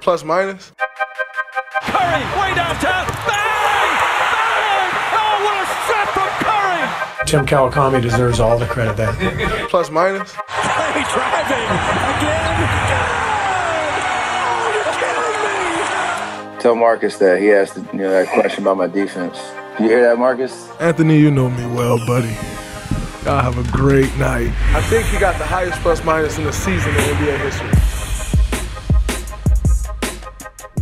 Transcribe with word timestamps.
Plus 0.00 0.24
minus. 0.24 0.72
Curry, 1.82 2.22
way 2.40 2.54
downtown. 2.54 3.04
Bang! 3.26 3.92
Bang! 4.32 4.90
Oh, 5.12 5.34
what 5.44 5.56
a 5.60 5.66
shot 5.86 6.08
from 6.14 6.30
Curry! 6.44 6.84
Tim 7.26 7.44
Kawakami 7.44 8.00
deserves 8.00 8.40
all 8.40 8.56
the 8.58 8.66
credit 8.66 8.96
there. 8.96 9.12
Plus 9.68 9.90
minus. 9.90 10.32
Curry 10.48 11.04
driving 11.12 11.68
again. 12.16 12.56
Good! 12.64 13.08
Oh, 14.40 14.70
you're 14.74 14.94
kidding 14.96 16.54
me! 16.54 16.62
Tell 16.62 16.74
Marcus 16.74 17.18
that 17.18 17.40
he 17.40 17.52
asked 17.52 17.76
you 17.76 17.98
know, 17.98 18.10
that 18.10 18.28
question 18.28 18.62
about 18.64 18.78
my 18.78 18.86
defense. 18.86 19.38
You 19.78 19.88
hear 19.88 20.02
that, 20.04 20.18
Marcus? 20.18 20.68
Anthony, 20.80 21.18
you 21.18 21.30
know 21.30 21.50
me 21.50 21.66
well, 21.66 21.98
buddy. 22.06 22.34
Y'all 23.28 23.42
have 23.42 23.58
a 23.58 23.76
great 23.76 24.16
night. 24.16 24.50
I 24.74 24.80
think 24.80 25.04
he 25.08 25.18
got 25.18 25.36
the 25.36 25.44
highest 25.44 25.78
plus 25.80 26.02
minus 26.02 26.38
in 26.38 26.44
the 26.44 26.52
season 26.52 26.94
in 26.94 26.96
NBA 26.96 27.38
history. 27.42 27.68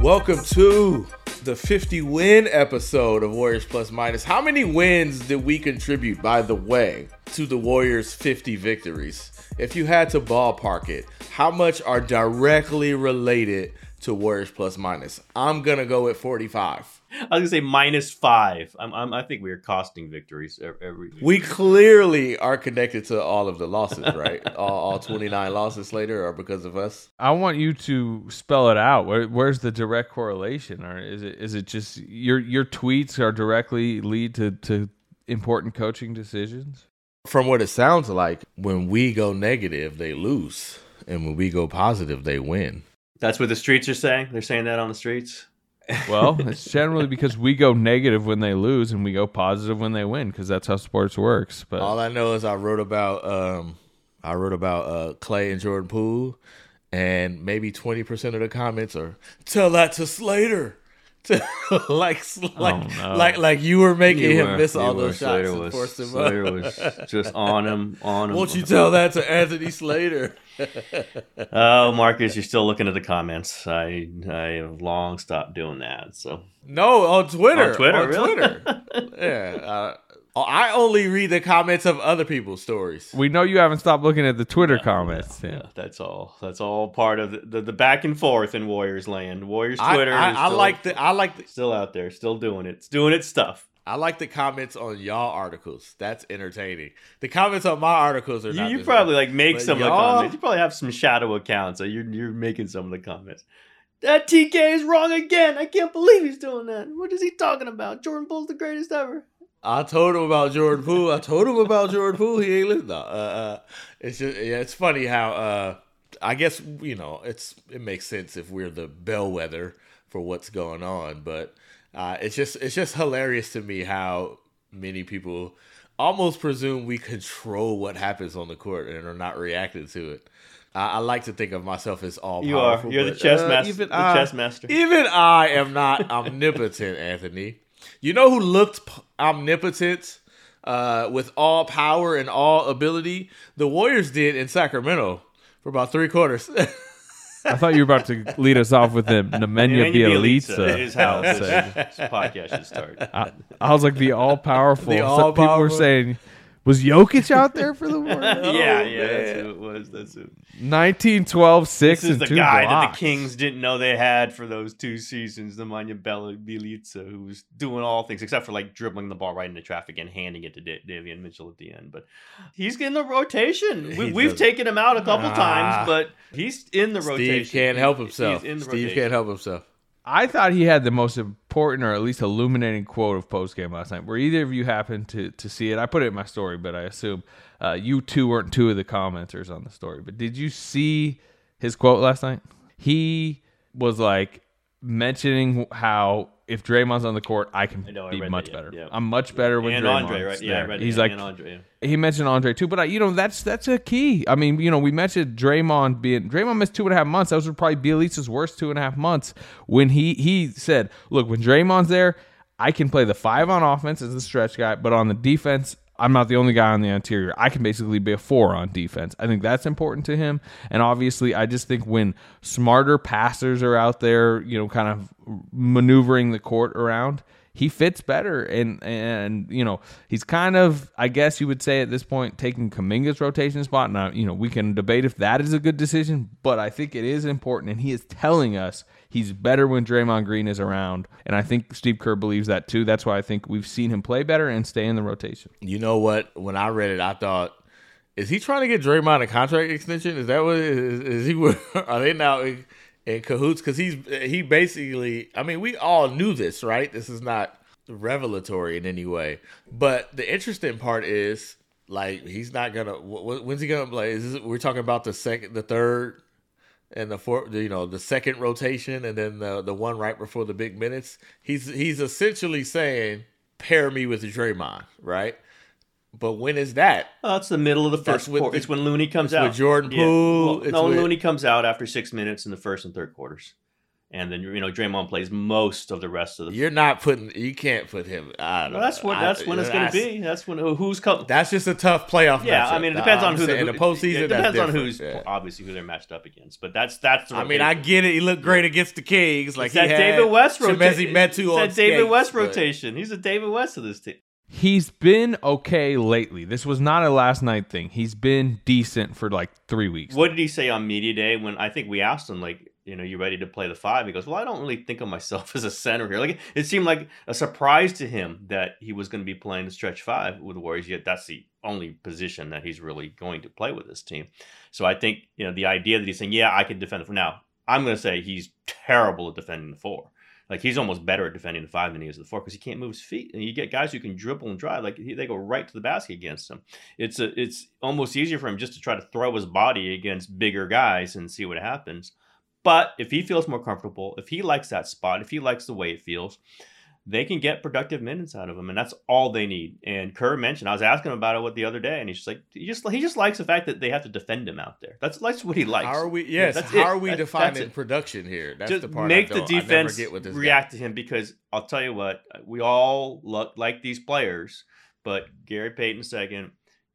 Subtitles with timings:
[0.00, 1.08] Welcome to
[1.42, 4.22] the 50 win episode of Warriors Plus Minus.
[4.22, 9.32] How many wins did we contribute, by the way, to the Warriors' 50 victories?
[9.58, 13.72] If you had to ballpark it, how much are directly related
[14.06, 15.20] to Warriors Plus Minus?
[15.34, 17.02] I'm going to go with 45.
[17.12, 18.74] I was gonna say minus five.
[18.78, 20.78] I'm, I'm, I think we are costing victories every.
[20.86, 24.46] every We clearly are connected to all of the losses, right?
[24.56, 27.08] all, all 29 losses later are because of us.
[27.18, 29.06] I want you to spell it out.
[29.06, 33.32] Where, where's the direct correlation, or is it is it just your your tweets are
[33.32, 34.88] directly lead to to
[35.26, 36.86] important coaching decisions?
[37.26, 41.66] From what it sounds like, when we go negative, they lose, and when we go
[41.66, 42.82] positive, they win.
[43.18, 44.28] That's what the streets are saying.
[44.32, 45.46] They're saying that on the streets.
[46.08, 49.92] Well, it's generally because we go negative when they lose and we go positive when
[49.92, 51.64] they win because that's how sports works.
[51.68, 53.76] But All I know is I wrote about um,
[54.22, 56.38] I wrote about uh, Klay and Jordan Poole,
[56.92, 60.76] and maybe twenty percent of the comments are tell that to Slater.
[61.24, 61.44] To,
[61.88, 62.22] like,
[62.56, 63.16] like, no.
[63.16, 65.02] like, like you were making You him were- miss you all were.
[65.02, 66.54] those shots Slater and was- forced him Slater up.
[66.54, 68.36] was just on him, on him.
[68.36, 70.36] Won't you tell that to Anthony Slater?
[71.52, 73.66] Oh, Marcus, you're still looking at the comments.
[73.66, 76.16] I I have long stopped doing that.
[76.16, 77.70] So No, on Twitter.
[77.70, 78.34] On Twitter, on really?
[78.34, 78.82] Twitter.
[79.18, 79.96] yeah, uh,
[80.38, 83.10] I only read the comments of other people's stories.
[83.14, 85.40] we know you haven't stopped looking at the Twitter comments.
[85.42, 85.62] yeah, Tim.
[85.74, 86.36] that's all.
[86.42, 89.44] That's all part of the, the, the back and forth in Warriors land.
[89.48, 90.12] Warriors Twitter.
[90.12, 92.76] I, is I still- like the I like the still out there, still doing it.
[92.76, 93.66] It's doing its stuff.
[93.86, 95.94] I like the comments on y'all articles.
[95.98, 96.90] That's entertaining.
[97.20, 98.70] The comments on my articles are You, not.
[98.72, 100.34] you probably like make But some of the y'all- comments.
[100.34, 101.78] You probably have some shadow accounts.
[101.78, 103.44] So you're you're making some of the comments.
[104.02, 105.56] That TK is wrong again.
[105.56, 106.88] I can't believe he's doing that.
[106.88, 108.02] What is he talking about?
[108.02, 109.24] Jordan Poole's the greatest ever.
[109.62, 111.10] I told him about Jordan Poole.
[111.12, 112.38] I told him about Jordan Poole.
[112.40, 112.88] He ain't listening.
[112.88, 113.58] No, uh, uh,
[114.00, 115.76] it's just yeah, it's funny how uh,
[116.20, 119.76] I guess you know it's it makes sense if we're the bellwether
[120.08, 121.54] for what's going on, but
[121.96, 124.38] uh, it's just it's just hilarious to me how
[124.70, 125.56] many people
[125.98, 130.28] almost presume we control what happens on the court and are not reacting to it.
[130.74, 132.72] I, I like to think of myself as all You are.
[132.74, 134.66] powerful, You're the but, chess uh, master- Even the I, chess master.
[134.70, 137.60] Even I am not omnipotent, Anthony.
[138.02, 140.18] You know who looked p- omnipotent
[140.64, 143.30] uh, with all power and all ability?
[143.56, 145.22] The Warriors did in Sacramento
[145.62, 146.50] for about three quarters.
[147.46, 150.58] I thought you were about to lead us off with the Nemanja Bjelica.
[150.58, 152.98] Uh, uh, is how this, this podcast should start.
[153.14, 154.92] I, I was like the all powerful.
[154.92, 156.18] The Some people were saying,
[156.66, 158.20] was Jokic out there for the Warriors?
[158.54, 159.90] yeah, yeah, that's who it was.
[159.90, 160.28] That's who.
[160.58, 164.34] 1912, six This is and the two guy that the Kings didn't know they had
[164.34, 169.08] for those two seasons, Nemanja Bjelica, who was doing all things except for like dribbling
[169.08, 171.92] the ball right into traffic and handing it to Da- Davion Mitchell at the end.
[171.92, 172.06] But
[172.54, 173.96] he's in the rotation.
[173.96, 175.34] We, we've doesn't- taken him out a couple Ah.
[175.34, 177.44] times, but he's in the rotation.
[177.44, 178.42] Steve can't help himself.
[178.42, 178.94] He's in the Steve rotation.
[179.02, 179.62] can't help himself.
[180.06, 183.72] I thought he had the most important or at least illuminating quote of post game
[183.72, 184.04] last night.
[184.06, 185.78] Were either of you happen to to see it?
[185.78, 187.24] I put it in my story, but I assume
[187.60, 190.02] uh, you two weren't two of the commenters on the story.
[190.02, 191.20] But did you see
[191.58, 192.40] his quote last night?
[192.76, 193.42] He
[193.74, 194.42] was like
[194.80, 198.52] mentioning how if Draymond's on the court, I can I know, I be much that,
[198.52, 198.70] yeah, better.
[198.76, 198.88] yeah.
[198.92, 200.40] I'm much better when And Draymond's Andre, right?
[200.42, 200.68] Yeah, I there.
[200.68, 201.00] read He's that.
[201.02, 204.24] like And Andre, he mentioned Andre too, but I, you know that's that's a key.
[204.28, 207.30] I mean, you know, we mentioned Draymond being Draymond missed two and a half months.
[207.30, 209.34] Those were probably Bjelica's worst two and a half months.
[209.66, 212.16] When he he said, "Look, when Draymond's there,
[212.58, 215.76] I can play the five on offense as the stretch guy, but on the defense."
[215.98, 217.34] I'm not the only guy on the interior.
[217.36, 219.14] I can basically be a four on defense.
[219.18, 220.40] I think that's important to him.
[220.70, 225.08] And obviously, I just think when smarter passers are out there, you know, kind of
[225.52, 227.22] maneuvering the court around,
[227.56, 231.80] he fits better, and and you know he's kind of I guess you would say
[231.80, 233.90] at this point taking Kuminga's rotation spot.
[233.90, 236.94] Now you know we can debate if that is a good decision, but I think
[236.94, 241.08] it is important, and he is telling us he's better when Draymond Green is around,
[241.24, 242.84] and I think Steve Kerr believes that too.
[242.84, 245.50] That's why I think we've seen him play better and stay in the rotation.
[245.60, 246.30] You know what?
[246.36, 247.54] When I read it, I thought,
[248.16, 250.16] is he trying to get Draymond a contract extension?
[250.16, 251.34] Is that what is, is he?
[251.86, 252.64] Are they now in,
[253.04, 253.60] in cahoots?
[253.60, 255.28] Because he's he basically.
[255.34, 256.90] I mean, we all knew this, right?
[256.90, 259.40] This is not revelatory in any way.
[259.70, 261.56] But the interesting part is,
[261.88, 262.94] like, he's not gonna.
[262.94, 264.12] When's he gonna play?
[264.12, 266.22] Is this, we're talking about the second, the third,
[266.96, 267.52] and the fourth.
[267.54, 271.18] You know, the second rotation, and then the the one right before the big minutes.
[271.42, 273.24] He's he's essentially saying,
[273.58, 275.36] pair me with Draymond, right?
[276.18, 277.08] But when is that?
[277.22, 278.50] Oh, that's the middle of the first quarter.
[278.52, 279.48] the- it's when Looney comes out.
[279.48, 280.04] with Jordan Yeah.
[280.04, 282.94] Poole, Well, it's no, with- Looney comes out after six minutes in the first and
[282.94, 283.52] third quarters,
[284.12, 286.52] and then you know Draymond plays most of the rest of the.
[286.52, 287.30] You're not putting.
[287.34, 288.32] You can't put him.
[288.38, 289.08] I don't Well, that's know.
[289.08, 289.18] what.
[289.18, 290.20] I- That's when it's going to be.
[290.20, 291.24] That's when uh, who's come.
[291.26, 292.44] That's just a tough playoff.
[292.44, 292.72] Yeah, matchup.
[292.72, 294.14] I mean, it depends I'm on who the, saying who, the postseason.
[294.22, 295.22] It depends on who's Yeah.
[295.26, 297.30] obviously who they're matched up against, but that's that's.
[297.30, 298.12] The I mean, I get it.
[298.14, 299.56] He looked great against the Kings.
[299.56, 301.14] Like It's he that had David West Chimezie rotation.
[301.14, 302.96] Metu on that David skates, West but- rotation.
[302.96, 304.14] He's a David West of this team.
[304.48, 306.44] He's been okay lately.
[306.44, 307.88] This was not a last night thing.
[307.88, 310.14] He's been decent for like three weeks.
[310.14, 312.96] What did he say on media day when I think we asked him like, you
[312.96, 314.06] know, you ready to play the five?
[314.06, 316.18] He goes, well, I don't really think of myself as a center here.
[316.18, 319.66] Like it seemed like a surprise to him that he was going to be playing
[319.66, 320.88] the stretch five with the Warriors.
[320.88, 324.28] Yet that's the only position that he's really going to play with this team.
[324.70, 327.06] So I think you know the idea that he's saying, yeah, I can defend the
[327.06, 327.14] four.
[327.14, 330.10] Now I'm going to say he's terrible at defending the four.
[330.48, 332.52] Like he's almost better at defending the five than he is at the four because
[332.52, 333.32] he can't move his feet.
[333.34, 335.74] And you get guys who can dribble and drive, like he, they go right to
[335.74, 336.62] the basket against him.
[336.98, 340.38] It's a, it's almost easier for him just to try to throw his body against
[340.38, 342.12] bigger guys and see what happens.
[342.66, 345.72] But if he feels more comfortable, if he likes that spot, if he likes the
[345.72, 346.38] way it feels,
[347.06, 349.78] they can get productive minutes out of him, and that's all they need.
[349.84, 352.16] And Kerr mentioned, I was asking him about it what the other day, and he's
[352.18, 354.58] just like, he just he just likes the fact that they have to defend him
[354.58, 354.98] out there.
[355.00, 355.86] That's that's what he likes.
[355.86, 356.24] How are we?
[356.26, 356.56] Yes.
[356.56, 356.82] that's how it.
[356.86, 358.56] are we that's defining it production here?
[358.58, 359.06] That's just the part.
[359.06, 360.40] make I the don't- I never defense get with this guy.
[360.40, 364.64] react to him because I'll tell you what, uh, we all look like these players,
[365.04, 366.50] but Gary Payton second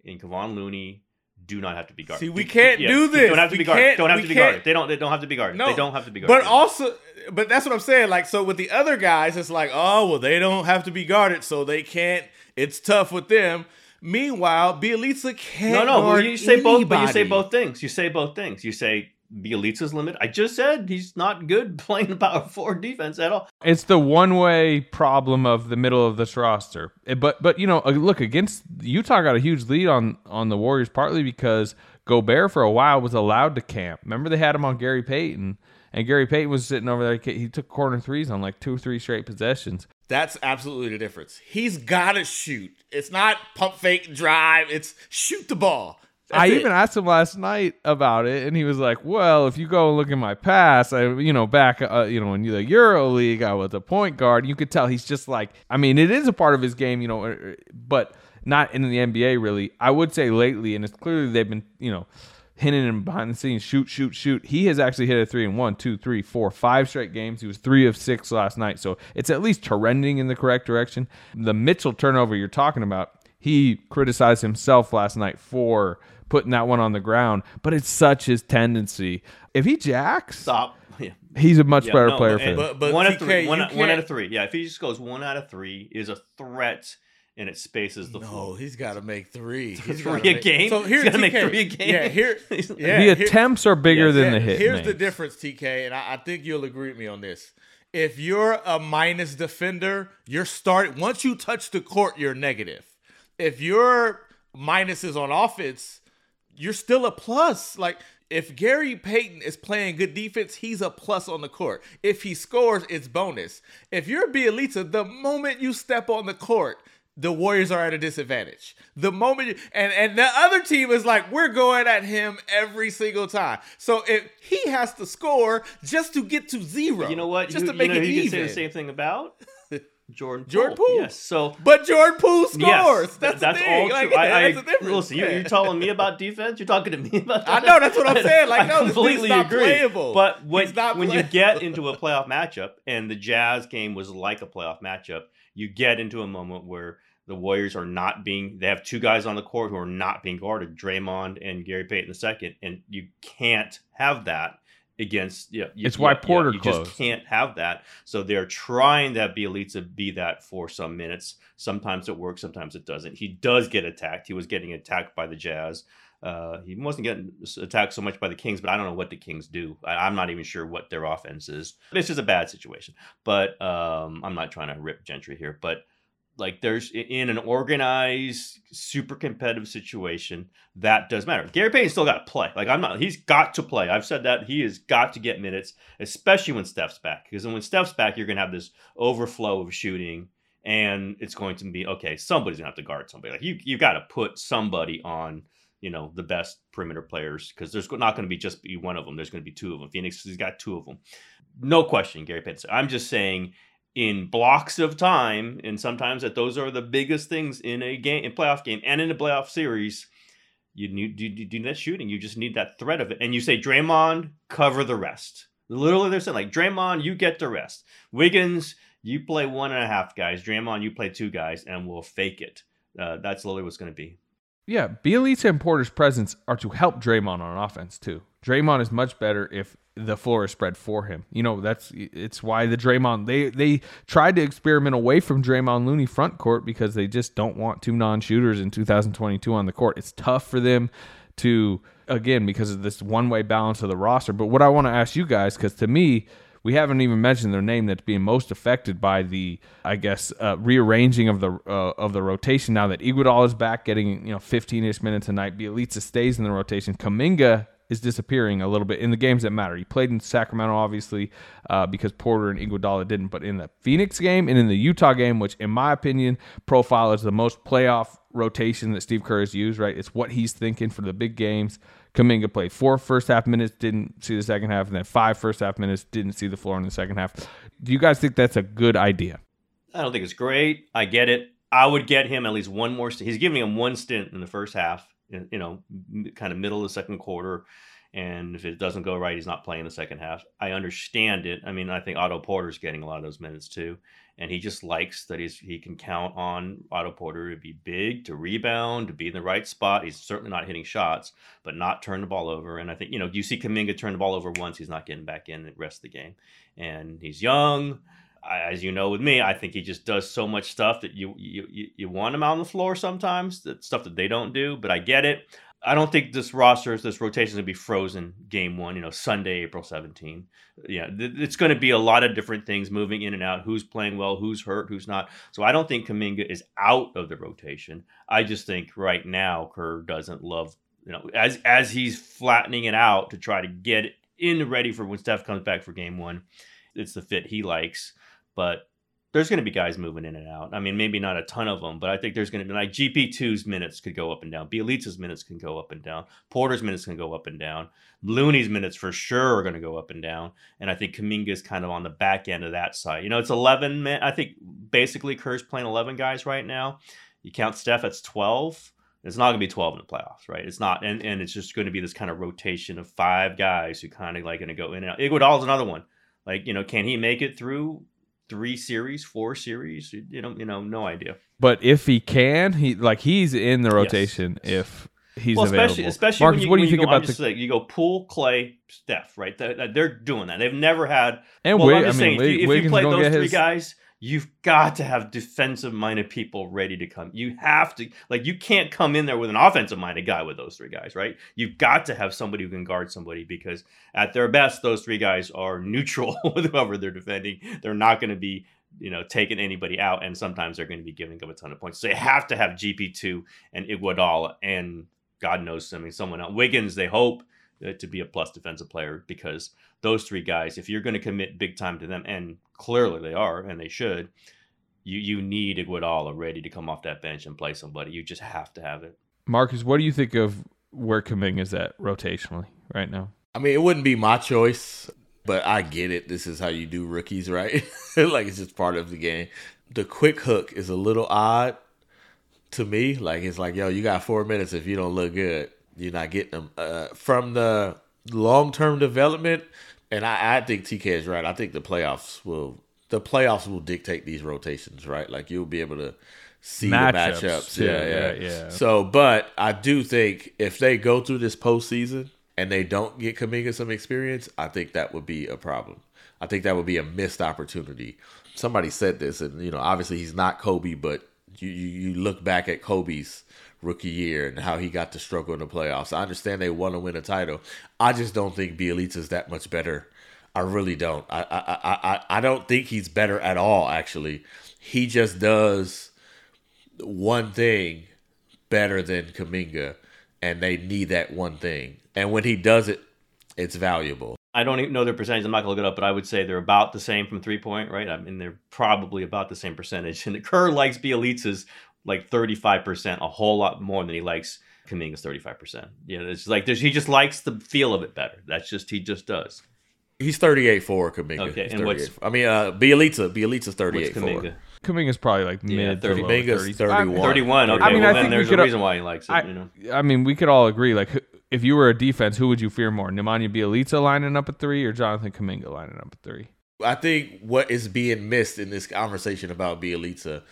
[0.06, 1.03] and Kevon Looney
[1.51, 2.25] do not have to be guarded.
[2.25, 3.36] See, we can't Yeah, do Don't this.
[3.36, 3.98] have to We be guarded.
[3.98, 4.63] Don't have to be can't- guarded.
[4.63, 4.88] They don't.
[4.88, 5.57] They don't have to be guarded.
[5.57, 6.44] No, they don't have to be guarded.
[6.44, 6.95] But also,
[7.31, 8.09] but that's what I'm saying.
[8.09, 11.06] Like, so with the other guys, it's like, oh, well, they don't have to be
[11.06, 12.25] guarded, so they can't.
[12.56, 13.65] It's tough with them.
[14.01, 15.74] Meanwhile, Bjelica can't.
[15.74, 16.01] no, no.
[16.01, 17.83] Guard you say both, but you say both things.
[17.83, 18.63] You say both things.
[18.63, 20.16] You say Bjelica's limit.
[20.19, 23.48] I just said he's not good playing the power forward defense at all.
[23.63, 26.94] It's the one way problem of the middle of this roster.
[27.07, 30.50] Eh, But but you know, uh, look against Utah got a huge lead on on
[30.50, 31.75] the Warriors partly because
[32.06, 34.01] Gobert for a while was allowed to camp.
[34.04, 35.57] Remember they had him on Gary Payton,
[35.94, 37.33] and Gary Payton was sitting over there.
[37.33, 39.88] He took corner threes on like two or three straight possessions.
[40.07, 41.39] That's absolutely the difference.
[41.45, 42.72] He's got to shoot.
[42.92, 44.68] It's not pump fake drive.
[44.69, 46.01] It's shoot the ball.
[46.31, 46.60] That's I it.
[46.60, 49.89] even asked him last night about it, and he was like, "Well, if you go
[49.89, 53.10] and look at my past, I, you know, back, uh, you know, in the Euro
[53.10, 54.45] League, I was a point guard.
[54.45, 57.01] You could tell he's just like, I mean, it is a part of his game,
[57.01, 57.36] you know, uh,
[57.74, 58.13] but
[58.45, 59.72] not in the NBA really.
[59.80, 62.07] I would say lately, and it's clearly they've been, you know,
[62.56, 64.45] hitting him behind the scenes, shoot, shoot, shoot.
[64.45, 67.42] He has actually hit a three in one, two, three, four, five straight games.
[67.42, 70.68] He was three of six last night, so it's at least trending in the correct
[70.68, 71.07] direction.
[71.33, 76.00] The Mitchell turnover you're talking about, he criticized himself last night for
[76.31, 79.21] putting that one on the ground, but it's such his tendency.
[79.54, 80.78] If he jacks, Stop.
[81.00, 81.11] Yeah.
[81.35, 82.64] he's a much Yeah, better no, player and for.
[82.68, 83.47] But- but one out TK, of three.
[83.47, 84.28] One, out- one out can't- of three.
[84.30, 86.95] Yeah, if he just goes one out of three, is a threat
[87.38, 88.57] and it spaces the No, floor.
[88.57, 89.76] he's got to make three.
[89.76, 90.69] He's Three gotta a make- game?
[90.69, 91.90] So He's here, gotta make three a game?
[91.94, 92.38] Yeah, here.
[92.50, 94.59] Yeah, the here- attempts are bigger Yes, than Yeah, the hit.
[94.59, 97.52] Here's the difference, TK, and I, I think you'll agree with me on this.
[97.94, 102.85] If you're a minus defender, you're start once you touch the court, you're negative.
[103.40, 104.21] If your
[104.56, 106.01] minuses on offense,
[106.56, 107.78] you're still a plus.
[107.78, 107.98] Like
[108.30, 111.84] if Gary Payton is playing good defense, he's a plus on the court.
[112.02, 113.62] If he scores, it's bonus.
[113.92, 116.78] If you're Bjelica, the moment you step on the court,
[117.18, 118.76] the Warriors are at a disadvantage.
[118.96, 122.90] The moment you, and and the other team is like, we're going at him every
[122.90, 123.60] single time.
[123.78, 127.50] So if he has to score just to get to zero, You know what?
[127.50, 128.40] Just you, to make you know it who you even.
[128.40, 129.36] can say the same thing about
[130.13, 130.45] Jordan.
[130.47, 130.85] Jordan Poole.
[130.87, 130.95] Poole.
[131.01, 131.15] Yes.
[131.15, 132.61] So But Jordan Poole scores.
[132.61, 133.83] Yes, that's that's the thing.
[133.83, 134.18] all Like, true.
[134.18, 134.95] I, I, that's the difference.
[134.95, 135.31] listen, you, Yeah.
[135.31, 136.59] you're telling me about defense.
[136.59, 137.44] You're talking to me about.
[137.47, 138.49] I know, that's what I'm saying.
[138.49, 139.59] Like, I no, this dude's completely not agree.
[139.63, 140.13] playable.
[140.13, 143.95] But when, He's not when you get into a playoff matchup, and the Jazz game
[143.95, 148.25] was like a playoff matchup, you get into a moment where the Warriors are not
[148.25, 148.57] being.
[148.59, 151.85] They have two guys on the court who are not being guarded, Draymond and Gary
[151.85, 154.59] Payton II, and you can't have that
[155.02, 155.66] against yeah.
[155.76, 156.86] you- It's why yeah, yeah, Porter you closed.
[156.86, 157.84] just can't have that.
[158.06, 161.36] So they're trying to have Bjelica be that for some minutes.
[161.58, 163.16] Sometimes it works, sometimes it doesn't.
[163.18, 164.28] He does get attacked.
[164.28, 165.84] He was getting attacked by the Jazz.
[166.24, 169.10] Uh, he wasn't getting attacked so much by the Kings, but I don't know what
[169.10, 169.76] the Kings do.
[169.84, 171.74] I, I'm not even sure what their offense is.
[171.92, 172.94] It's just a bad situation.
[173.24, 175.58] But um, I'm not trying to rip Gentry here.
[175.62, 175.80] But
[176.38, 181.47] like there's in an organized, super competitive situation, that does matter.
[181.52, 182.50] Gary Payton still got to play.
[182.56, 183.90] Like I'm not, he's got to play.
[183.90, 187.28] I've said that he has got to get minutes, especially when Steph's back.
[187.30, 190.30] Because when Steph's back, you're gonna have this overflow of shooting,
[190.64, 192.18] and it's going to be okay.
[192.18, 193.33] Somebody's gonna have to guard somebody.
[193.33, 195.44] Like you, you got to put somebody on.
[195.81, 198.97] You know the best perimeter players because there's not going to be just be one
[198.97, 199.16] of them.
[199.16, 199.90] There's going to be two of them.
[199.90, 201.00] Phoenix has got two of them,
[201.59, 202.26] no question.
[202.26, 202.69] Gary Payton.
[202.71, 203.54] I'm just saying
[203.95, 208.24] in blocks of time, and sometimes that those are the biggest things in a game,
[208.24, 210.07] in playoff game, and in a playoff series.
[210.74, 212.07] You need you, you need that shooting.
[212.07, 213.18] You just need that threat of it.
[213.19, 215.48] And you say, Draymond, cover the rest.
[215.68, 217.83] Literally, they're saying like, Draymond, you get the rest.
[218.14, 220.44] Wiggins, you play one and a half guys.
[220.44, 222.64] Draymond, you play two guys, and we'll fake it.
[222.98, 224.18] Uh, that's literally what's going to be.
[224.68, 228.21] Yeah, Bjelica and Porter's presence are to help Draymond on offense too.
[228.45, 231.26] Draymond is much better if the floor is spread for him.
[231.31, 235.86] You know, that's it's why the Draymond they they tried to experiment away from Draymond
[235.86, 239.98] Looney front court because they just don't want two non-shooters in 2022 on the court.
[239.98, 240.90] It's tough for them
[241.38, 244.33] to again because of this one-way balance of the roster.
[244.33, 246.28] But what I want to ask you guys cuz to me
[246.64, 250.57] we haven't even mentioned their name that's being most affected by the, I guess, uh,
[250.60, 252.76] rearranging of the uh, of the rotation.
[252.76, 256.44] Now that Iguodala is back, getting you know 15ish minutes a night, Bjelica stays in
[256.44, 256.94] the rotation.
[256.94, 259.76] Kuminga is disappearing a little bit in the games that matter.
[259.76, 261.30] He played in Sacramento, obviously,
[261.69, 263.28] uh, because Porter and Iguodala didn't.
[263.28, 267.12] But in the Phoenix game and in the Utah game, which in my opinion, profile
[267.12, 269.78] is the most playoff rotation that Steve Kerr has used.
[269.78, 271.78] Right, it's what he's thinking for the big games.
[272.14, 275.60] Kuminga played four first half minutes, didn't see the second half, and then five first
[275.60, 277.33] half minutes, didn't see the floor in the second half.
[277.83, 279.40] Do you guys think that's a good idea?
[279.94, 280.86] I don't think it's great.
[280.95, 281.50] I get it.
[281.71, 283.12] I would get him at least one more.
[283.12, 285.07] St- he's giving him one stint in the first half.
[285.31, 285.83] You know,
[286.35, 287.66] kind of middle of the second quarter.
[288.14, 290.44] And if it doesn't go right, he's not playing the second half.
[290.59, 291.61] I understand it.
[291.66, 293.97] I mean, I think Otto Porter's getting a lot of those minutes too,
[294.38, 298.26] and he just likes that he's he can count on Otto Porter to be big,
[298.26, 300.04] to rebound, to be in the right spot.
[300.04, 301.31] He's certainly not hitting shots,
[301.64, 302.80] but not turn the ball over.
[302.80, 305.06] And I think you know, you see Kuminga turn the ball over once, he's not
[305.06, 306.35] getting back in the rest of the game.
[306.78, 308.00] And he's young.
[308.52, 311.34] As you know, with me, I think he just does so much stuff that you
[311.38, 313.62] you you, want him out on the floor sometimes.
[313.64, 314.78] That stuff that they don't do.
[314.78, 315.46] But I get it.
[315.84, 319.02] I don't think this roster, this rotation is going to be frozen game one, you
[319.02, 320.46] know, Sunday, April 17.
[320.88, 323.64] Yeah, th- it's going to be a lot of different things moving in and out.
[323.64, 325.30] Who's playing well, who's hurt, who's not.
[325.52, 328.04] So I don't think Kuminga is out of the rotation.
[328.30, 332.94] I just think right now Kerr doesn't love, you know, as as he's flattening it
[332.94, 334.06] out to try to get
[334.38, 336.44] in ready for when Steph comes back for game one.
[336.94, 338.14] It's the fit he likes,
[338.56, 338.88] but
[339.34, 340.74] there's going to be guys moving in and out.
[340.74, 342.78] I mean, maybe not a ton of them, but I think there's going to be
[342.78, 344.68] like GP2's minutes could go up and down.
[344.68, 346.26] Bjelica's minutes can go up and down.
[346.50, 347.88] Porter's minutes can go up and down.
[348.24, 350.52] Looney's minutes for sure are going to go up and down.
[350.81, 353.24] And I think Kuminga's kind of on the back end of that side.
[353.24, 354.22] You know, it's 11 men.
[354.22, 354.52] I think
[354.90, 357.00] basically Kerr's playing 11 guys right now.
[357.42, 358.92] You count Steph, that's 12.
[359.24, 360.66] It's not going to be 12 in the playoffs, right?
[360.66, 361.06] It's not.
[361.06, 364.10] And, and it's just going to be this kind of rotation of five guys who
[364.10, 365.20] kind of like going to go in and out.
[365.20, 366.04] Iguodala's another one.
[366.46, 368.04] Like, you know, can he make it through
[368.52, 370.14] three series, four series.
[370.14, 371.38] You know, you know, no idea.
[371.58, 375.86] But if he can, he like he's in the rotation if he's well, available.
[375.86, 377.80] especially especially Marcus, when you, what do you think go, about the saying, you go
[377.80, 379.58] Poole Klay, Steph, right?
[379.58, 380.60] They're, they're doing that.
[380.60, 381.40] They've never had.
[381.64, 383.42] And well, Wig- I'm just I mean, saying, if you, if you play those three
[383.44, 387.31] his- guys, you've got to have defensive minded people ready to come.
[387.33, 390.56] You have to like you can't come in there with an offensive minded guy with
[390.56, 391.35] those three guys, right?
[391.56, 395.18] You've got to have somebody who can guard somebody because at their best, those three
[395.18, 397.59] guys are neutral with whoever they're defending.
[397.81, 398.66] They're not going to be
[398.99, 401.71] you know, taking anybody out, and sometimes they're going to be giving up a ton
[401.71, 401.99] of points.
[401.99, 405.07] So they have to have GP two and Iguodala, and
[405.42, 406.54] God knows, I mean, someone else.
[406.54, 407.42] Wiggins, they hope
[407.83, 409.71] Uh, to be a plus defensive player because
[410.02, 413.33] those three guys, if you're going to commit big time to them, and clearly they
[413.33, 414.30] are, and they should,
[415.04, 418.11] you you need Iguodala ready to come off that bench and play somebody.
[418.11, 419.18] You just have to have it.
[419.47, 423.30] Marcus, what do you think of where Kuminga's at rotationally right now?
[423.56, 425.09] I mean, it wouldn't be my choice,
[425.45, 426.28] but I get it.
[426.28, 427.83] This is how you do rookies, right?
[428.18, 429.47] like it's just part of the game.
[429.94, 431.78] The quick hook is a little odd
[432.71, 433.16] to me.
[433.16, 434.73] Like it's like, yo, you got four minutes.
[434.73, 435.71] If you don't look good,
[436.02, 436.72] you're not getting them.
[436.78, 437.96] Uh, from the
[438.31, 439.64] long term development,
[440.10, 441.46] and I, I think TK is right.
[441.46, 445.30] I think the playoffs will the playoffs will dictate these rotations, right?
[445.30, 446.16] Like you'll be able to
[446.62, 447.76] see Matchups, the matchups.
[447.76, 447.86] too.
[447.86, 448.70] Yeah, yeah, Yeah, yeah.
[448.70, 453.38] So, but I do think if they go through this postseason and they don't get
[453.38, 456.02] Kuminga some experience, I think that would be a problem.
[456.40, 458.18] I think that would be a missed opportunity.
[458.56, 461.28] Somebody said this, and you know, obviously he's not Kobe, but
[461.58, 463.44] you you, you look back at Kobe's
[463.81, 466.16] rookie year and how he got to struggle in the playoffs.
[466.16, 467.61] I understand they want to win a title.
[468.00, 470.07] I just don't think Bjelica's that much better.
[470.54, 471.26] I really don't.
[471.30, 473.88] I I I I don't think he's better at all.
[473.88, 474.44] Actually,
[474.80, 476.11] he just does
[477.00, 478.04] one thing
[478.69, 479.95] better than Kuminga,
[480.42, 481.97] and they need that one thing.
[482.16, 483.02] And when he does it,
[483.56, 484.35] it's valuable.
[484.54, 485.45] I don't even know their percentage.
[485.45, 487.42] I'm not gonna look it up, but I would say they're about the same from
[487.42, 488.09] three point, right?
[488.09, 490.26] I mean, they're probably about the same percentage.
[490.28, 491.66] And Kerr likes Bjelica's
[492.06, 495.88] like 35 percent, a whole lot more than he likes Kuminga's 35 percent.
[496.08, 498.42] You know, it's like he just likes the feel of it better.
[498.48, 499.62] That's just he just does.
[500.20, 501.50] He's 38 for Kuminga.
[501.50, 503.34] Okay, He's and what's- I mean, uh, Bjelica.
[503.34, 504.54] Bjelica's 38 What's Kuminga?
[504.84, 504.94] for.
[504.94, 506.16] Kuminga's probably like Yeah, mid 30.
[506.16, 507.22] to low Kuminga's 31.
[507.24, 507.70] 31.
[507.72, 509.28] Okay, I mean, well, I then think we there's could- a reason why he likes
[509.30, 509.31] it.
[509.31, 510.94] I, you know, I mean, we could all agree.
[510.94, 511.10] Like,
[511.50, 514.60] if you were a defense, who would you fear more, Nemanja Bjelica lining up at
[514.60, 516.50] three or Jonathan Kuminga lining up at three?
[516.84, 520.43] I think what is being missed in this conversation about Bjelica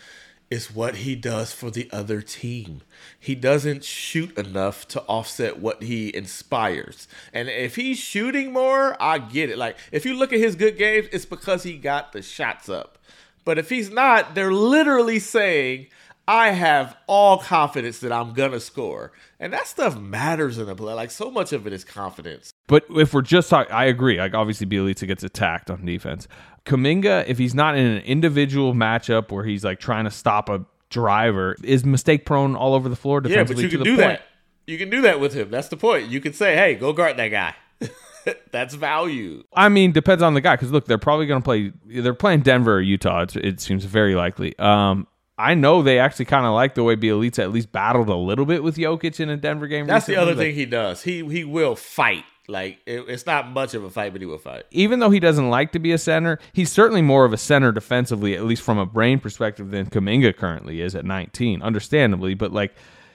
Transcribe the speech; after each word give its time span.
is 0.50 0.74
what 0.74 0.98
he 0.98 1.16
does 1.16 1.52
for 1.52 1.70
the 1.70 1.90
other 1.92 2.22
team. 2.22 2.82
He 3.20 3.36
doesn't 3.36 3.84
shoot 3.84 4.36
enough 4.38 4.88
to 4.90 5.02
offset 5.02 5.60
what 5.60 5.84
he 5.84 6.16
inspires. 6.16 7.08
And 7.34 7.50
if 7.50 7.76
he's 7.76 8.00
shooting 8.00 8.52
more, 8.52 9.02
I 9.02 9.20
get 9.20 9.50
it. 9.50 9.58
Like 9.58 9.78
if 9.92 10.06
you 10.06 10.16
look 10.16 10.34
at 10.34 10.40
his 10.40 10.56
good 10.56 10.78
games, 10.78 11.08
it's 11.12 11.26
because 11.26 11.64
he 11.64 11.78
got 11.78 12.14
the 12.14 12.22
shots 12.22 12.68
up. 12.68 12.98
But 13.46 13.58
if 13.58 13.70
he's 13.70 13.90
not, 13.90 14.36
they're 14.36 14.54
literally 14.54 15.20
saying, 15.20 15.88
I 16.28 16.52
have 16.52 16.96
all 17.08 17.40
confidence 17.40 18.00
that 18.00 18.12
I'm 18.12 18.34
gonna 18.34 18.60
score. 18.60 19.12
And 19.40 19.52
that 19.54 19.68
stuff 19.68 19.98
matters 19.98 20.60
in 20.60 20.70
a 20.70 20.76
play. 20.76 20.94
Like 20.94 21.10
so 21.10 21.32
much 21.32 21.54
of 21.54 21.66
it 21.66 21.74
is 21.74 21.84
confidence. 21.84 22.52
But 22.68 22.86
if 22.92 23.14
we're 23.16 23.24
just 23.24 23.50
talking, 23.50 23.72
I 23.72 23.86
agree. 23.86 24.20
Like 24.20 24.36
obviously, 24.36 24.68
Bjelica 24.68 25.08
gets 25.08 25.24
attacked 25.24 25.72
on 25.72 25.86
defense. 25.86 26.28
Kuminga, 26.70 27.26
if 27.28 27.38
he's 27.38 27.56
not 27.56 27.76
in 27.78 27.86
an 27.86 28.02
individual 28.04 28.74
matchup 28.74 29.32
where 29.32 29.44
he's 29.44 29.64
like 29.66 29.80
trying 29.80 30.06
to 30.06 30.12
stop 30.12 30.50
a 30.50 30.64
driver, 30.90 31.56
is 31.64 31.84
mistake 31.84 32.26
prone 32.26 32.56
all 32.56 32.74
over 32.76 32.88
the 32.88 32.96
floor 32.96 33.22
defensively. 33.22 33.64
Yeah, 33.64 33.68
but 33.68 33.72
you 33.72 33.78
can 33.78 33.84
do 33.84 33.96
point. 34.02 34.20
that. 34.20 34.22
You 34.68 34.78
can 34.78 34.90
do 34.90 35.02
that 35.02 35.20
with 35.20 35.34
him. 35.34 35.50
That's 35.50 35.68
the 35.68 35.78
point. 35.78 36.10
You 36.10 36.22
can 36.22 36.34
say, 36.34 36.56
"Hey, 36.56 36.76
go 36.76 36.94
guard 36.94 37.18
that 37.18 37.30
guy." 37.30 37.56
That's 38.52 38.76
value. 38.76 39.44
I 39.54 39.70
mean, 39.70 39.92
depends 39.92 40.22
on 40.22 40.36
the 40.36 40.42
guy. 40.42 40.56
Because 40.56 40.72
look, 40.72 40.86
they're 40.86 40.98
probably 41.00 41.26
going 41.26 41.42
to 41.42 41.44
play. 41.46 41.72
They're 41.86 42.14
playing 42.14 42.42
Denver 42.42 42.76
or 42.76 42.82
Utah. 42.82 43.22
It's, 43.24 43.36
it 43.36 43.60
seems 43.60 43.86
very 43.86 44.14
likely. 44.14 44.58
Um, 44.60 45.08
I 45.40 45.56
know 45.56 45.82
they 45.82 45.98
actually 46.00 46.26
kind 46.26 46.46
of 46.46 46.54
like 46.54 46.76
the 46.76 46.84
way 46.84 46.96
Bjelica 46.98 47.40
at 47.40 47.52
least 47.52 47.72
battled 47.72 48.10
a 48.10 48.16
little 48.16 48.46
bit 48.46 48.62
with 48.62 48.76
Jokic 48.76 49.20
in 49.20 49.30
a 49.30 49.38
Denver 49.38 49.68
game. 49.68 49.88
That's 49.88 50.06
the 50.06 50.18
other 50.18 50.36
Like, 50.36 50.48
thing 50.48 50.56
he 50.56 50.66
does. 50.66 51.02
He 51.04 51.26
he 51.26 51.44
will 51.46 51.76
fight. 51.76 52.26
Like 52.50 52.80
it, 52.86 53.06
it's 53.08 53.26
not 53.26 53.50
much 53.52 53.74
of 53.74 53.84
a 53.84 53.90
fight, 53.90 54.12
but 54.12 54.22
he 54.22 54.26
will 54.26 54.40
fight. 54.40 54.64
even 54.72 55.00
though 55.00 55.12
he 55.12 55.20
doesn't 55.20 55.50
like 55.50 55.72
to 55.74 55.80
be 55.80 55.92
a 55.92 55.98
center, 55.98 56.40
he's 56.52 56.72
certainly 56.72 57.02
more 57.02 57.24
of 57.26 57.32
a 57.32 57.38
center 57.38 57.72
defensively, 57.72 58.36
at 58.36 58.44
least 58.44 58.64
from 58.64 58.78
a 58.78 58.86
brain 58.86 59.20
perspective, 59.20 59.72
than 59.72 59.86
Kuminga 59.86 60.36
currently 60.36 60.82
is 60.82 60.96
at 60.96 61.06
19, 61.06 61.62
understandably. 61.62 62.34
But 62.34 62.52
like, 62.52 62.74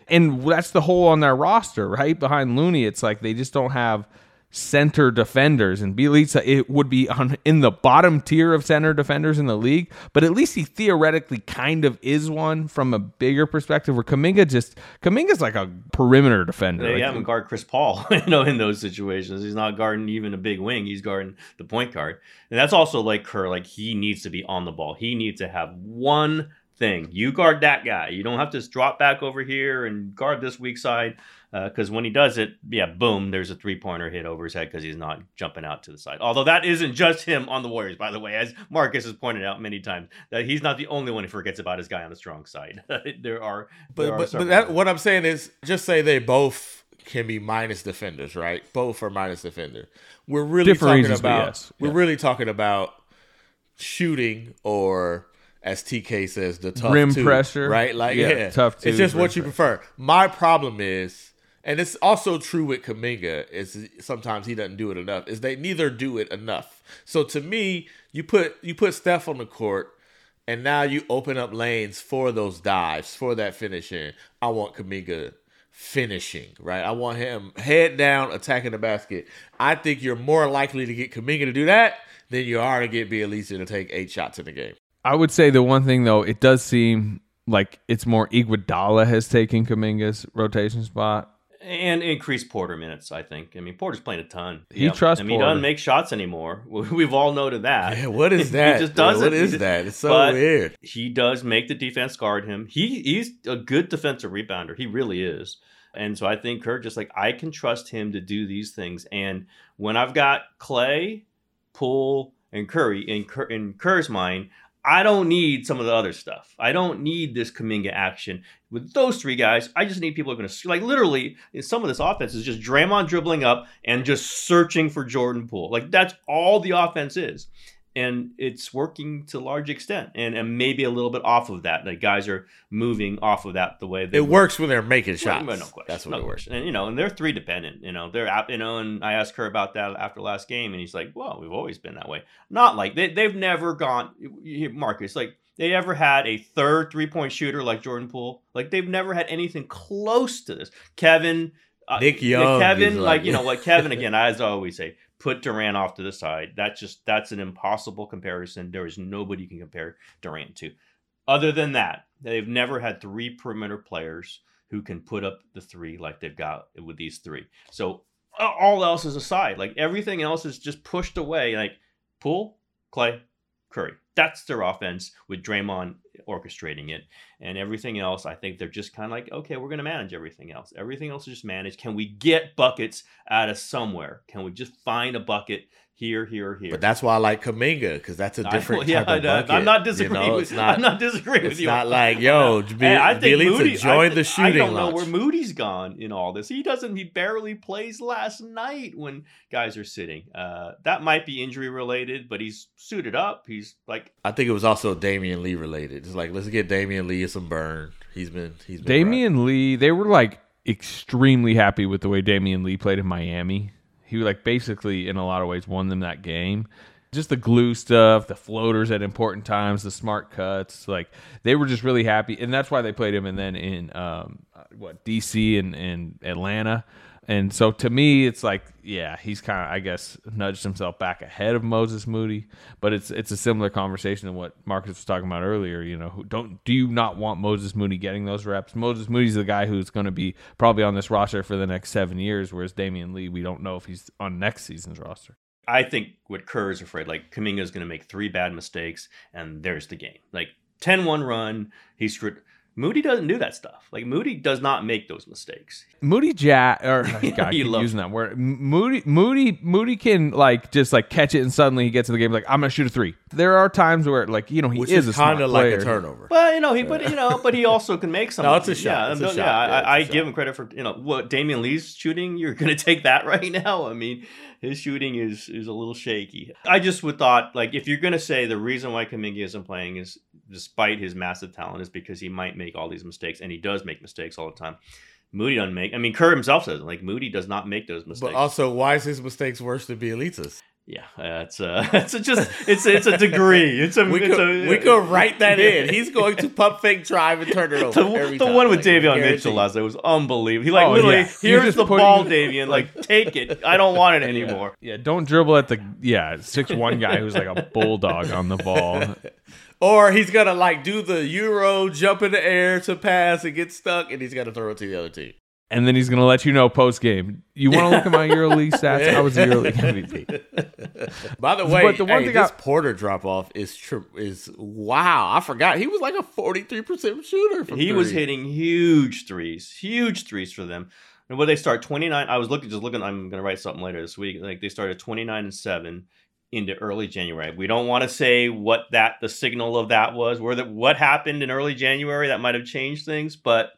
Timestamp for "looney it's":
2.57-3.03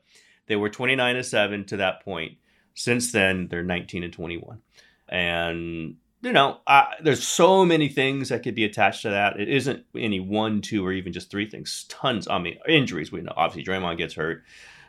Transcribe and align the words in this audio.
they 0.48 0.56
were 0.56 0.68
29 0.68 1.14
and 1.16 1.24
7 1.24 1.64
to 1.66 1.76
that 1.76 2.04
point. 2.04 2.32
Since 2.74 3.12
then, 3.12 3.46
they're 3.46 3.62
19 3.62 4.02
and 4.02 4.12
21. 4.12 4.60
And, 5.08 5.96
you 6.22 6.32
know, 6.32 6.58
there's 7.02 7.26
so 7.26 7.64
many 7.64 7.88
things 7.88 8.30
that 8.30 8.42
could 8.42 8.54
be 8.54 8.64
attached 8.64 9.02
to 9.02 9.10
that. 9.10 9.38
It 9.38 9.48
isn't 9.48 9.84
any 9.94 10.20
one, 10.20 10.60
two, 10.60 10.84
or 10.84 10.92
even 10.92 11.12
just 11.12 11.30
three 11.30 11.48
things. 11.48 11.84
Tons. 11.88 12.26
I 12.28 12.38
mean, 12.38 12.58
injuries. 12.68 13.12
We 13.12 13.20
know 13.20 13.32
obviously 13.36 13.70
Draymond 13.70 13.98
gets 13.98 14.14
hurt. 14.14 14.44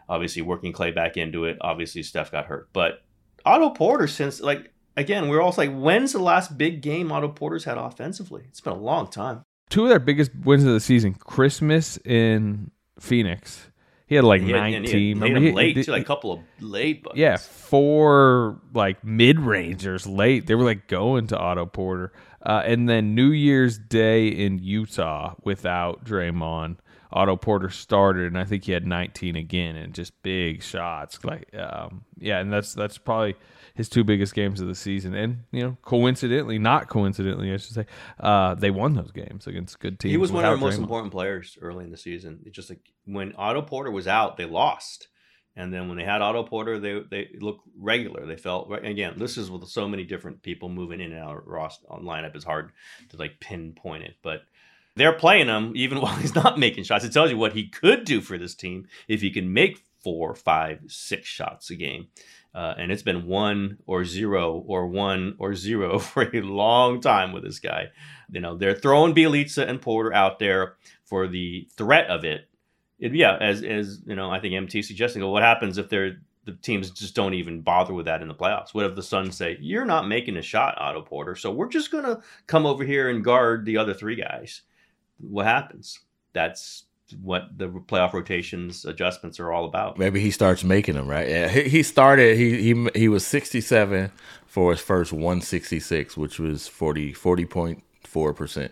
Obviously, 0.09 0.41
working 0.41 0.71
Klay 0.71 0.95
back 0.95 1.17
into 1.17 1.43
it. 1.43 1.57
Obviously, 1.61 2.01
Steph 2.01 2.31
got 2.31 2.45
hurt. 2.45 2.69
But 2.71 3.03
Otto 3.45 3.71
Porter, 3.71 4.07
since 4.07 4.39
like 4.39 4.71
again, 4.95 5.27
we're 5.27 5.41
also 5.41 5.61
like, 5.61 5.75
when's 5.75 6.13
the 6.13 6.19
last 6.19 6.57
big 6.57 6.81
game 6.81 7.11
Otto 7.11 7.29
Porter's 7.29 7.65
had 7.65 7.77
offensively? 7.77 8.43
It's 8.47 8.61
been 8.61 8.73
a 8.73 8.77
long 8.77 9.07
time. 9.07 9.43
Two 9.69 9.83
of 9.83 9.89
their 9.89 9.99
biggest 9.99 10.31
wins 10.43 10.63
of 10.63 10.73
the 10.73 10.79
season: 10.79 11.13
Christmas 11.13 11.97
in 12.05 12.71
Phoenix. 12.99 13.66
He 14.07 14.15
had 14.15 14.23
like 14.23 14.41
He 14.41 14.51
had- 14.51 14.55
and 14.61 14.67
he 14.67 14.73
had- 14.73 14.81
nineteen. 14.83 14.99
He 14.99 15.13
Remember, 15.13 15.33
had 15.35 15.41
he- 15.43 15.49
him 15.49 15.55
late 15.55 15.77
he- 15.77 15.91
like 15.91 16.01
a 16.01 16.05
couple 16.05 16.31
of 16.31 16.39
late. 16.61 17.03
Buckets. 17.03 17.19
Yeah, 17.19 17.37
four 17.37 18.59
like 18.73 19.03
mid 19.03 19.39
rangers 19.39 20.07
late. 20.07 20.47
They 20.47 20.55
were 20.55 20.63
like 20.63 20.87
going 20.87 21.27
to 21.27 21.37
Otto 21.37 21.65
Porter, 21.65 22.11
uh, 22.45 22.63
and 22.65 22.87
then 22.89 23.13
New 23.15 23.31
Year's 23.31 23.77
Day 23.77 24.27
in 24.27 24.59
Utah 24.59 25.35
without 25.43 26.03
Draymond. 26.05 26.77
Otto 27.11 27.37
Porter 27.37 27.69
started, 27.69 28.25
and 28.27 28.37
I 28.37 28.43
think 28.43 28.65
he 28.65 28.73
had 28.73 28.85
19 28.85 29.35
again, 29.37 29.75
and 29.77 29.93
just 29.93 30.21
big 30.23 30.61
shots. 30.61 31.23
Like, 31.23 31.47
um, 31.55 32.03
yeah, 32.19 32.39
and 32.39 32.51
that's 32.51 32.73
that's 32.73 32.97
probably 32.97 33.35
his 33.75 33.87
two 33.89 34.03
biggest 34.03 34.33
games 34.35 34.59
of 34.59 34.67
the 34.67 34.75
season. 34.75 35.13
And 35.13 35.39
you 35.51 35.63
know, 35.63 35.77
coincidentally, 35.83 36.59
not 36.59 36.89
coincidentally, 36.89 37.53
I 37.53 37.57
should 37.57 37.75
say, 37.75 37.85
uh, 38.19 38.55
they 38.55 38.71
won 38.71 38.93
those 38.93 39.11
games 39.11 39.47
against 39.47 39.79
good 39.79 39.99
teams. 39.99 40.11
He 40.11 40.17
was 40.17 40.31
one 40.31 40.43
of 40.43 40.51
our 40.51 40.57
most 40.57 40.75
Draymond. 40.77 40.81
important 40.83 41.11
players 41.13 41.57
early 41.61 41.85
in 41.85 41.91
the 41.91 41.97
season. 41.97 42.39
It's 42.45 42.55
just 42.55 42.69
like 42.69 42.79
when 43.07 43.33
Otto 43.37 43.61
Porter 43.61 43.91
was 43.91 44.07
out, 44.07 44.37
they 44.37 44.45
lost. 44.45 45.07
And 45.55 45.73
then 45.73 45.87
when 45.87 45.97
they 45.97 46.03
had 46.03 46.21
Otto 46.21 46.43
Porter, 46.43 46.79
they 46.79 47.01
they 47.09 47.29
looked 47.39 47.67
regular. 47.79 48.27
They 48.27 48.37
felt 48.37 48.69
right. 48.69 48.85
Again, 48.85 49.15
this 49.17 49.37
is 49.37 49.49
with 49.49 49.67
so 49.67 49.87
many 49.87 50.03
different 50.03 50.43
people 50.43 50.69
moving 50.69 51.01
in 51.01 51.11
and 51.11 51.19
out 51.19 51.37
of 51.37 51.47
Ross 51.47 51.79
on 51.89 52.03
lineup. 52.03 52.35
It's 52.35 52.45
hard 52.45 52.71
to 53.09 53.17
like 53.17 53.39
pinpoint 53.39 54.03
it, 54.03 54.17
but 54.21 54.41
they're 54.95 55.13
playing 55.13 55.47
him 55.47 55.73
even 55.75 55.99
while 56.01 56.15
he's 56.15 56.35
not 56.35 56.59
making 56.59 56.83
shots. 56.83 57.05
It 57.05 57.13
tells 57.13 57.31
you 57.31 57.37
what 57.37 57.53
he 57.53 57.69
could 57.69 58.05
do 58.05 58.21
for 58.21 58.37
this 58.37 58.53
team 58.53 58.87
if 59.07 59.21
he 59.21 59.31
can 59.31 59.51
make 59.51 59.83
four, 60.03 60.35
five, 60.35 60.81
six 60.87 61.27
shots 61.27 61.71
a 61.71 61.75
game. 61.75 62.07
Uh, 62.53 62.73
and 62.77 62.91
it's 62.91 63.03
been 63.03 63.27
one 63.27 63.77
or 63.85 64.05
zero 64.05 64.63
or 64.67 64.87
one 64.87 65.35
or 65.37 65.53
zero 65.53 65.99
for 65.99 66.23
a 66.23 66.41
long 66.41 67.01
time 67.01 67.31
with 67.31 67.43
this 67.43 67.59
guy. 67.59 67.87
You 68.29 68.41
know, 68.41 68.57
they're 68.57 68.75
throwing 68.75 69.15
Bjelica 69.15 69.67
and 69.67 69.81
Porter 69.81 70.13
out 70.13 70.39
there 70.39 70.75
for 71.05 71.27
the 71.27 71.67
threat 71.77 72.09
of 72.09 72.23
it. 72.23 72.47
It 72.99 73.13
yeah, 73.13 73.38
as 73.39 73.63
as 73.63 74.01
you 74.05 74.15
know, 74.15 74.29
I 74.29 74.39
think 74.39 74.53
MT 74.53 74.81
suggesting, 74.81 75.21
well, 75.21 75.31
what 75.31 75.43
happens 75.43 75.77
if 75.77 75.89
they're 75.89 76.17
the 76.47 76.53
teams 76.53 76.89
just 76.91 77.13
don't 77.13 77.33
even 77.33 77.62
bother 77.62 77.93
with 77.93 78.05
that 78.05 78.21
in 78.21 78.27
the 78.27 78.33
playoffs? 78.33 78.73
What 78.73 78.86
if 78.86 78.95
the 78.95 79.03
Suns 79.03 79.36
say, 79.36 79.57
You're 79.60 79.86
not 79.86 80.07
making 80.07 80.38
a 80.38 80.41
shot, 80.41 80.75
Otto 80.79 81.01
Porter, 81.01 81.36
so 81.36 81.51
we're 81.51 81.67
just 81.67 81.91
gonna 81.91 82.21
come 82.47 82.65
over 82.65 82.83
here 82.83 83.10
and 83.10 83.23
guard 83.23 83.65
the 83.65 83.77
other 83.77 83.93
three 83.93 84.15
guys? 84.15 84.62
What 85.19 85.45
happens? 85.45 85.99
That's 86.33 86.86
what 87.21 87.57
the 87.57 87.67
playoff 87.67 88.13
rotations 88.13 88.86
adjustments 88.86 89.39
are 89.39 89.51
all 89.51 89.65
about. 89.65 89.97
Maybe 89.97 90.19
he 90.19 90.31
starts 90.31 90.63
making 90.63 90.95
them 90.95 91.07
right. 91.07 91.27
Yeah, 91.27 91.47
he, 91.49 91.63
he 91.63 91.83
started. 91.83 92.38
He 92.38 92.73
he 92.73 92.89
he 92.95 93.07
was 93.10 93.25
sixty 93.25 93.62
seven 93.62 94.12
for 94.45 94.71
his 94.71 94.81
first 94.81 95.13
one 95.13 95.41
sixty 95.41 95.79
six, 95.79 96.17
which 96.17 96.39
was 96.39 96.67
40 96.67 97.13
40.4 97.13 98.36
percent, 98.36 98.71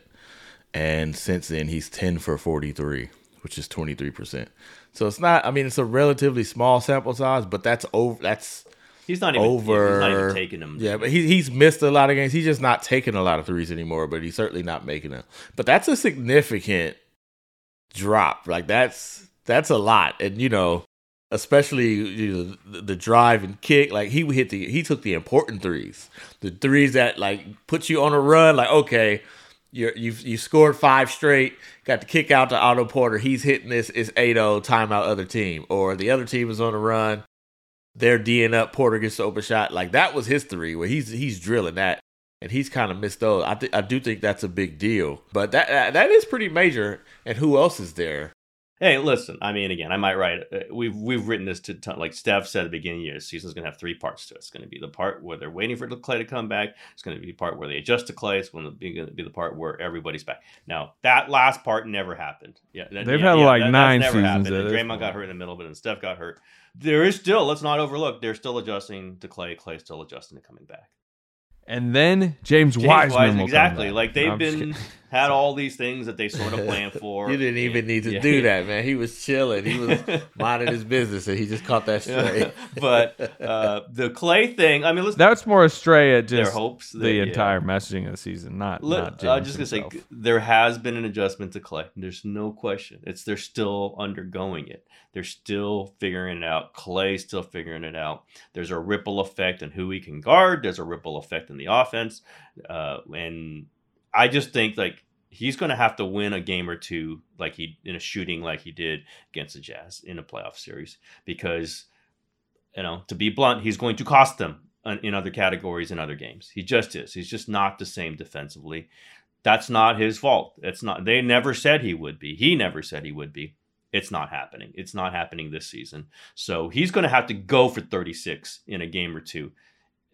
and 0.74 1.16
since 1.16 1.50
then 1.50 1.68
he's 1.68 1.90
ten 1.90 2.20
for 2.20 2.38
forty 2.38 2.72
three, 2.72 3.10
which 3.46 3.60
is 3.60 3.68
twenty 3.68 3.94
three 3.94 4.10
percent. 4.10 4.50
So 4.92 5.06
it's 5.06 5.20
not. 5.20 5.46
I 5.46 5.52
mean, 5.52 5.68
it's 5.68 5.78
a 5.78 5.86
relatively 5.86 6.44
small 6.44 6.82
sample 6.82 7.14
size, 7.14 7.46
but 7.46 7.62
that's 7.62 7.86
over. 7.94 8.20
That's 8.24 8.66
He's 9.06 9.22
not 9.22 9.36
even 9.36 9.48
over. 9.48 9.92
He's 9.92 10.00
not 10.00 10.12
even 10.12 10.34
taking 10.34 10.60
them. 10.62 10.78
Yeah, 10.80 10.98
but 10.98 11.10
he, 11.10 11.28
he's 11.28 11.52
missed 11.52 11.84
a 11.84 11.92
lot 11.92 12.10
of 12.10 12.16
games. 12.16 12.34
He's 12.34 12.44
just 12.44 12.60
not 12.60 12.82
taking 12.82 13.14
a 13.14 13.22
lot 13.22 13.38
of 13.38 13.46
threes 13.46 13.72
anymore. 13.72 14.08
But 14.08 14.24
he's 14.24 14.34
certainly 14.34 14.64
not 14.64 14.84
making 14.84 15.12
them. 15.12 15.24
But 15.56 15.68
that's 15.68 15.88
a 15.88 15.96
significant 15.96 16.98
drop. 17.94 18.48
Like 18.48 18.66
that's 18.66 19.28
that's 19.46 19.70
a 19.70 19.78
lot, 19.78 20.20
and 20.20 20.42
you 20.42 20.50
know, 20.50 20.86
especially 21.30 21.94
you 21.94 22.34
know, 22.34 22.58
the, 22.66 22.82
the 22.82 22.96
drive 22.96 23.44
and 23.44 23.62
kick. 23.62 23.92
Like 23.92 24.10
he 24.10 24.26
hit 24.34 24.50
the 24.50 24.72
he 24.72 24.82
took 24.82 25.04
the 25.04 25.14
important 25.14 25.62
threes, 25.62 26.10
the 26.40 26.50
threes 26.50 26.94
that 26.94 27.20
like 27.20 27.46
put 27.68 27.90
you 27.90 28.02
on 28.02 28.12
a 28.12 28.20
run. 28.20 28.56
Like 28.56 28.72
okay, 28.72 29.22
you 29.76 29.92
you 29.96 30.12
you 30.14 30.38
scored 30.38 30.78
five 30.78 31.12
straight, 31.12 31.58
got 31.84 32.00
the 32.00 32.06
kick 32.06 32.32
out 32.32 32.50
to 32.50 32.58
Otto 32.58 32.86
Porter. 32.86 33.18
He's 33.18 33.44
hitting 33.44 33.70
this. 33.70 33.90
It's 33.90 34.10
8-0, 34.12 34.66
timeout 34.66 35.04
other 35.04 35.26
team, 35.26 35.66
or 35.70 35.96
the 35.98 36.12
other 36.12 36.26
team 36.26 36.50
is 36.50 36.62
on 36.62 36.74
a 36.74 36.78
run. 36.78 37.24
They're 37.94 38.18
D'ing 38.18 38.54
up. 38.54 38.72
Porter 38.72 39.00
gets 39.00 39.18
the 39.18 39.24
open 39.24 39.42
shot. 39.42 39.74
Like 39.74 39.92
that 39.92 40.14
was 40.14 40.28
history 40.28 40.76
where 40.76 40.88
he's 40.88 41.10
he's 41.10 41.42
drilling 41.42 41.76
that, 41.76 42.00
and 42.42 42.52
he's 42.52 42.70
kind 42.70 42.90
of 42.90 43.00
missed 43.00 43.20
those. 43.20 43.44
I 43.44 43.56
th- 43.56 43.74
I 43.74 43.82
do 43.82 44.00
think 44.00 44.22
that's 44.22 44.44
a 44.44 44.50
big 44.50 44.78
deal, 44.78 45.22
but 45.34 45.52
that, 45.52 45.94
that 45.94 46.10
is 46.10 46.24
pretty 46.24 46.48
major. 46.48 47.04
And 47.26 47.38
who 47.38 47.58
else 47.58 47.80
is 47.82 47.94
there? 47.94 48.32
Hey, 48.78 48.98
listen. 48.98 49.38
I 49.42 49.54
mean, 49.54 49.72
again, 49.72 49.94
I 49.94 49.98
might 49.98 50.16
write. 50.16 50.42
Uh, 50.52 50.60
we've 50.74 50.96
we've 50.96 51.26
written 51.30 51.46
this 51.46 51.62
to 51.62 51.76
ton, 51.76 51.98
like 51.98 52.14
Steph 52.14 52.46
said 52.46 52.62
at 52.62 52.64
the 52.66 52.78
beginning 52.78 53.00
of 53.00 53.02
the 53.04 53.06
year. 53.06 53.14
The 53.16 53.22
season's 53.22 53.54
going 53.54 53.64
to 53.64 53.72
have 53.72 53.80
three 53.80 53.94
parts 53.94 54.28
to 54.28 54.34
it. 54.34 54.40
It's 54.40 54.50
going 54.50 54.64
to 54.64 54.68
be 54.70 54.80
the 54.80 54.90
part 54.90 55.24
where 55.24 55.38
they're 55.38 55.50
waiting 55.50 55.78
for 55.78 55.88
Klay 55.88 56.18
to 56.18 56.26
come 56.26 56.50
back. 56.50 56.76
It's 56.92 57.02
going 57.02 57.16
to 57.16 57.22
be 57.22 57.28
the 57.28 57.38
part 57.38 57.58
where 57.58 57.70
they 57.70 57.78
adjust 57.78 58.08
to 58.08 58.14
Klay. 58.14 58.40
It's 58.40 58.50
going 58.50 58.66
to 58.66 58.72
be, 58.72 58.96
to 58.96 59.08
be 59.08 59.24
the 59.24 59.30
part 59.30 59.56
where 59.58 59.80
everybody's 59.80 60.26
back. 60.26 60.42
Now 60.68 60.96
that 61.04 61.30
last 61.30 61.64
part 61.64 61.88
never 61.88 62.16
happened. 62.16 62.60
Yeah, 62.74 62.84
that, 62.92 63.06
They've 63.06 63.18
yeah, 63.20 63.30
had 63.32 63.40
yeah, 63.40 63.46
like 63.46 63.62
that- 63.62 63.66
that's 63.68 63.72
nine 63.72 64.00
never 64.02 64.12
seasons 64.18 64.28
happened. 64.28 64.48
at 64.56 64.66
And 64.78 64.92
Draymond 64.92 65.00
got 65.00 65.14
hurt 65.14 65.24
in 65.24 65.30
the 65.30 65.36
middle 65.36 65.60
it, 65.62 65.66
and 65.68 65.78
Steph 65.78 66.02
got 66.02 66.18
hurt. 66.18 66.42
There 66.76 67.04
is 67.06 67.16
still. 67.16 67.46
Let's 67.46 67.62
not 67.62 67.80
overlook. 67.80 68.22
They're 68.22 68.36
still 68.36 68.58
adjusting 68.58 69.20
to 69.20 69.30
Klay. 69.30 69.58
Klay's 69.58 69.82
still 69.84 70.02
adjusting 70.02 70.38
to 70.38 70.46
coming 70.46 70.66
back. 70.66 70.90
And 71.68 71.96
then 71.96 72.36
James, 72.44 72.76
James 72.76 72.86
Wiseman, 72.86 73.18
Wiseman, 73.24 73.44
exactly. 73.44 73.90
Like 73.92 74.14
they've 74.14 74.28
No, 74.28 74.38
been. 74.38 74.76
Had 75.10 75.30
all 75.32 75.54
these 75.54 75.76
things 75.76 76.08
that 76.08 76.18
they 76.18 76.28
sort 76.30 76.54
of 76.54 76.66
planned 76.66 76.94
for. 77.00 77.30
You 77.32 77.38
didn't 77.38 77.60
even 77.60 77.86
need 77.88 78.04
to 78.04 78.12
Yeah. 78.14 78.20
do 78.22 78.42
that, 78.42 78.66
man. 78.68 78.84
He 78.84 78.96
was 78.96 79.24
chilling. 79.24 79.64
He 79.64 79.78
was 79.80 80.00
minding 80.36 80.68
his 80.70 80.84
business, 80.84 81.28
and 81.28 81.38
he 81.38 81.46
just 81.46 81.64
caught 81.64 81.86
that 81.86 82.04
straight. 82.04 82.52
but 82.82 83.20
uh, 83.42 83.82
the 83.92 84.10
Klay 84.10 84.56
thing, 84.58 84.84
I 84.84 84.92
mean, 84.92 85.06
let's 85.06 85.16
That's 85.16 85.46
more 85.46 85.64
astray 85.64 86.18
at 86.18 86.28
Their 86.28 86.44
just 86.46 86.54
hopes 86.54 86.92
that- 86.92 87.00
the 87.00 87.14
yeah. 87.14 87.24
entire 87.24 87.62
messaging 87.62 88.06
of 88.06 88.12
the 88.12 88.18
season, 88.18 88.58
not 88.58 88.84
Let- 88.84 89.04
not 89.04 89.20
James 89.20 89.30
I'm 89.32 89.44
just 89.46 89.58
gonna 89.58 89.70
himself. 89.84 89.94
say 89.94 90.02
there 90.12 90.40
has 90.40 90.78
been 90.78 90.98
an 90.98 91.06
adjustment 91.06 91.54
to 91.54 91.60
Klay. 91.60 91.88
There's 91.96 92.26
no 92.26 92.52
question. 92.52 93.00
It's 93.04 93.24
they're 93.24 93.38
still 93.38 93.96
undergoing 94.00 94.68
it. 94.68 94.86
They're 95.14 95.24
still 95.24 95.94
figuring 96.00 96.40
it 96.40 96.44
out. 96.44 96.74
Clay's 96.74 97.24
still 97.24 97.44
figuring 97.44 97.84
it 97.86 97.96
out. 97.96 98.24
There's 98.54 98.72
a 98.72 98.78
ripple 98.80 99.22
effect 99.22 99.62
in 99.62 99.72
who 99.72 99.90
he 99.92 100.02
can 100.02 100.20
guard. 100.20 100.62
There's 100.64 100.80
a 100.80 100.84
ripple 100.84 101.16
effect 101.18 101.50
in 101.50 101.56
the 101.58 101.68
offense, 101.70 102.22
uh, 102.70 102.98
and 103.16 103.68
I 104.16 104.28
just 104.28 104.52
think 104.52 104.78
like 104.78 105.04
he's 105.30 105.58
going 105.58 105.70
to 105.70 105.76
have 105.76 105.98
to 105.98 106.06
win 106.06 106.34
a 106.34 106.40
game 106.40 106.70
or 106.70 106.76
two, 106.76 107.22
like 107.38 107.56
he 107.56 107.78
in 107.84 107.96
a 107.96 108.00
shooting 108.00 108.42
like 108.42 108.62
he 108.62 108.72
did 108.72 109.02
against 109.34 109.56
the 109.56 109.60
Jazz 109.60 110.02
in 110.06 110.20
a 110.20 110.24
playoff 110.24 110.58
series, 110.58 110.98
because 111.26 111.86
you 112.76 112.84
know, 112.84 113.04
to 113.08 113.16
be 113.16 113.30
blunt, 113.30 113.64
he's 113.64 113.78
going 113.78 113.96
to 113.98 114.06
cost 114.06 114.38
them 114.38 114.62
in 115.02 115.14
other 115.14 115.32
categories 115.32 115.92
in 115.92 116.00
other 116.00 116.16
games. 116.16 116.52
He 116.54 116.62
just 116.64 116.96
is. 116.96 117.14
He's 117.14 117.30
just 117.30 117.50
not 117.50 117.80
the 117.80 117.86
same 117.86 118.16
defensively. 118.16 118.90
That's 119.44 119.70
not 119.70 120.00
his 120.00 120.18
fault. 120.18 120.54
It's 120.62 120.84
not. 120.84 121.06
They 121.06 121.22
never 121.22 121.54
said 121.54 121.82
he 121.82 121.94
would 121.94 122.20
be. 122.20 122.36
He 122.36 122.56
never 122.56 122.82
said 122.82 123.06
he 123.06 123.12
would 123.12 123.34
be. 123.34 123.56
It's 123.92 124.12
not 124.12 124.30
happening. 124.30 124.74
It's 124.76 124.94
not 124.94 125.14
happening 125.14 125.52
this 125.52 125.68
season. 125.68 126.08
So 126.34 126.70
he's 126.70 126.92
going 126.92 127.04
to 127.04 127.10
have 127.10 127.28
to 127.28 127.34
go 127.34 127.70
for 127.70 127.82
36 127.82 128.62
in 128.68 128.82
a 128.82 128.88
game 128.88 129.16
or 129.16 129.22
two, 129.22 129.52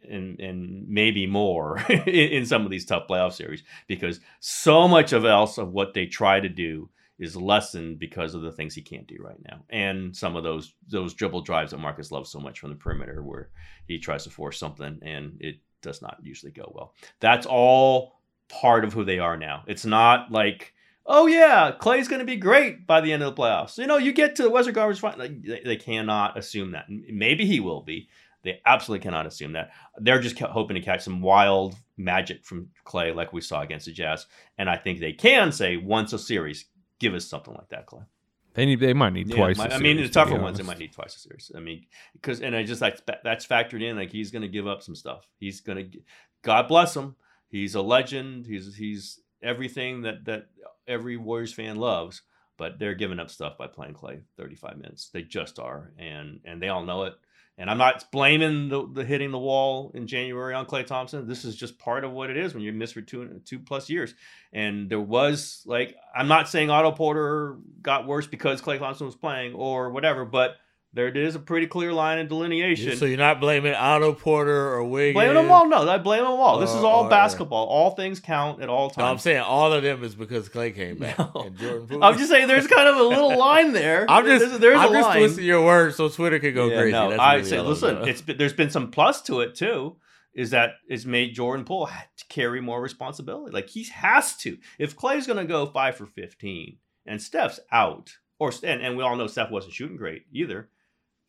and 0.10 0.40
and 0.40 0.88
maybe 0.88 1.28
more 1.28 1.80
in, 1.90 2.02
in 2.08 2.46
some 2.46 2.66
of 2.66 2.72
these 2.72 2.86
tough 2.86 3.08
playoff 3.08 3.34
series 3.34 3.64
because 3.88 4.20
so 4.40 4.88
much 4.88 5.14
of 5.14 5.26
else 5.26 5.58
of 5.58 5.72
what 5.72 5.94
they 5.94 6.06
try 6.06 6.40
to 6.40 6.50
do 6.50 6.90
is 7.20 7.36
lessened 7.36 8.00
because 8.00 8.34
of 8.34 8.42
the 8.42 8.52
things 8.52 8.74
he 8.74 8.82
can't 8.82 9.06
do 9.06 9.18
right 9.20 9.40
now, 9.48 9.64
and 9.70 10.16
some 10.16 10.36
of 10.36 10.44
those 10.44 10.74
those 10.90 11.14
dribble 11.14 11.42
drives 11.42 11.72
that 11.72 11.78
Marcus 11.78 12.12
loves 12.12 12.32
so 12.32 12.40
much 12.40 12.60
from 12.60 12.72
the 12.72 12.76
perimeter, 12.76 13.22
where 13.22 13.50
he 13.88 14.00
tries 14.00 14.24
to 14.24 14.30
force 14.30 14.58
something 14.58 15.00
and 15.04 15.38
it 15.40 15.58
does 15.82 16.02
not 16.02 16.18
usually 16.22 16.52
go 16.52 16.72
well. 16.74 16.94
That's 17.20 17.46
all 17.46 18.20
part 18.50 18.84
of 18.84 18.94
who 18.94 19.04
they 19.04 19.20
are 19.20 19.38
now. 19.38 19.64
It's 19.68 19.86
not 19.86 20.32
like, 20.32 20.74
oh 21.06 21.28
yeah, 21.28 21.72
Klay's 21.80 22.08
going 22.08 22.20
to 22.20 22.26
be 22.26 22.36
great 22.36 22.86
by 22.86 23.02
the 23.02 23.12
end 23.12 23.24
of 23.24 23.36
the 23.36 23.42
playoffs. 23.42 23.78
You 23.78 23.88
know, 23.88 23.98
you 23.98 24.14
get 24.14 24.36
to 24.36 24.44
the 24.44 24.50
Western 24.50 24.76
Conference 24.76 25.00
final. 25.00 25.28
They, 25.28 25.62
they 25.64 25.78
cannot 25.78 26.38
assume 26.38 26.72
that. 26.72 26.86
Maybe 26.90 27.46
he 27.46 27.60
will 27.60 27.82
be. 27.82 28.10
They 28.44 28.60
absolutely 28.66 29.04
cannot 29.04 29.28
assume 29.28 29.54
that. 29.54 29.72
They're 29.98 30.20
just 30.20 30.38
hoping 30.40 30.76
to 30.76 30.82
catch 30.82 31.04
some 31.04 31.22
wild 31.22 31.76
magic 31.98 32.44
from 32.46 32.70
Klay, 32.86 33.14
like 33.16 33.34
we 33.34 33.42
saw 33.42 33.62
against 33.62 33.86
the 33.86 33.92
Jazz. 33.92 34.26
And 34.58 34.70
I 34.70 34.78
think 34.78 35.00
they 35.00 35.14
can 35.14 35.52
say 35.52 35.78
once 35.78 36.12
a 36.14 36.20
series, 36.20 36.66
give 37.00 37.14
us 37.14 37.26
something 37.28 37.54
like 37.54 37.70
that, 37.70 37.86
Klay. 37.88 38.06
They 38.54 38.66
need. 38.66 38.80
They 38.82 38.94
might 38.94 39.14
need 39.14 39.30
Yeah, 39.30 39.36
twice. 39.38 39.58
might- 39.58 39.72
a 39.72 39.76
I 39.76 39.78
mean, 39.78 39.96
series, 39.98 40.10
the 40.10 40.14
tougher 40.14 40.40
ones, 40.40 40.58
they 40.58 40.64
might 40.64 40.80
need 40.80 40.92
twice 40.92 41.16
a 41.16 41.20
series. 41.20 41.52
I 41.56 41.60
mean, 41.60 41.86
because 42.14 42.42
and 42.42 42.54
I 42.56 42.64
just 42.64 42.82
like 42.82 43.00
that's 43.24 43.46
factored 43.48 43.82
in. 43.82 43.96
Like 43.96 44.12
he's 44.12 44.30
going 44.32 44.42
to 44.42 44.50
give 44.50 44.68
up 44.68 44.82
some 44.82 44.96
stuff. 44.96 45.26
He's 45.40 45.62
going 45.62 45.92
to, 45.92 46.00
God 46.42 46.68
bless 46.68 46.96
him. 46.96 47.16
He's 47.48 47.76
a 47.76 47.82
legend. 47.82 48.46
He's 48.48 48.76
he's 48.76 49.22
everything 49.42 50.02
that 50.02 50.26
that 50.26 50.48
every 50.88 51.16
Warriors 51.16 51.54
fan 51.54 51.78
loves. 51.78 52.24
But 52.58 52.78
they're 52.78 52.94
giving 52.94 53.20
up 53.20 53.32
stuff 53.32 53.58
by 53.58 53.68
playing 53.68 53.94
Klay 53.96 54.22
35 54.38 54.78
minutes. 54.78 55.10
They 55.10 55.22
just 55.24 55.58
are, 55.58 55.94
and 55.98 56.42
and 56.44 56.62
they 56.62 56.68
all 56.68 56.84
know 56.84 57.04
it. 57.04 57.14
And 57.62 57.70
I'm 57.70 57.78
not 57.78 58.10
blaming 58.12 58.70
the, 58.70 58.90
the 58.92 59.06
hitting 59.06 59.30
the 59.30 59.38
wall 59.38 59.92
in 59.94 60.08
January 60.08 60.56
on 60.56 60.66
Klay 60.66 60.84
Thompson. 60.84 61.28
This 61.28 61.46
is 61.46 61.56
just 61.56 61.78
part 61.78 62.04
of 62.04 62.12
what 62.12 62.32
it 62.32 62.36
is 62.36 62.56
when 62.56 62.64
you 62.64 62.74
miss 62.74 62.94
for 62.94 63.02
two 63.02 63.40
two 63.46 63.60
plus 63.60 63.88
years. 63.88 64.16
And 64.52 64.90
there 64.90 65.00
was 65.00 65.62
like 65.68 65.96
I'm 66.16 66.28
not 66.28 66.50
saying 66.50 66.72
Otto 66.72 66.92
Porter 66.92 67.60
got 67.84 68.08
worse 68.08 68.26
because 68.26 68.64
Klay 68.64 68.80
Thompson 68.80 69.06
was 69.06 69.16
playing 69.16 69.54
or 69.54 69.92
whatever, 69.92 70.26
but 70.26 70.56
there 70.94 71.08
is 71.08 71.36
a 71.36 71.40
pretty 71.40 71.68
clear 71.68 71.94
line 71.94 72.20
of 72.20 72.28
delineation. 72.28 72.98
So 72.98 73.06
you're 73.06 73.18
not 73.18 73.40
blaming 73.40 73.74
Otto 73.74 74.14
Porter 74.14 74.74
or 74.74 74.84
Wiggins? 74.84 75.14
Blame 75.14 75.36
them 75.36 75.50
all. 75.50 75.66
No, 75.68 75.90
I 75.90 75.98
blame 75.98 76.24
them 76.24 76.28
all. 76.34 76.60
This 76.60 76.70
is 76.70 76.84
all 76.84 77.04
oh, 77.04 77.06
or- 77.06 77.10
basketball. 77.10 77.66
All 77.68 77.92
things 77.92 78.20
count 78.20 78.62
at 78.62 78.68
all 78.68 78.92
No, 78.98 79.06
I'm 79.06 79.18
saying 79.18 79.40
all 79.42 79.72
of 79.72 79.84
them 79.84 80.04
is 80.04 80.16
because 80.16 80.50
Klay 80.50 80.76
came 80.76 80.98
back. 80.98 81.18
And 81.18 81.58
Jordan 81.58 81.88
Poole. 81.90 82.04
I'm 82.04 82.18
just 82.18 82.30
saying 82.30 82.48
there's 82.48 82.68
kind 82.68 82.90
of 82.90 82.98
a 82.98 83.04
little 83.04 83.38
line 83.40 83.72
there. 83.72 84.06
I'm 84.10 84.26
just, 84.26 84.46
there's, 84.46 84.60
there's 84.60 84.80
I'm 84.80 84.90
a 84.90 84.94
just 84.94 85.08
line. 85.08 85.18
twisting 85.20 85.46
your 85.46 85.64
words 85.66 85.96
so 85.96 86.10
Twitter 86.10 86.40
can 86.40 86.54
go 86.54 86.68
Yeah, 86.68 86.78
crazy. 86.78 86.92
No, 86.92 87.10
That's 87.10 87.22
I 87.22 87.36
really 87.36 87.50
say, 87.50 87.60
listen, 87.62 88.08
it's 88.10 88.22
there's 88.22 88.54
been 88.54 88.70
some 88.70 88.92
plus 88.92 89.22
to 89.24 89.40
it 89.40 89.56
too. 89.56 89.96
Is 90.34 90.52
that 90.52 90.72
it's 90.88 91.06
made 91.06 91.36
Jordan 91.36 91.66
Poole 91.66 91.90
carry 92.30 92.62
more 92.62 92.82
responsibility? 92.82 93.54
Like 93.54 93.70
he 93.70 93.84
has 93.86 94.36
to. 94.38 94.58
If 94.80 94.96
Klay's 94.98 95.28
going 95.28 95.38
to 95.38 95.46
go 95.46 95.66
five 95.66 95.96
for 95.96 96.06
fifteen 96.06 96.78
and 97.06 97.22
Steph's 97.22 97.60
out, 97.72 98.12
or 98.40 98.52
and, 98.64 98.82
and 98.82 98.98
we 98.98 99.04
all 99.04 99.16
know 99.16 99.28
Steph 99.28 99.52
wasn't 99.52 99.74
shooting 99.74 99.98
great 99.98 100.24
either. 100.32 100.70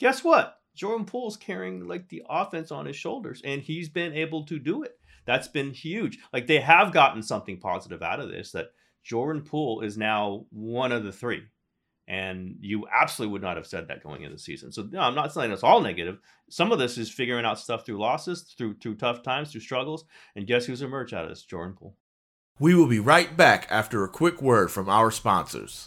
Guess 0.03 0.25
what? 0.25 0.59
Jordan 0.75 1.07
Poole's 1.07 1.37
carrying 1.37 1.87
like 1.87 2.09
the 2.09 2.25
offense 2.29 2.73
on 2.73 2.87
his 2.87 2.97
shoulders, 2.97 3.41
and 3.45 3.63
he's 3.63 3.89
been 3.89 4.13
able 4.15 4.45
to 4.47 4.59
do 4.59 4.83
it. 4.83 4.99
That's 5.27 5.47
been 5.47 5.71
huge. 5.71 6.19
Like 6.33 6.49
they 6.49 6.59
have 6.59 6.93
gotten 6.93 7.23
something 7.23 7.61
positive 7.61 8.03
out 8.03 8.19
of 8.19 8.29
this. 8.29 8.51
That 8.51 8.73
Jordan 9.05 9.43
Poole 9.43 9.83
is 9.83 9.97
now 9.97 10.47
one 10.51 10.91
of 10.91 11.05
the 11.05 11.13
three. 11.13 11.45
And 12.09 12.57
you 12.59 12.89
absolutely 12.93 13.35
would 13.35 13.43
not 13.43 13.57
have 13.57 13.67
said 13.69 13.87
that 13.87 14.03
going 14.03 14.23
into 14.23 14.35
the 14.35 14.43
season. 14.43 14.73
So 14.73 14.89
no, 14.91 15.03
I'm 15.03 15.15
not 15.15 15.33
saying 15.33 15.53
it's 15.53 15.63
all 15.63 15.81
negative. 15.81 16.19
Some 16.51 16.73
of 16.73 16.81
this 16.81 16.99
is 16.99 17.09
figuring 17.09 17.45
out 17.45 17.61
stuff 17.61 17.87
through 17.87 18.01
losses, 18.01 18.43
through 18.59 18.79
through 18.83 18.97
tough 18.97 19.23
times, 19.23 19.53
through 19.53 19.61
struggles. 19.61 20.05
And 20.35 20.49
guess 20.49 20.67
who's 20.67 20.83
emerged 20.83 21.15
out 21.15 21.23
of 21.23 21.31
this? 21.31 21.45
Jordan 21.45 21.77
Poole. 21.79 21.97
We 22.59 22.75
will 22.75 22.89
be 22.89 22.99
right 22.99 23.37
back 23.37 23.69
after 23.71 24.03
a 24.03 24.09
quick 24.09 24.43
word 24.43 24.73
from 24.73 24.89
our 24.89 25.13
sponsors. 25.13 25.87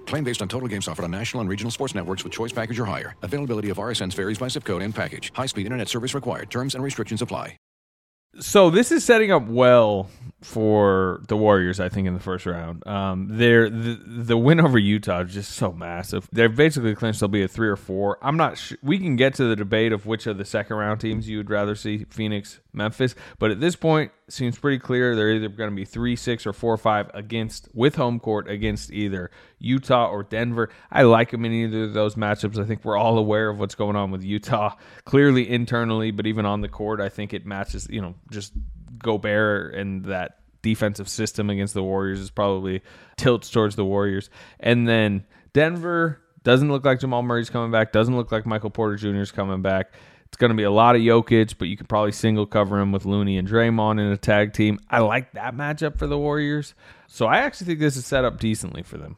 Claim 0.11 0.25
based 0.25 0.41
on 0.41 0.49
total 0.49 0.67
games 0.67 0.89
offered 0.89 1.05
on 1.05 1.11
national 1.11 1.39
and 1.39 1.49
regional 1.49 1.71
sports 1.71 1.95
networks 1.95 2.25
with 2.25 2.33
choice 2.33 2.51
package 2.51 2.77
or 2.77 2.85
higher. 2.85 3.15
Availability 3.21 3.69
of 3.69 3.77
RSNs 3.77 4.13
varies 4.13 4.37
by 4.37 4.49
zip 4.49 4.65
code 4.65 4.81
and 4.81 4.93
package. 4.93 5.31
High 5.33 5.45
speed 5.45 5.65
internet 5.65 5.87
service 5.87 6.13
required. 6.13 6.51
Terms 6.51 6.75
and 6.75 6.83
restrictions 6.83 7.21
apply. 7.21 7.55
So 8.39 8.69
this 8.69 8.91
is 8.91 9.05
setting 9.05 9.31
up 9.31 9.47
well 9.47 10.09
for 10.41 11.21
the 11.27 11.37
Warriors, 11.37 11.79
I 11.79 11.89
think, 11.89 12.07
in 12.07 12.15
the 12.15 12.19
first 12.19 12.45
round. 12.45 12.85
Um, 12.87 13.27
they're 13.29 13.69
the, 13.69 13.99
the 14.03 14.37
win 14.37 14.59
over 14.59 14.79
Utah 14.79 15.21
is 15.21 15.33
just 15.33 15.51
so 15.51 15.71
massive. 15.71 16.27
They're 16.31 16.49
basically 16.49 16.95
clinched 16.95 17.19
they'll 17.19 17.29
be 17.29 17.43
a 17.43 17.47
three 17.47 17.67
or 17.67 17.75
four. 17.75 18.17
I'm 18.23 18.37
not 18.37 18.57
sure. 18.57 18.77
We 18.81 18.97
can 18.97 19.15
get 19.15 19.35
to 19.35 19.45
the 19.45 19.55
debate 19.55 19.91
of 19.93 20.07
which 20.07 20.25
of 20.25 20.37
the 20.37 20.45
second 20.45 20.77
round 20.77 20.99
teams 20.99 21.29
you 21.29 21.37
would 21.37 21.49
rather 21.49 21.75
see, 21.75 22.05
Phoenix, 22.09 22.59
Memphis. 22.73 23.13
But 23.37 23.51
at 23.51 23.59
this 23.59 23.75
point, 23.75 24.11
seems 24.29 24.57
pretty 24.57 24.79
clear 24.79 25.15
they're 25.15 25.31
either 25.31 25.49
going 25.49 25.69
to 25.69 25.75
be 25.75 25.85
three, 25.85 26.15
six, 26.15 26.47
or 26.47 26.53
four, 26.53 26.75
five 26.77 27.11
against 27.13 27.67
with 27.73 27.95
home 27.95 28.19
court 28.19 28.49
against 28.49 28.91
either 28.91 29.29
Utah 29.59 30.09
or 30.09 30.23
Denver. 30.23 30.69
I 30.91 31.03
like 31.03 31.31
them 31.31 31.45
in 31.45 31.51
either 31.51 31.83
of 31.83 31.93
those 31.93 32.15
matchups. 32.15 32.57
I 32.57 32.65
think 32.65 32.83
we're 32.83 32.97
all 32.97 33.19
aware 33.19 33.49
of 33.49 33.59
what's 33.59 33.75
going 33.75 33.95
on 33.95 34.09
with 34.09 34.23
Utah, 34.23 34.75
clearly 35.05 35.47
internally, 35.47 36.09
but 36.09 36.25
even 36.25 36.45
on 36.45 36.61
the 36.61 36.69
court, 36.69 36.99
I 36.99 37.09
think 37.09 37.33
it 37.33 37.45
matches. 37.45 37.87
You 37.91 38.01
know, 38.01 38.15
just 38.31 38.53
Gobert 39.01 39.75
and 39.75 40.05
that 40.05 40.37
defensive 40.61 41.09
system 41.09 41.49
against 41.49 41.73
the 41.73 41.83
Warriors 41.83 42.19
is 42.19 42.29
probably 42.29 42.81
tilts 43.17 43.49
towards 43.49 43.75
the 43.75 43.85
Warriors. 43.85 44.29
And 44.59 44.87
then 44.87 45.25
Denver 45.53 46.21
doesn't 46.43 46.71
look 46.71 46.85
like 46.85 46.99
Jamal 46.99 47.23
Murray's 47.23 47.49
coming 47.49 47.71
back, 47.71 47.91
doesn't 47.91 48.15
look 48.15 48.31
like 48.31 48.45
Michael 48.45 48.69
Porter 48.69 48.95
Jr. 48.95 49.21
is 49.21 49.31
coming 49.31 49.61
back. 49.61 49.93
It's 50.27 50.37
going 50.37 50.51
to 50.51 50.55
be 50.55 50.63
a 50.63 50.71
lot 50.71 50.95
of 50.95 51.01
Jokic, 51.01 51.55
but 51.57 51.67
you 51.67 51.75
could 51.75 51.89
probably 51.89 52.13
single 52.13 52.45
cover 52.45 52.79
him 52.79 52.93
with 52.93 53.05
Looney 53.05 53.37
and 53.37 53.47
Draymond 53.47 53.99
in 53.99 54.07
a 54.11 54.17
tag 54.17 54.53
team. 54.53 54.79
I 54.89 54.99
like 54.99 55.33
that 55.33 55.55
matchup 55.55 55.99
for 55.99 56.07
the 56.07 56.17
Warriors. 56.17 56.73
So 57.07 57.25
I 57.25 57.39
actually 57.39 57.67
think 57.67 57.79
this 57.79 57.97
is 57.97 58.05
set 58.05 58.23
up 58.23 58.39
decently 58.39 58.81
for 58.81 58.97
them. 58.97 59.17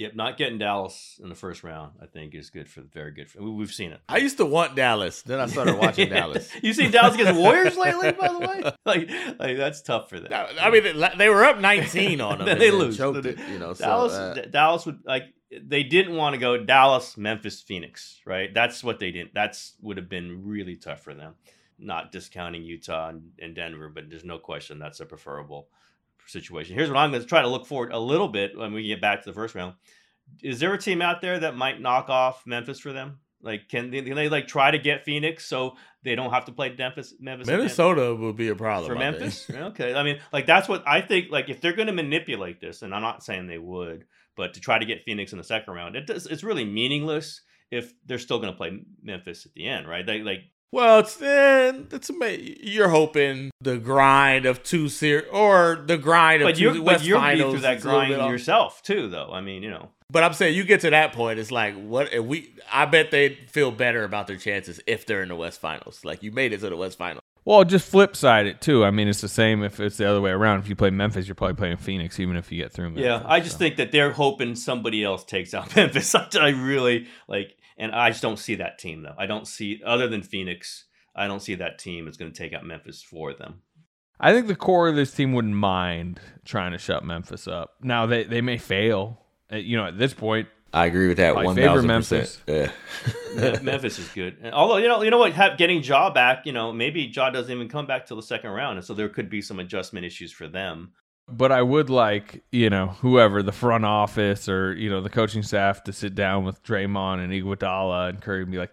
Yep, 0.00 0.14
not 0.14 0.38
getting 0.38 0.56
Dallas 0.56 1.20
in 1.22 1.28
the 1.28 1.34
first 1.34 1.62
round, 1.62 1.92
I 2.00 2.06
think, 2.06 2.34
is 2.34 2.48
good 2.48 2.70
for 2.70 2.80
very 2.80 3.10
good. 3.10 3.28
For, 3.28 3.42
we've 3.42 3.70
seen 3.70 3.92
it. 3.92 4.00
I 4.08 4.16
used 4.16 4.38
to 4.38 4.46
want 4.46 4.74
Dallas, 4.74 5.20
then 5.20 5.38
I 5.38 5.44
started 5.44 5.76
watching 5.76 6.08
Dallas. 6.08 6.50
you 6.62 6.72
seen 6.72 6.90
Dallas 6.90 7.16
against 7.16 7.38
Warriors 7.38 7.76
lately, 7.76 8.10
by 8.12 8.28
the 8.28 8.38
way? 8.38 8.72
Like, 8.86 9.10
like 9.38 9.56
that's 9.58 9.82
tough 9.82 10.08
for 10.08 10.18
them. 10.18 10.32
I 10.32 10.70
mean, 10.70 10.84
they 11.18 11.28
were 11.28 11.44
up 11.44 11.60
19 11.60 12.20
on 12.22 12.38
them. 12.38 12.58
they 12.58 12.70
lose. 12.70 12.96
choked 12.96 13.26
it, 13.26 13.38
you 13.50 13.58
know. 13.58 13.74
So, 13.74 13.84
Dallas, 13.84 14.12
uh, 14.14 14.46
Dallas 14.50 14.86
would 14.86 15.00
like 15.04 15.34
they 15.50 15.82
didn't 15.82 16.16
want 16.16 16.32
to 16.32 16.38
go 16.38 16.56
Dallas, 16.56 17.18
Memphis, 17.18 17.60
Phoenix, 17.60 18.20
right? 18.24 18.52
That's 18.54 18.82
what 18.82 19.00
they 19.00 19.10
didn't. 19.10 19.34
That's 19.34 19.74
would 19.82 19.98
have 19.98 20.08
been 20.08 20.46
really 20.46 20.76
tough 20.76 21.02
for 21.02 21.14
them. 21.14 21.34
Not 21.78 22.10
discounting 22.10 22.64
Utah 22.64 23.10
and, 23.10 23.32
and 23.38 23.54
Denver, 23.54 23.90
but 23.90 24.08
there's 24.08 24.24
no 24.24 24.38
question 24.38 24.78
that's 24.78 25.00
a 25.00 25.06
preferable 25.06 25.68
situation. 26.30 26.74
Here's 26.74 26.88
what 26.88 26.98
I'm 26.98 27.10
going 27.10 27.22
to 27.22 27.28
try 27.28 27.42
to 27.42 27.48
look 27.48 27.66
forward 27.66 27.92
a 27.92 27.98
little 27.98 28.28
bit 28.28 28.56
when 28.56 28.72
we 28.72 28.86
get 28.86 29.00
back 29.00 29.22
to 29.22 29.28
the 29.28 29.34
first 29.34 29.54
round. 29.54 29.74
Is 30.42 30.60
there 30.60 30.72
a 30.72 30.78
team 30.78 31.02
out 31.02 31.20
there 31.20 31.38
that 31.40 31.56
might 31.56 31.80
knock 31.80 32.08
off 32.08 32.46
Memphis 32.46 32.78
for 32.78 32.92
them? 32.92 33.18
Like, 33.42 33.68
can 33.68 33.90
they, 33.90 34.02
can 34.02 34.14
they 34.14 34.28
like 34.28 34.46
try 34.46 34.70
to 34.70 34.78
get 34.78 35.04
Phoenix 35.04 35.46
so 35.46 35.76
they 36.02 36.14
don't 36.14 36.30
have 36.30 36.44
to 36.46 36.52
play 36.52 36.74
Memphis? 36.76 37.14
Memphis? 37.18 37.46
Minnesota 37.46 38.14
would 38.14 38.36
be 38.36 38.48
a 38.48 38.54
problem 38.54 38.90
for 38.90 38.96
I 38.96 39.10
think. 39.10 39.20
Memphis. 39.20 39.50
okay, 39.50 39.94
I 39.94 40.02
mean, 40.02 40.20
like 40.32 40.46
that's 40.46 40.68
what 40.68 40.86
I 40.86 41.00
think. 41.00 41.30
Like, 41.30 41.48
if 41.48 41.60
they're 41.60 41.72
going 41.72 41.86
to 41.86 41.92
manipulate 41.92 42.60
this, 42.60 42.82
and 42.82 42.94
I'm 42.94 43.02
not 43.02 43.24
saying 43.24 43.46
they 43.46 43.58
would, 43.58 44.04
but 44.36 44.54
to 44.54 44.60
try 44.60 44.78
to 44.78 44.84
get 44.84 45.04
Phoenix 45.04 45.32
in 45.32 45.38
the 45.38 45.44
second 45.44 45.72
round, 45.72 45.96
it 45.96 46.06
does, 46.06 46.26
it's 46.26 46.44
really 46.44 46.64
meaningless 46.64 47.40
if 47.70 47.94
they're 48.04 48.18
still 48.18 48.38
going 48.38 48.52
to 48.52 48.56
play 48.56 48.78
Memphis 49.02 49.46
at 49.46 49.54
the 49.54 49.66
end, 49.66 49.88
right? 49.88 50.04
They 50.04 50.20
like 50.20 50.40
Well, 50.72 51.00
it's 51.00 51.20
eh, 51.20 51.72
it's 51.90 52.10
you're 52.62 52.90
hoping 52.90 53.50
the 53.60 53.78
grind 53.78 54.46
of 54.46 54.62
two 54.62 54.88
series 54.88 55.28
or 55.32 55.82
the 55.84 55.98
grind 55.98 56.42
of 56.42 56.46
but 56.46 56.56
two 56.56 56.62
you're, 56.62 56.82
West 56.82 57.00
but 57.00 57.06
you're 57.06 57.18
finals 57.18 57.52
through 57.54 57.60
that 57.62 57.78
is 57.78 57.84
a 57.84 57.88
little 57.88 58.16
grind 58.16 58.32
yourself 58.32 58.82
too, 58.82 59.08
though. 59.08 59.30
I 59.32 59.40
mean, 59.40 59.62
you 59.64 59.70
know, 59.70 59.88
But 60.10 60.22
I'm 60.22 60.32
saying 60.32 60.54
you 60.54 60.64
get 60.64 60.80
to 60.82 60.90
that 60.90 61.12
point, 61.12 61.38
it's 61.40 61.50
like 61.50 61.74
what 61.74 62.12
if 62.12 62.24
we. 62.24 62.54
I 62.72 62.86
bet 62.86 63.10
they 63.10 63.34
feel 63.48 63.72
better 63.72 64.04
about 64.04 64.28
their 64.28 64.36
chances 64.36 64.80
if 64.86 65.06
they're 65.06 65.22
in 65.22 65.28
the 65.28 65.36
West 65.36 65.60
Finals. 65.60 66.04
Like 66.04 66.22
you 66.22 66.30
made 66.30 66.52
it 66.52 66.60
to 66.60 66.70
the 66.70 66.76
West 66.76 66.98
Finals. 66.98 67.22
Well, 67.44 67.64
just 67.64 67.88
flip 67.88 68.14
side 68.14 68.46
it 68.46 68.60
too. 68.60 68.84
I 68.84 68.90
mean, 68.90 69.08
it's 69.08 69.22
the 69.22 69.28
same 69.28 69.64
if 69.64 69.80
it's 69.80 69.96
the 69.96 70.08
other 70.08 70.20
way 70.20 70.30
around. 70.30 70.60
If 70.60 70.68
you 70.68 70.76
play 70.76 70.90
Memphis, 70.90 71.26
you're 71.26 71.34
probably 71.34 71.56
playing 71.56 71.78
Phoenix, 71.78 72.20
even 72.20 72.36
if 72.36 72.52
you 72.52 72.62
get 72.62 72.70
through 72.70 72.90
Memphis. 72.90 73.04
yeah. 73.04 73.22
I 73.24 73.40
just 73.40 73.58
think 73.58 73.76
that 73.76 73.92
they're 73.92 74.12
hoping 74.12 74.54
somebody 74.54 75.02
else 75.02 75.24
takes 75.24 75.54
out 75.54 75.74
Memphis. 75.76 76.14
I 76.14 76.50
really 76.50 77.08
like, 77.28 77.56
and 77.80 77.92
I 77.92 78.10
just 78.10 78.22
don't 78.22 78.38
see 78.38 78.54
that 78.56 78.78
team 78.78 79.02
though. 79.02 79.14
I 79.18 79.26
don't 79.26 79.46
see 79.48 79.80
other 79.84 80.06
than 80.06 80.22
Phoenix. 80.22 80.84
I 81.16 81.26
don't 81.26 81.40
see 81.40 81.56
that 81.56 81.78
team 81.78 82.06
is 82.06 82.16
going 82.16 82.30
to 82.30 82.38
take 82.38 82.52
out 82.52 82.64
Memphis 82.64 83.02
for 83.02 83.34
them. 83.34 83.62
I 84.20 84.32
think 84.32 84.46
the 84.46 84.54
core 84.54 84.88
of 84.88 84.94
this 84.94 85.12
team 85.12 85.32
wouldn't 85.32 85.54
mind 85.54 86.20
trying 86.44 86.72
to 86.72 86.78
shut 86.78 87.04
Memphis 87.04 87.48
up. 87.48 87.74
Now 87.82 88.06
they 88.06 88.24
they 88.24 88.40
may 88.40 88.58
fail. 88.58 89.18
Uh, 89.52 89.56
You 89.56 89.76
know, 89.78 89.86
at 89.86 89.98
this 89.98 90.14
point, 90.14 90.48
I 90.72 90.86
agree 90.86 91.08
with 91.08 91.16
that 91.16 91.36
I 91.36 91.42
one 91.44 91.56
favor 91.56 91.68
thousand 91.68 91.86
Memphis. 91.88 92.36
percent. 92.46 92.72
Yeah. 93.36 93.58
Memphis 93.62 93.98
is 93.98 94.08
good. 94.08 94.36
And 94.42 94.54
although 94.54 94.76
you 94.76 94.86
know, 94.88 95.02
you 95.02 95.10
know 95.10 95.18
what, 95.18 95.32
have, 95.32 95.58
getting 95.58 95.82
Ja 95.82 96.10
back, 96.12 96.46
you 96.46 96.52
know, 96.52 96.72
maybe 96.72 97.02
Ja 97.12 97.30
doesn't 97.30 97.52
even 97.52 97.68
come 97.68 97.86
back 97.86 98.06
till 98.06 98.16
the 98.16 98.22
second 98.22 98.50
round, 98.50 98.78
and 98.78 98.86
so 98.86 98.94
there 98.94 99.08
could 99.08 99.28
be 99.30 99.42
some 99.42 99.58
adjustment 99.58 100.06
issues 100.06 100.30
for 100.32 100.46
them. 100.46 100.92
But 101.36 101.52
I 101.52 101.62
would 101.62 101.90
like 101.90 102.42
you 102.50 102.70
know 102.70 102.88
whoever 103.00 103.42
the 103.42 103.52
front 103.52 103.84
office 103.84 104.48
or 104.48 104.74
you 104.74 104.90
know 104.90 105.00
the 105.00 105.10
coaching 105.10 105.42
staff 105.42 105.84
to 105.84 105.92
sit 105.92 106.14
down 106.14 106.44
with 106.44 106.62
Draymond 106.62 107.24
and 107.24 107.32
Iguodala 107.32 108.10
and 108.10 108.20
Curry 108.20 108.42
and 108.42 108.50
be 108.50 108.58
like. 108.58 108.72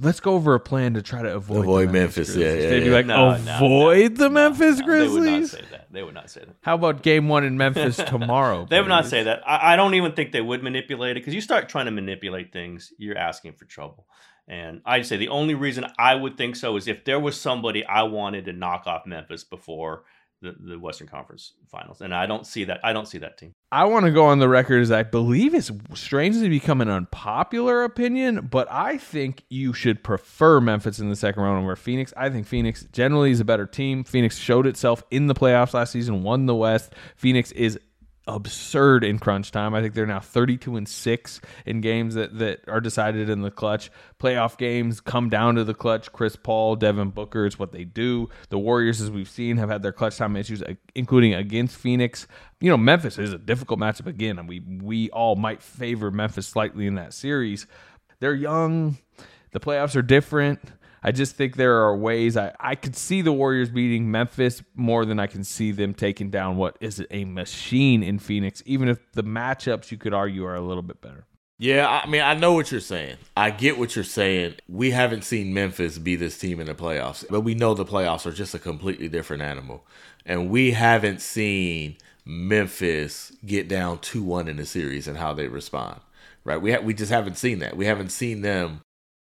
Let's 0.00 0.20
go 0.20 0.34
over 0.34 0.54
a 0.54 0.60
plan 0.60 0.94
to 0.94 1.02
try 1.02 1.22
to 1.22 1.34
avoid, 1.34 1.64
Avoid 1.64 1.88
the 1.88 1.92
Memphis, 1.92 2.36
yeah, 2.36 2.52
yeah, 2.54 2.70
They'd 2.70 2.80
be 2.82 2.86
yeah. 2.86 2.92
like, 2.92 3.06
No, 3.06 3.36
no, 3.36 3.56
avoid 3.56 4.16
the 4.16 4.30
Memphis 4.30 4.80
Grizzlies. 4.80 5.24
They 5.24 5.32
would 5.32 5.40
not 5.40 5.48
say 5.50 5.64
that. 5.72 5.86
They 5.90 6.02
would 6.04 6.14
not 6.14 6.30
say 6.30 6.40
that. 6.46 6.54
How 6.60 6.76
about 6.76 7.02
game 7.02 7.26
one 7.28 7.42
in 7.42 7.58
Memphis 7.58 7.96
tomorrow? 8.06 8.64
They 8.70 8.78
would 8.80 8.88
not 8.88 9.06
say 9.06 9.24
that. 9.24 9.42
I, 9.44 9.72
I 9.72 9.76
don't 9.76 9.94
even 9.94 10.12
think 10.12 10.30
they 10.30 10.40
would 10.40 10.62
manipulate 10.62 11.16
it 11.16 11.20
because 11.22 11.34
you 11.34 11.40
start 11.40 11.68
trying 11.68 11.86
to 11.86 11.90
manipulate 11.90 12.52
things, 12.52 12.92
you're 12.96 13.18
asking 13.18 13.54
for 13.54 13.64
trouble. 13.64 14.06
And 14.46 14.82
I'd 14.86 15.04
say 15.04 15.16
the 15.16 15.30
only 15.30 15.54
reason 15.54 15.84
I 15.98 16.14
would 16.14 16.36
think 16.36 16.54
so 16.54 16.76
is 16.76 16.86
if 16.86 17.04
there 17.04 17.18
was 17.18 17.38
somebody 17.38 17.84
I 17.84 18.04
wanted 18.04 18.44
to 18.44 18.52
knock 18.52 18.86
off 18.86 19.04
Memphis 19.04 19.42
before 19.42 20.04
the, 20.40 20.54
the 20.58 20.78
Western 20.78 21.08
Conference 21.08 21.54
Finals, 21.68 22.00
and 22.00 22.14
I 22.14 22.26
don't 22.26 22.46
see 22.46 22.64
that. 22.64 22.80
I 22.84 22.92
don't 22.92 23.06
see 23.06 23.18
that 23.18 23.38
team. 23.38 23.54
I 23.72 23.84
want 23.84 24.06
to 24.06 24.12
go 24.12 24.26
on 24.26 24.38
the 24.38 24.48
record 24.48 24.82
as 24.82 24.90
I 24.90 25.02
believe 25.02 25.54
it's 25.54 25.70
strangely 25.94 26.48
become 26.48 26.80
an 26.80 26.88
unpopular 26.88 27.84
opinion, 27.84 28.48
but 28.50 28.70
I 28.70 28.98
think 28.98 29.44
you 29.50 29.72
should 29.72 30.02
prefer 30.02 30.60
Memphis 30.60 31.00
in 31.00 31.10
the 31.10 31.16
second 31.16 31.42
round 31.42 31.62
over 31.62 31.76
Phoenix. 31.76 32.12
I 32.16 32.30
think 32.30 32.46
Phoenix 32.46 32.86
generally 32.92 33.30
is 33.30 33.40
a 33.40 33.44
better 33.44 33.66
team. 33.66 34.04
Phoenix 34.04 34.38
showed 34.38 34.66
itself 34.66 35.02
in 35.10 35.26
the 35.26 35.34
playoffs 35.34 35.74
last 35.74 35.92
season, 35.92 36.22
won 36.22 36.46
the 36.46 36.54
West. 36.54 36.92
Phoenix 37.16 37.52
is 37.52 37.78
absurd 38.28 39.02
in 39.02 39.18
crunch 39.18 39.50
time. 39.50 39.74
I 39.74 39.80
think 39.80 39.94
they're 39.94 40.06
now 40.06 40.20
32 40.20 40.76
and 40.76 40.88
6 40.88 41.40
in 41.66 41.80
games 41.80 42.14
that, 42.14 42.38
that 42.38 42.60
are 42.68 42.80
decided 42.80 43.30
in 43.30 43.40
the 43.42 43.50
clutch. 43.50 43.90
Playoff 44.20 44.58
games 44.58 45.00
come 45.00 45.30
down 45.30 45.54
to 45.56 45.64
the 45.64 45.74
clutch. 45.74 46.12
Chris 46.12 46.36
Paul, 46.36 46.76
Devin 46.76 47.10
Booker 47.10 47.46
is 47.46 47.58
what 47.58 47.72
they 47.72 47.84
do. 47.84 48.28
The 48.50 48.58
Warriors, 48.58 49.00
as 49.00 49.10
we've 49.10 49.28
seen, 49.28 49.56
have 49.56 49.70
had 49.70 49.82
their 49.82 49.92
clutch 49.92 50.18
time 50.18 50.36
issues, 50.36 50.62
uh, 50.62 50.74
including 50.94 51.34
against 51.34 51.76
Phoenix. 51.76 52.28
You 52.60 52.70
know, 52.70 52.76
Memphis 52.76 53.18
is 53.18 53.32
a 53.32 53.38
difficult 53.38 53.80
matchup 53.80 54.06
again, 54.06 54.38
and 54.38 54.48
we 54.48 54.60
we 54.60 55.10
all 55.10 55.36
might 55.36 55.62
favor 55.62 56.10
Memphis 56.10 56.46
slightly 56.46 56.86
in 56.86 56.96
that 56.96 57.14
series. 57.14 57.66
They're 58.20 58.34
young. 58.34 58.98
The 59.52 59.60
playoffs 59.60 59.96
are 59.96 60.02
different. 60.02 60.60
I 61.02 61.12
just 61.12 61.36
think 61.36 61.56
there 61.56 61.82
are 61.82 61.96
ways 61.96 62.36
I, 62.36 62.52
I 62.58 62.74
could 62.74 62.96
see 62.96 63.22
the 63.22 63.32
Warriors 63.32 63.70
beating 63.70 64.10
Memphis 64.10 64.62
more 64.74 65.04
than 65.04 65.18
I 65.20 65.26
can 65.26 65.44
see 65.44 65.72
them 65.72 65.94
taking 65.94 66.30
down 66.30 66.56
what 66.56 66.76
is 66.80 67.04
a 67.10 67.24
machine 67.24 68.02
in 68.02 68.18
Phoenix, 68.18 68.62
even 68.66 68.88
if 68.88 69.12
the 69.12 69.24
matchups 69.24 69.90
you 69.90 69.98
could 69.98 70.14
argue 70.14 70.44
are 70.44 70.54
a 70.54 70.60
little 70.60 70.82
bit 70.82 71.00
better. 71.00 71.24
Yeah, 71.60 71.88
I 71.88 72.06
mean, 72.08 72.20
I 72.22 72.34
know 72.34 72.52
what 72.52 72.70
you're 72.70 72.80
saying. 72.80 73.16
I 73.36 73.50
get 73.50 73.78
what 73.78 73.96
you're 73.96 74.04
saying. 74.04 74.54
We 74.68 74.92
haven't 74.92 75.24
seen 75.24 75.52
Memphis 75.52 75.98
be 75.98 76.14
this 76.14 76.38
team 76.38 76.60
in 76.60 76.66
the 76.66 76.74
playoffs, 76.74 77.24
but 77.28 77.40
we 77.40 77.54
know 77.54 77.74
the 77.74 77.84
playoffs 77.84 78.26
are 78.26 78.32
just 78.32 78.54
a 78.54 78.60
completely 78.60 79.08
different 79.08 79.42
animal. 79.42 79.84
And 80.24 80.50
we 80.50 80.70
haven't 80.70 81.20
seen 81.20 81.96
Memphis 82.24 83.32
get 83.44 83.66
down 83.66 83.98
2 83.98 84.22
1 84.22 84.46
in 84.46 84.56
the 84.56 84.66
series 84.66 85.08
and 85.08 85.18
how 85.18 85.32
they 85.32 85.48
respond, 85.48 86.00
right? 86.44 86.62
We, 86.62 86.72
ha- 86.72 86.80
we 86.80 86.94
just 86.94 87.10
haven't 87.10 87.38
seen 87.38 87.58
that. 87.58 87.76
We 87.76 87.86
haven't 87.86 88.10
seen 88.10 88.42
them 88.42 88.82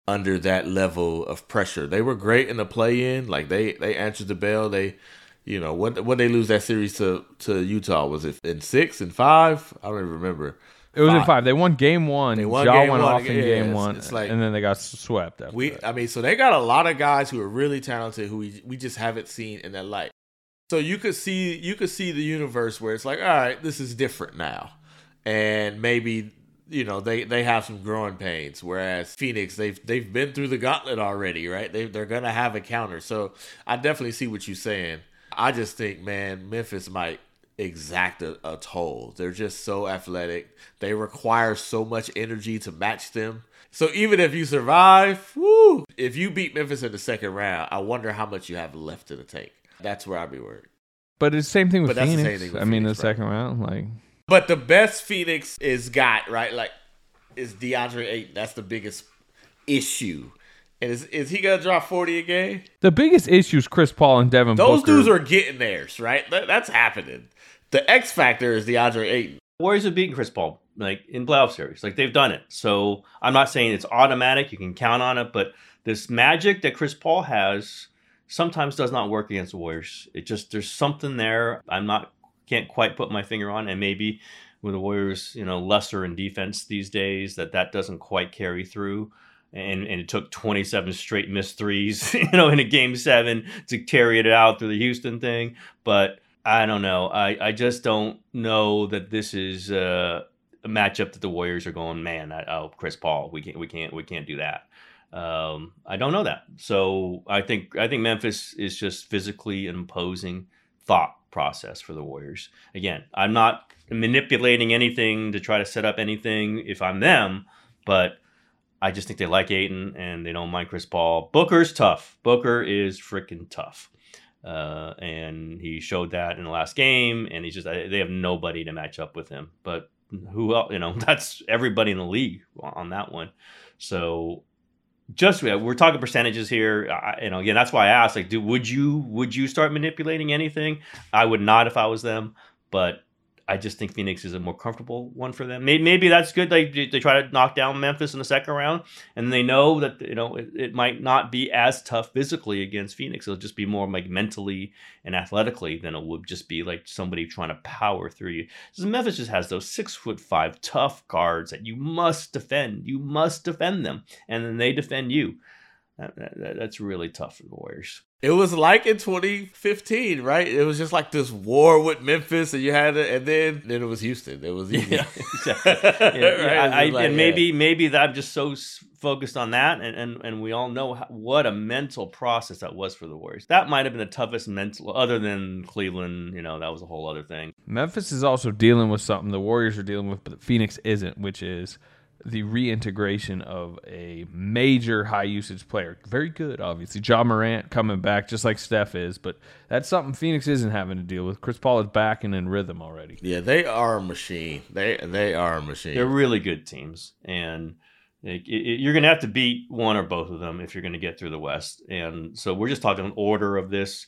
under 0.09 0.39
that 0.39 0.67
level 0.69 1.27
of 1.27 1.49
pressure. 1.49 1.87
They 1.87 2.03
were 2.03 2.15
great 2.15 2.49
in 2.49 2.57
the 2.59 2.67
play 2.67 3.17
in, 3.17 3.27
like 3.29 3.49
they 3.49 3.73
they 3.73 3.97
answered 3.97 4.29
the 4.29 4.35
bell. 4.35 4.69
They 4.69 4.97
you 5.45 5.61
know, 5.61 5.73
when 5.75 6.05
when 6.05 6.19
they 6.19 6.29
lose 6.29 6.49
that 6.49 6.63
series 6.63 6.95
to 6.99 7.25
to 7.41 7.61
Utah 7.61 8.07
was 8.07 8.25
it 8.25 8.39
in 8.45 8.61
6 8.61 9.01
and 9.01 9.15
5? 9.15 9.79
I 9.83 9.89
don't 9.89 9.99
even 9.99 10.11
remember. 10.11 10.59
It 10.95 11.03
was 11.03 11.13
in 11.13 11.25
five. 11.25 11.45
They 11.45 11.53
won 11.53 11.75
game 11.75 12.07
one. 12.07 12.39
They 12.39 12.47
won 12.47 12.65
Ja 12.65 12.73
game 12.73 12.91
went 12.91 13.03
one. 13.03 13.13
off 13.13 13.27
in 13.27 13.37
Yeah, 13.37 13.43
game 13.43 13.63
it's- 13.65 13.75
one, 13.75 13.97
it's 13.97 14.13
like- 14.13 14.31
and 14.31 14.41
then 14.41 14.55
they 14.55 14.63
got 14.63 14.79
swept. 14.79 15.43
After 15.43 15.55
We, 15.55 15.71
that. 15.71 15.87
I 15.87 15.93
mean, 15.93 16.09
so 16.09 16.23
they 16.23 16.37
got 16.37 16.55
a 16.55 16.59
lot 16.59 16.87
of 16.87 16.97
guys 16.97 17.29
who 17.29 17.39
are 17.43 17.49
really 17.49 17.83
talented 17.83 18.31
who 18.31 18.39
we, 18.39 18.63
we 18.65 18.79
just 18.79 18.97
haven't 18.97 19.29
seen 19.29 19.61
in 19.61 19.73
that 19.73 19.85
light. 19.85 20.11
So 20.71 20.79
you 20.79 20.97
could 20.97 21.15
see 21.15 21.55
you 21.59 21.75
could 21.75 21.91
see 21.91 22.13
the 22.13 22.23
universe 22.23 22.81
where 22.81 22.95
it's 22.95 23.05
like, 23.05 23.19
all 23.19 23.27
right, 23.27 23.63
this 23.63 23.79
is 23.79 23.95
different 23.95 24.39
now, 24.39 24.71
and 25.27 25.83
maybe 25.83 26.31
you 26.69 26.85
know 26.85 27.01
they 27.01 27.25
they 27.25 27.45
have 27.45 27.65
some 27.65 27.83
growing 27.83 28.17
pains. 28.17 28.63
Whereas 28.63 29.15
Phoenix, 29.15 29.57
they've 29.57 29.79
they've 29.87 30.13
been 30.13 30.33
through 30.33 30.49
the 30.49 30.59
gauntlet 30.59 30.99
already, 30.99 31.49
right? 31.49 31.73
They 31.73 31.87
they're 31.87 32.07
gonna 32.07 32.33
have 32.33 32.55
a 32.55 32.61
counter. 32.61 33.01
So 33.01 33.33
I 33.67 33.77
definitely 33.77 34.13
see 34.13 34.27
what 34.27 34.47
you're 34.49 34.55
saying. 34.57 35.01
I 35.33 35.53
just 35.53 35.77
think, 35.77 36.01
man, 36.01 36.49
Memphis 36.49 36.89
might 36.89 37.21
exact 37.59 38.23
a, 38.23 38.39
a 38.45 38.57
toll. 38.59 39.15
They're 39.17 39.31
just 39.33 39.65
so 39.65 39.87
athletic. 39.89 40.57
They 40.81 40.93
require 40.95 41.55
so 41.55 41.85
much 41.85 42.11
energy 42.17 42.59
to 42.61 42.73
match 42.73 43.13
them. 43.13 43.45
So 43.71 43.89
even 43.95 44.21
if 44.21 44.35
you 44.35 44.45
survive, 44.47 45.33
woo, 45.37 45.85
if 45.97 46.17
you 46.17 46.31
beat 46.31 46.55
Memphis 46.55 46.83
in 46.83 46.93
the 46.93 46.99
second 46.99 47.35
round, 47.35 47.69
I 47.71 47.79
wonder 47.79 48.13
how 48.13 48.25
much 48.27 48.49
you 48.49 48.57
have 48.57 48.75
left 48.75 49.11
in 49.11 49.19
the 49.19 49.25
tank. 49.25 49.53
That's 49.81 50.07
where 50.07 50.19
I'd 50.19 50.31
be 50.31 50.39
worried. 50.39 50.65
but 51.19 51.35
it's 51.35 51.47
the 51.47 51.51
same 51.51 51.71
thing 51.71 51.83
with 51.83 51.95
But 51.97 52.03
Phoenix. 52.03 52.23
same 52.23 52.39
thing 52.39 52.53
with 52.53 52.63
I 52.63 52.65
mean, 52.65 52.83
Phoenix, 52.85 52.99
the 52.99 53.03
second 53.03 53.25
round, 53.25 53.61
like 53.61 53.85
But 54.29 54.49
the 54.49 54.57
best 54.57 55.03
Phoenix 55.03 55.57
is 55.59 55.89
got, 55.89 56.29
right? 56.29 56.53
Like 56.53 56.71
is 57.37 57.55
DeAndre 57.55 58.07
Ayton. 58.07 58.35
That's 58.35 58.55
the 58.55 58.63
biggest 58.63 59.05
issue. 59.67 60.31
And 60.83 60.91
is 60.91 61.05
is 61.05 61.31
he 61.31 61.39
gonna 61.39 61.63
drop 61.63 61.85
40 61.89 62.19
a 62.19 62.23
game? 62.23 62.63
the 62.81 62.91
biggest 62.91 63.29
issue 63.29 63.59
is 63.59 63.69
Chris 63.69 63.93
Paul 63.93 64.21
and 64.21 64.31
Devin 64.31 64.57
Those 64.57 64.81
Booker. 64.81 64.93
dudes 64.93 65.09
are 65.09 65.19
getting 65.19 65.59
theirs, 65.59 66.01
right? 66.01 66.29
That, 66.31 66.47
that's 66.47 66.69
happening. 66.69 67.29
The 67.71 67.89
X 67.91 68.13
factor 68.13 68.53
is 68.53 68.67
DeAndre 68.67 69.11
Ayton. 69.11 69.39
Warriors 69.59 69.85
have 69.85 69.95
beaten 69.95 70.15
Chris 70.15 70.31
Paul 70.31 70.61
like 70.77 71.07
in 71.09 71.25
playoff 71.25 71.53
series. 71.53 71.83
Like 71.83 71.97
they've 71.97 72.13
done 72.13 72.33
it. 72.33 72.43
So 72.49 73.05
I'm 73.23 73.33
not 73.33 73.49
saying 73.49 73.73
it's 73.73 73.87
automatic. 73.91 74.53
You 74.53 74.59
can 74.59 74.75
count 74.75 75.03
on 75.03 75.19
it, 75.19 75.33
but 75.33 75.53
this 75.85 76.11
magic 76.11 76.63
that 76.63 76.75
Chris 76.75 76.95
Paul 76.95 77.23
has 77.23 77.87
sometimes 78.29 78.77
does 78.77 78.93
not 78.93 79.09
work 79.09 79.31
against 79.31 79.53
the 79.53 79.59
Warriors. 79.59 80.09
It 80.15 80.27
just 80.27 80.51
there's 80.51 80.71
something 80.71 81.17
there. 81.17 81.63
I'm 81.69 81.87
not 81.87 82.13
can't 82.47 82.69
quite 82.69 82.97
put 82.97 83.11
my 83.11 83.23
finger 83.23 83.51
on, 83.51 83.69
and 83.69 83.81
maybe 83.81 84.21
with 84.63 84.75
the 84.75 84.81
Warriors, 84.81 85.35
you 85.35 85.45
know, 85.45 85.59
lesser 85.59 86.05
in 86.05 86.15
defense 86.15 86.65
these 86.65 86.91
days, 86.91 87.37
that 87.37 87.53
that 87.53 87.73
doesn't 87.73 87.99
quite 87.99 88.33
carry 88.33 88.65
through. 88.65 89.13
And, 89.53 89.87
and 89.87 90.01
it 90.01 90.09
took 90.09 90.31
27 90.31 90.93
straight 90.93 91.31
missed 91.31 91.57
threes, 91.57 92.13
you 92.15 92.31
know, 92.33 92.49
in 92.49 92.59
a 92.59 92.65
game 92.65 92.97
seven 92.97 93.47
to 93.69 93.79
carry 93.79 94.19
it 94.19 94.27
out 94.27 94.59
through 94.59 94.69
the 94.69 94.79
Houston 94.79 95.21
thing. 95.21 95.57
But 95.85 96.21
I 96.45 96.67
don't 96.67 96.83
know. 96.83 97.07
I, 97.07 97.49
I 97.49 97.53
just 97.53 97.83
don't 97.83 98.21
know 98.33 98.87
that 98.89 99.11
this 99.11 99.35
is 99.35 99.71
uh, 99.71 100.23
a 100.65 100.69
matchup 100.69 101.13
that 101.13 101.23
the 101.23 101.31
Warriors 101.31 101.67
are 101.67 101.73
going. 101.73 102.03
Man, 102.03 102.33
I, 102.33 102.45
oh 102.45 102.71
Chris 102.77 102.97
Paul, 102.97 103.31
we 103.33 103.43
can't 103.43 103.59
we 103.59 103.67
can't 103.67 103.93
we 103.93 104.03
can't 104.03 104.27
do 104.27 104.37
that. 104.37 104.67
Um, 105.13 105.73
I 105.87 105.97
don't 105.97 106.13
know 106.13 106.25
that. 106.25 106.43
So 106.57 107.23
I 107.27 107.41
think 107.41 107.77
I 107.77 107.89
think 107.89 108.03
Memphis 108.03 108.53
is 108.55 108.77
just 108.77 109.07
physically 109.07 109.67
an 109.69 109.77
imposing 109.77 110.49
thought 110.85 111.17
process 111.37 111.83
for 111.83 111.93
the 111.93 112.03
Warriors. 112.03 112.49
Again, 112.75 113.05
I'm 113.13 113.35
not 113.35 113.71
manipulating 113.91 114.73
anything 114.73 115.33
to 115.33 115.39
try 115.39 115.59
to 115.59 115.67
set 115.67 115.85
up 115.85 115.97
anything 115.99 116.63
if 116.67 116.81
I'm 116.81 116.99
them, 116.99 117.45
but 117.85 118.13
I 118.81 118.91
just 118.91 119.07
think 119.07 119.19
they 119.19 119.27
like 119.27 119.51
Ayton 119.51 119.95
and 119.99 120.25
they 120.25 120.33
don't 120.33 120.49
mind 120.49 120.71
Chris 120.71 120.87
Paul. 120.87 121.29
Booker's 121.35 121.75
tough. 121.75 122.17
Booker 122.23 122.63
is 122.63 122.99
freaking 122.99 123.51
tough. 123.51 123.91
Uh, 124.43 124.95
and 124.99 125.61
he 125.61 125.79
showed 125.79 126.13
that 126.13 126.39
in 126.39 126.45
the 126.45 126.51
last 126.51 126.75
game, 126.75 127.29
and 127.31 127.45
he's 127.45 127.53
just 127.53 127.67
they 127.67 127.99
have 127.99 128.09
nobody 128.09 128.65
to 128.65 128.73
match 128.73 128.99
up 128.99 129.15
with 129.15 129.29
him. 129.29 129.51
But 129.63 129.91
who 130.33 130.55
else? 130.55 130.73
You 130.73 130.79
know, 130.79 130.95
that's 131.07 131.43
everybody 131.49 131.91
in 131.91 131.99
the 131.99 132.05
league 132.07 132.45
on 132.59 132.89
that 132.91 133.13
one. 133.13 133.29
So 133.77 134.43
just 135.15 135.43
we're 135.43 135.75
talking 135.75 136.01
percentages 136.01 136.49
here. 136.49 136.91
I, 136.91 137.21
you 137.23 137.31
know, 137.31 137.39
again, 137.39 137.55
that's 137.55 137.73
why 137.73 137.87
I 137.87 137.91
asked, 137.91 138.17
like, 138.17 138.29
do 138.29 138.41
would 138.41 138.69
you 138.69 138.99
would 139.09 139.35
you 139.35 139.49
start 139.49 139.73
manipulating 139.73 140.33
anything? 140.33 140.81
I 141.13 141.25
would 141.25 141.41
not 141.41 141.67
if 141.67 141.77
I 141.77 141.87
was 141.87 142.03
them, 142.03 142.35
but 142.71 143.05
I 143.49 143.57
just 143.57 143.79
think 143.79 143.95
Phoenix 143.95 144.25
is 144.25 144.35
a 144.35 144.41
more 144.41 144.57
comfortable 144.57 145.11
one 145.11 145.33
for 145.33 145.47
them. 145.47 145.65
Maybe, 145.65 145.83
maybe 145.83 146.09
that's 146.09 146.33
good. 146.33 146.51
They 146.51 146.65
they 146.65 146.99
try 146.99 147.23
to 147.23 147.29
knock 147.31 147.55
down 147.55 147.79
Memphis 147.79 148.13
in 148.13 148.19
the 148.19 148.25
second 148.25 148.53
round, 148.55 148.83
and 149.15 149.33
they 149.33 149.45
know 149.45 149.79
that 149.81 150.01
you 150.01 150.17
know 150.17 150.35
it, 150.35 150.49
it 150.57 150.75
might 150.75 151.01
not 151.01 151.31
be 151.31 151.53
as 151.53 151.81
tough 151.83 152.13
physically 152.13 152.63
against 152.63 152.97
Phoenix. 152.97 153.29
It'll 153.29 153.39
just 153.39 153.55
be 153.55 153.65
more 153.65 153.89
like 153.89 154.09
mentally 154.09 154.73
and 155.05 155.15
athletically 155.15 155.79
than 155.79 155.95
it 155.95 156.05
would 156.05 156.27
just 156.27 156.49
be 156.49 156.65
like 156.65 156.89
somebody 156.89 157.25
trying 157.25 157.51
to 157.51 157.61
power 157.63 158.11
through 158.11 158.31
you. 158.31 158.49
Because 158.73 158.85
Memphis 158.85 159.19
just 159.19 159.31
has 159.31 159.49
those 159.49 159.69
six 159.69 159.95
foot 159.95 160.19
five 160.19 160.61
tough 160.61 161.07
guards 161.07 161.53
that 161.53 161.65
you 161.65 161.77
must 161.77 162.33
defend. 162.33 162.87
You 162.87 162.99
must 162.99 163.45
defend 163.45 163.87
them, 163.87 164.03
and 164.29 164.45
then 164.45 164.57
they 164.57 164.73
defend 164.73 165.13
you. 165.13 165.37
That, 165.99 166.15
that, 166.17 166.57
that's 166.59 166.79
really 166.79 167.09
tough 167.09 167.39
for 167.39 167.45
the 167.45 167.55
Warriors. 167.55 168.03
It 168.21 168.31
was 168.31 168.53
like 168.53 168.85
in 168.85 168.99
2015, 168.99 170.21
right? 170.21 170.47
It 170.47 170.65
was 170.65 170.77
just 170.77 170.93
like 170.93 171.11
this 171.11 171.31
war 171.31 171.83
with 171.83 172.03
Memphis, 172.03 172.53
and 172.53 172.63
you 172.63 172.73
had 172.73 172.99
it, 172.99 173.15
and 173.15 173.27
then 173.27 173.63
then 173.65 173.83
it 173.83 173.87
was 173.87 174.01
Houston. 174.01 174.45
It 174.45 174.51
was 174.51 174.73
easy. 174.75 174.97
Yeah, 174.97 175.07
exactly. 175.17 175.73
Yeah, 176.21 176.43
yeah, 176.43 176.77
I, 176.77 176.91
I, 176.91 177.03
and 177.05 177.17
maybe 177.17 177.53
maybe 177.53 177.89
that 177.89 178.11
I'm 178.11 178.15
just 178.15 178.33
so 178.33 178.55
focused 179.01 179.39
on 179.39 179.53
that, 179.53 179.81
and 179.81 179.97
and, 179.97 180.25
and 180.25 180.43
we 180.43 180.53
all 180.53 180.69
know 180.69 180.95
how, 180.95 181.07
what 181.09 181.47
a 181.47 181.53
mental 181.53 182.07
process 182.07 182.59
that 182.59 182.75
was 182.75 182.95
for 182.95 183.07
the 183.07 183.17
Warriors. 183.17 183.47
That 183.47 183.69
might 183.69 183.87
have 183.87 183.93
been 183.93 184.01
the 184.01 184.07
toughest 184.07 184.49
mental, 184.49 184.95
other 184.95 185.19
than 185.19 185.65
Cleveland. 185.65 186.35
You 186.35 186.43
know, 186.43 186.59
that 186.59 186.69
was 186.69 186.83
a 186.83 186.87
whole 186.87 187.09
other 187.09 187.23
thing. 187.23 187.53
Memphis 187.67 188.13
is 188.13 188.25
also 188.25 188.51
dealing 188.51 188.91
with 188.91 189.01
something 189.01 189.31
the 189.31 189.41
Warriors 189.41 189.79
are 189.79 189.83
dealing 189.83 190.11
with, 190.11 190.25
but 190.25 190.43
Phoenix 190.43 190.79
isn't, 190.85 191.17
which 191.17 191.43
is 191.43 191.79
the 192.27 192.43
reintegration 192.43 193.41
of 193.43 193.79
a 193.87 194.27
major 194.33 195.05
high 195.05 195.23
usage 195.23 195.69
player. 195.69 195.99
Very 196.09 196.29
good, 196.29 196.61
obviously. 196.61 197.01
Ja 197.05 197.23
Morant 197.23 197.71
coming 197.71 198.01
back 198.01 198.29
just 198.29 198.45
like 198.45 198.59
Steph 198.59 198.95
is, 198.95 199.19
but 199.19 199.39
that's 199.69 199.89
something 199.89 200.13
Phoenix 200.13 200.49
isn't 200.49 200.71
having 200.71 200.97
to 200.97 201.03
deal 201.03 201.25
with. 201.25 201.41
Chris 201.41 201.59
Paul 201.59 201.81
is 201.81 201.87
back 201.87 202.25
and 202.25 202.35
in 202.35 202.49
rhythm 202.49 202.83
already. 202.83 203.19
Yeah, 203.23 203.41
they 203.41 203.65
are 203.65 203.97
a 203.97 204.03
machine. 204.03 204.63
They 204.71 204.99
they 205.03 205.35
are 205.35 205.59
a 205.59 205.63
machine. 205.63 205.95
They're 205.95 206.07
really 206.07 206.41
good 206.41 206.67
teams, 206.67 207.13
and 207.25 207.77
it, 208.23 208.43
it, 208.47 208.81
you're 208.81 208.93
going 208.93 209.05
to 209.05 209.09
have 209.09 209.21
to 209.21 209.29
beat 209.29 209.67
one 209.69 209.97
or 209.97 210.03
both 210.03 210.31
of 210.31 210.41
them 210.41 210.61
if 210.61 210.75
you're 210.75 210.83
going 210.83 210.93
to 210.93 210.99
get 210.99 211.19
through 211.19 211.31
the 211.31 211.39
West. 211.39 211.83
And 211.89 212.37
so 212.37 212.55
we're 212.55 212.69
just 212.69 212.83
talking 212.83 213.13
order 213.17 213.57
of 213.57 213.71
this. 213.71 214.07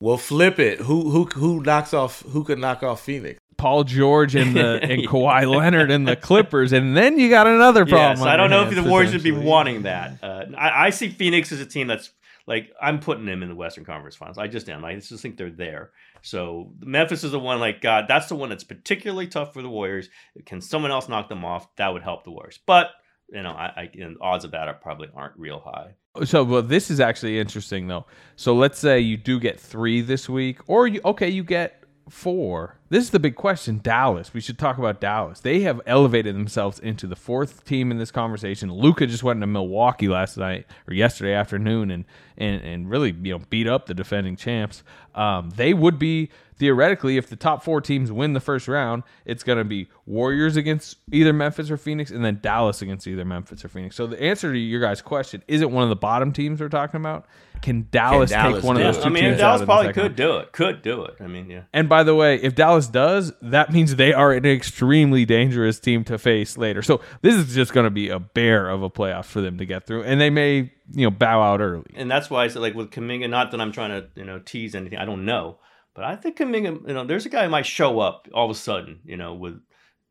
Well, 0.00 0.18
flip 0.18 0.58
it. 0.58 0.80
Who 0.80 1.10
who 1.10 1.24
who 1.24 1.62
knocks 1.62 1.94
off? 1.94 2.20
Who 2.22 2.44
could 2.44 2.58
knock 2.58 2.82
off 2.82 3.02
Phoenix? 3.02 3.38
Paul 3.56 3.84
George 3.84 4.34
and 4.34 4.54
the 4.54 4.80
and 4.82 5.02
Kawhi 5.08 5.48
Leonard 5.48 5.90
and 5.90 6.06
the 6.06 6.16
Clippers, 6.16 6.72
and 6.72 6.96
then 6.96 7.18
you 7.18 7.30
got 7.30 7.46
another 7.46 7.86
problem. 7.86 8.18
Yes, 8.18 8.26
I 8.26 8.36
don't 8.36 8.50
know 8.50 8.68
if 8.68 8.74
the 8.74 8.82
Warriors 8.82 9.12
would 9.12 9.22
be 9.22 9.32
wanting 9.32 9.82
that. 9.82 10.22
Uh, 10.22 10.46
I, 10.56 10.86
I 10.86 10.90
see 10.90 11.08
Phoenix 11.08 11.52
as 11.52 11.60
a 11.60 11.66
team 11.66 11.86
that's 11.86 12.10
like 12.46 12.72
I'm 12.80 13.00
putting 13.00 13.24
them 13.24 13.42
in 13.42 13.48
the 13.48 13.54
Western 13.54 13.84
Conference 13.84 14.16
Finals. 14.16 14.38
I 14.38 14.48
just 14.48 14.68
am. 14.68 14.84
I 14.84 14.94
just 14.94 15.22
think 15.22 15.36
they're 15.36 15.50
there. 15.50 15.90
So 16.22 16.72
Memphis 16.80 17.24
is 17.24 17.32
the 17.32 17.38
one. 17.38 17.60
Like 17.60 17.80
God, 17.80 18.06
that's 18.08 18.28
the 18.28 18.34
one 18.34 18.48
that's 18.48 18.64
particularly 18.64 19.26
tough 19.26 19.54
for 19.54 19.62
the 19.62 19.68
Warriors. 19.68 20.08
Can 20.44 20.60
someone 20.60 20.90
else 20.90 21.08
knock 21.08 21.28
them 21.28 21.44
off? 21.44 21.74
That 21.76 21.92
would 21.92 22.02
help 22.02 22.24
the 22.24 22.30
Warriors. 22.30 22.58
But 22.66 22.90
you 23.30 23.42
know, 23.42 23.52
I, 23.52 23.66
I 23.76 23.90
and 24.00 24.16
odds 24.20 24.44
of 24.44 24.50
that 24.52 24.68
are 24.68 24.74
probably 24.74 25.08
aren't 25.14 25.38
real 25.38 25.60
high. 25.60 25.94
So, 26.24 26.44
well, 26.44 26.62
this 26.62 26.90
is 26.90 27.00
actually 27.00 27.38
interesting 27.38 27.88
though. 27.88 28.06
So, 28.36 28.54
let's 28.54 28.78
say 28.78 29.00
you 29.00 29.16
do 29.16 29.40
get 29.40 29.58
three 29.58 30.00
this 30.00 30.28
week, 30.28 30.58
or 30.66 30.86
you 30.86 31.00
okay, 31.04 31.28
you 31.28 31.42
get 31.42 31.83
four. 32.08 32.76
This 32.90 33.04
is 33.04 33.10
the 33.10 33.18
big 33.18 33.34
question. 33.34 33.80
Dallas. 33.82 34.34
We 34.34 34.40
should 34.40 34.58
talk 34.58 34.78
about 34.78 35.00
Dallas. 35.00 35.40
They 35.40 35.60
have 35.60 35.80
elevated 35.86 36.34
themselves 36.34 36.78
into 36.78 37.06
the 37.06 37.16
fourth 37.16 37.64
team 37.64 37.90
in 37.90 37.98
this 37.98 38.10
conversation. 38.10 38.72
Luka 38.72 39.06
just 39.06 39.22
went 39.22 39.40
to 39.40 39.46
Milwaukee 39.46 40.08
last 40.08 40.36
night 40.36 40.66
or 40.88 40.94
yesterday 40.94 41.32
afternoon 41.32 41.90
and 41.90 42.04
and 42.36 42.62
and 42.62 42.90
really 42.90 43.14
you 43.22 43.32
know 43.32 43.44
beat 43.50 43.66
up 43.66 43.86
the 43.86 43.94
defending 43.94 44.36
champs. 44.36 44.82
Um, 45.14 45.50
they 45.56 45.74
would 45.74 45.98
be 45.98 46.30
theoretically 46.56 47.16
if 47.16 47.28
the 47.28 47.36
top 47.36 47.64
four 47.64 47.80
teams 47.80 48.12
win 48.12 48.32
the 48.32 48.40
first 48.40 48.68
round, 48.68 49.02
it's 49.24 49.42
going 49.42 49.58
to 49.58 49.64
be 49.64 49.88
Warriors 50.06 50.56
against 50.56 50.98
either 51.10 51.32
Memphis 51.32 51.70
or 51.70 51.76
Phoenix, 51.76 52.10
and 52.10 52.24
then 52.24 52.38
Dallas 52.42 52.82
against 52.82 53.06
either 53.06 53.24
Memphis 53.24 53.64
or 53.64 53.68
Phoenix. 53.68 53.96
So 53.96 54.06
the 54.06 54.22
answer 54.22 54.52
to 54.52 54.58
your 54.58 54.80
guys' 54.80 55.02
question 55.02 55.42
isn't 55.48 55.70
one 55.70 55.82
of 55.82 55.88
the 55.88 55.96
bottom 55.96 56.32
teams 56.32 56.60
we're 56.60 56.68
talking 56.68 57.00
about. 57.00 57.26
Can 57.64 57.88
Dallas, 57.90 58.28
Dallas 58.30 58.56
take 58.56 58.62
one 58.64 58.76
of 58.76 58.82
those 58.82 58.98
it? 58.98 59.00
two 59.00 59.06
I 59.06 59.08
mean, 59.08 59.24
teams 59.24 59.38
Dallas 59.38 59.62
of 59.62 59.66
probably 59.66 59.94
could 59.94 60.02
round? 60.02 60.16
do 60.16 60.36
it. 60.36 60.52
Could 60.52 60.82
do 60.82 61.04
it. 61.06 61.16
I 61.18 61.26
mean, 61.26 61.48
yeah. 61.48 61.62
And 61.72 61.88
by 61.88 62.02
the 62.02 62.14
way, 62.14 62.36
if 62.36 62.54
Dallas 62.54 62.88
does, 62.88 63.32
that 63.40 63.72
means 63.72 63.96
they 63.96 64.12
are 64.12 64.32
an 64.32 64.44
extremely 64.44 65.24
dangerous 65.24 65.80
team 65.80 66.04
to 66.04 66.18
face 66.18 66.58
later. 66.58 66.82
So 66.82 67.00
this 67.22 67.34
is 67.34 67.54
just 67.54 67.72
going 67.72 67.84
to 67.84 67.90
be 67.90 68.10
a 68.10 68.18
bear 68.18 68.68
of 68.68 68.82
a 68.82 68.90
playoff 68.90 69.24
for 69.24 69.40
them 69.40 69.56
to 69.56 69.64
get 69.64 69.86
through, 69.86 70.02
and 70.02 70.20
they 70.20 70.28
may 70.28 70.72
you 70.92 71.06
know 71.06 71.10
bow 71.10 71.40
out 71.40 71.62
early. 71.62 71.86
and 71.96 72.10
that's 72.10 72.28
why 72.28 72.44
I 72.44 72.48
said 72.48 72.60
like 72.60 72.74
with 72.74 72.90
Kuminga. 72.90 73.30
Not 73.30 73.50
that 73.52 73.62
I'm 73.62 73.72
trying 73.72 73.98
to 73.98 74.08
you 74.14 74.26
know 74.26 74.40
tease 74.40 74.74
anything. 74.74 74.98
I 74.98 75.06
don't 75.06 75.24
know, 75.24 75.56
but 75.94 76.04
I 76.04 76.16
think 76.16 76.36
Kuminga. 76.36 76.86
You 76.86 76.92
know, 76.92 77.04
there's 77.06 77.24
a 77.24 77.30
guy 77.30 77.44
who 77.44 77.50
might 77.50 77.64
show 77.64 77.98
up 77.98 78.28
all 78.34 78.44
of 78.44 78.50
a 78.54 78.58
sudden. 78.60 79.00
You 79.06 79.16
know, 79.16 79.32
with 79.32 79.58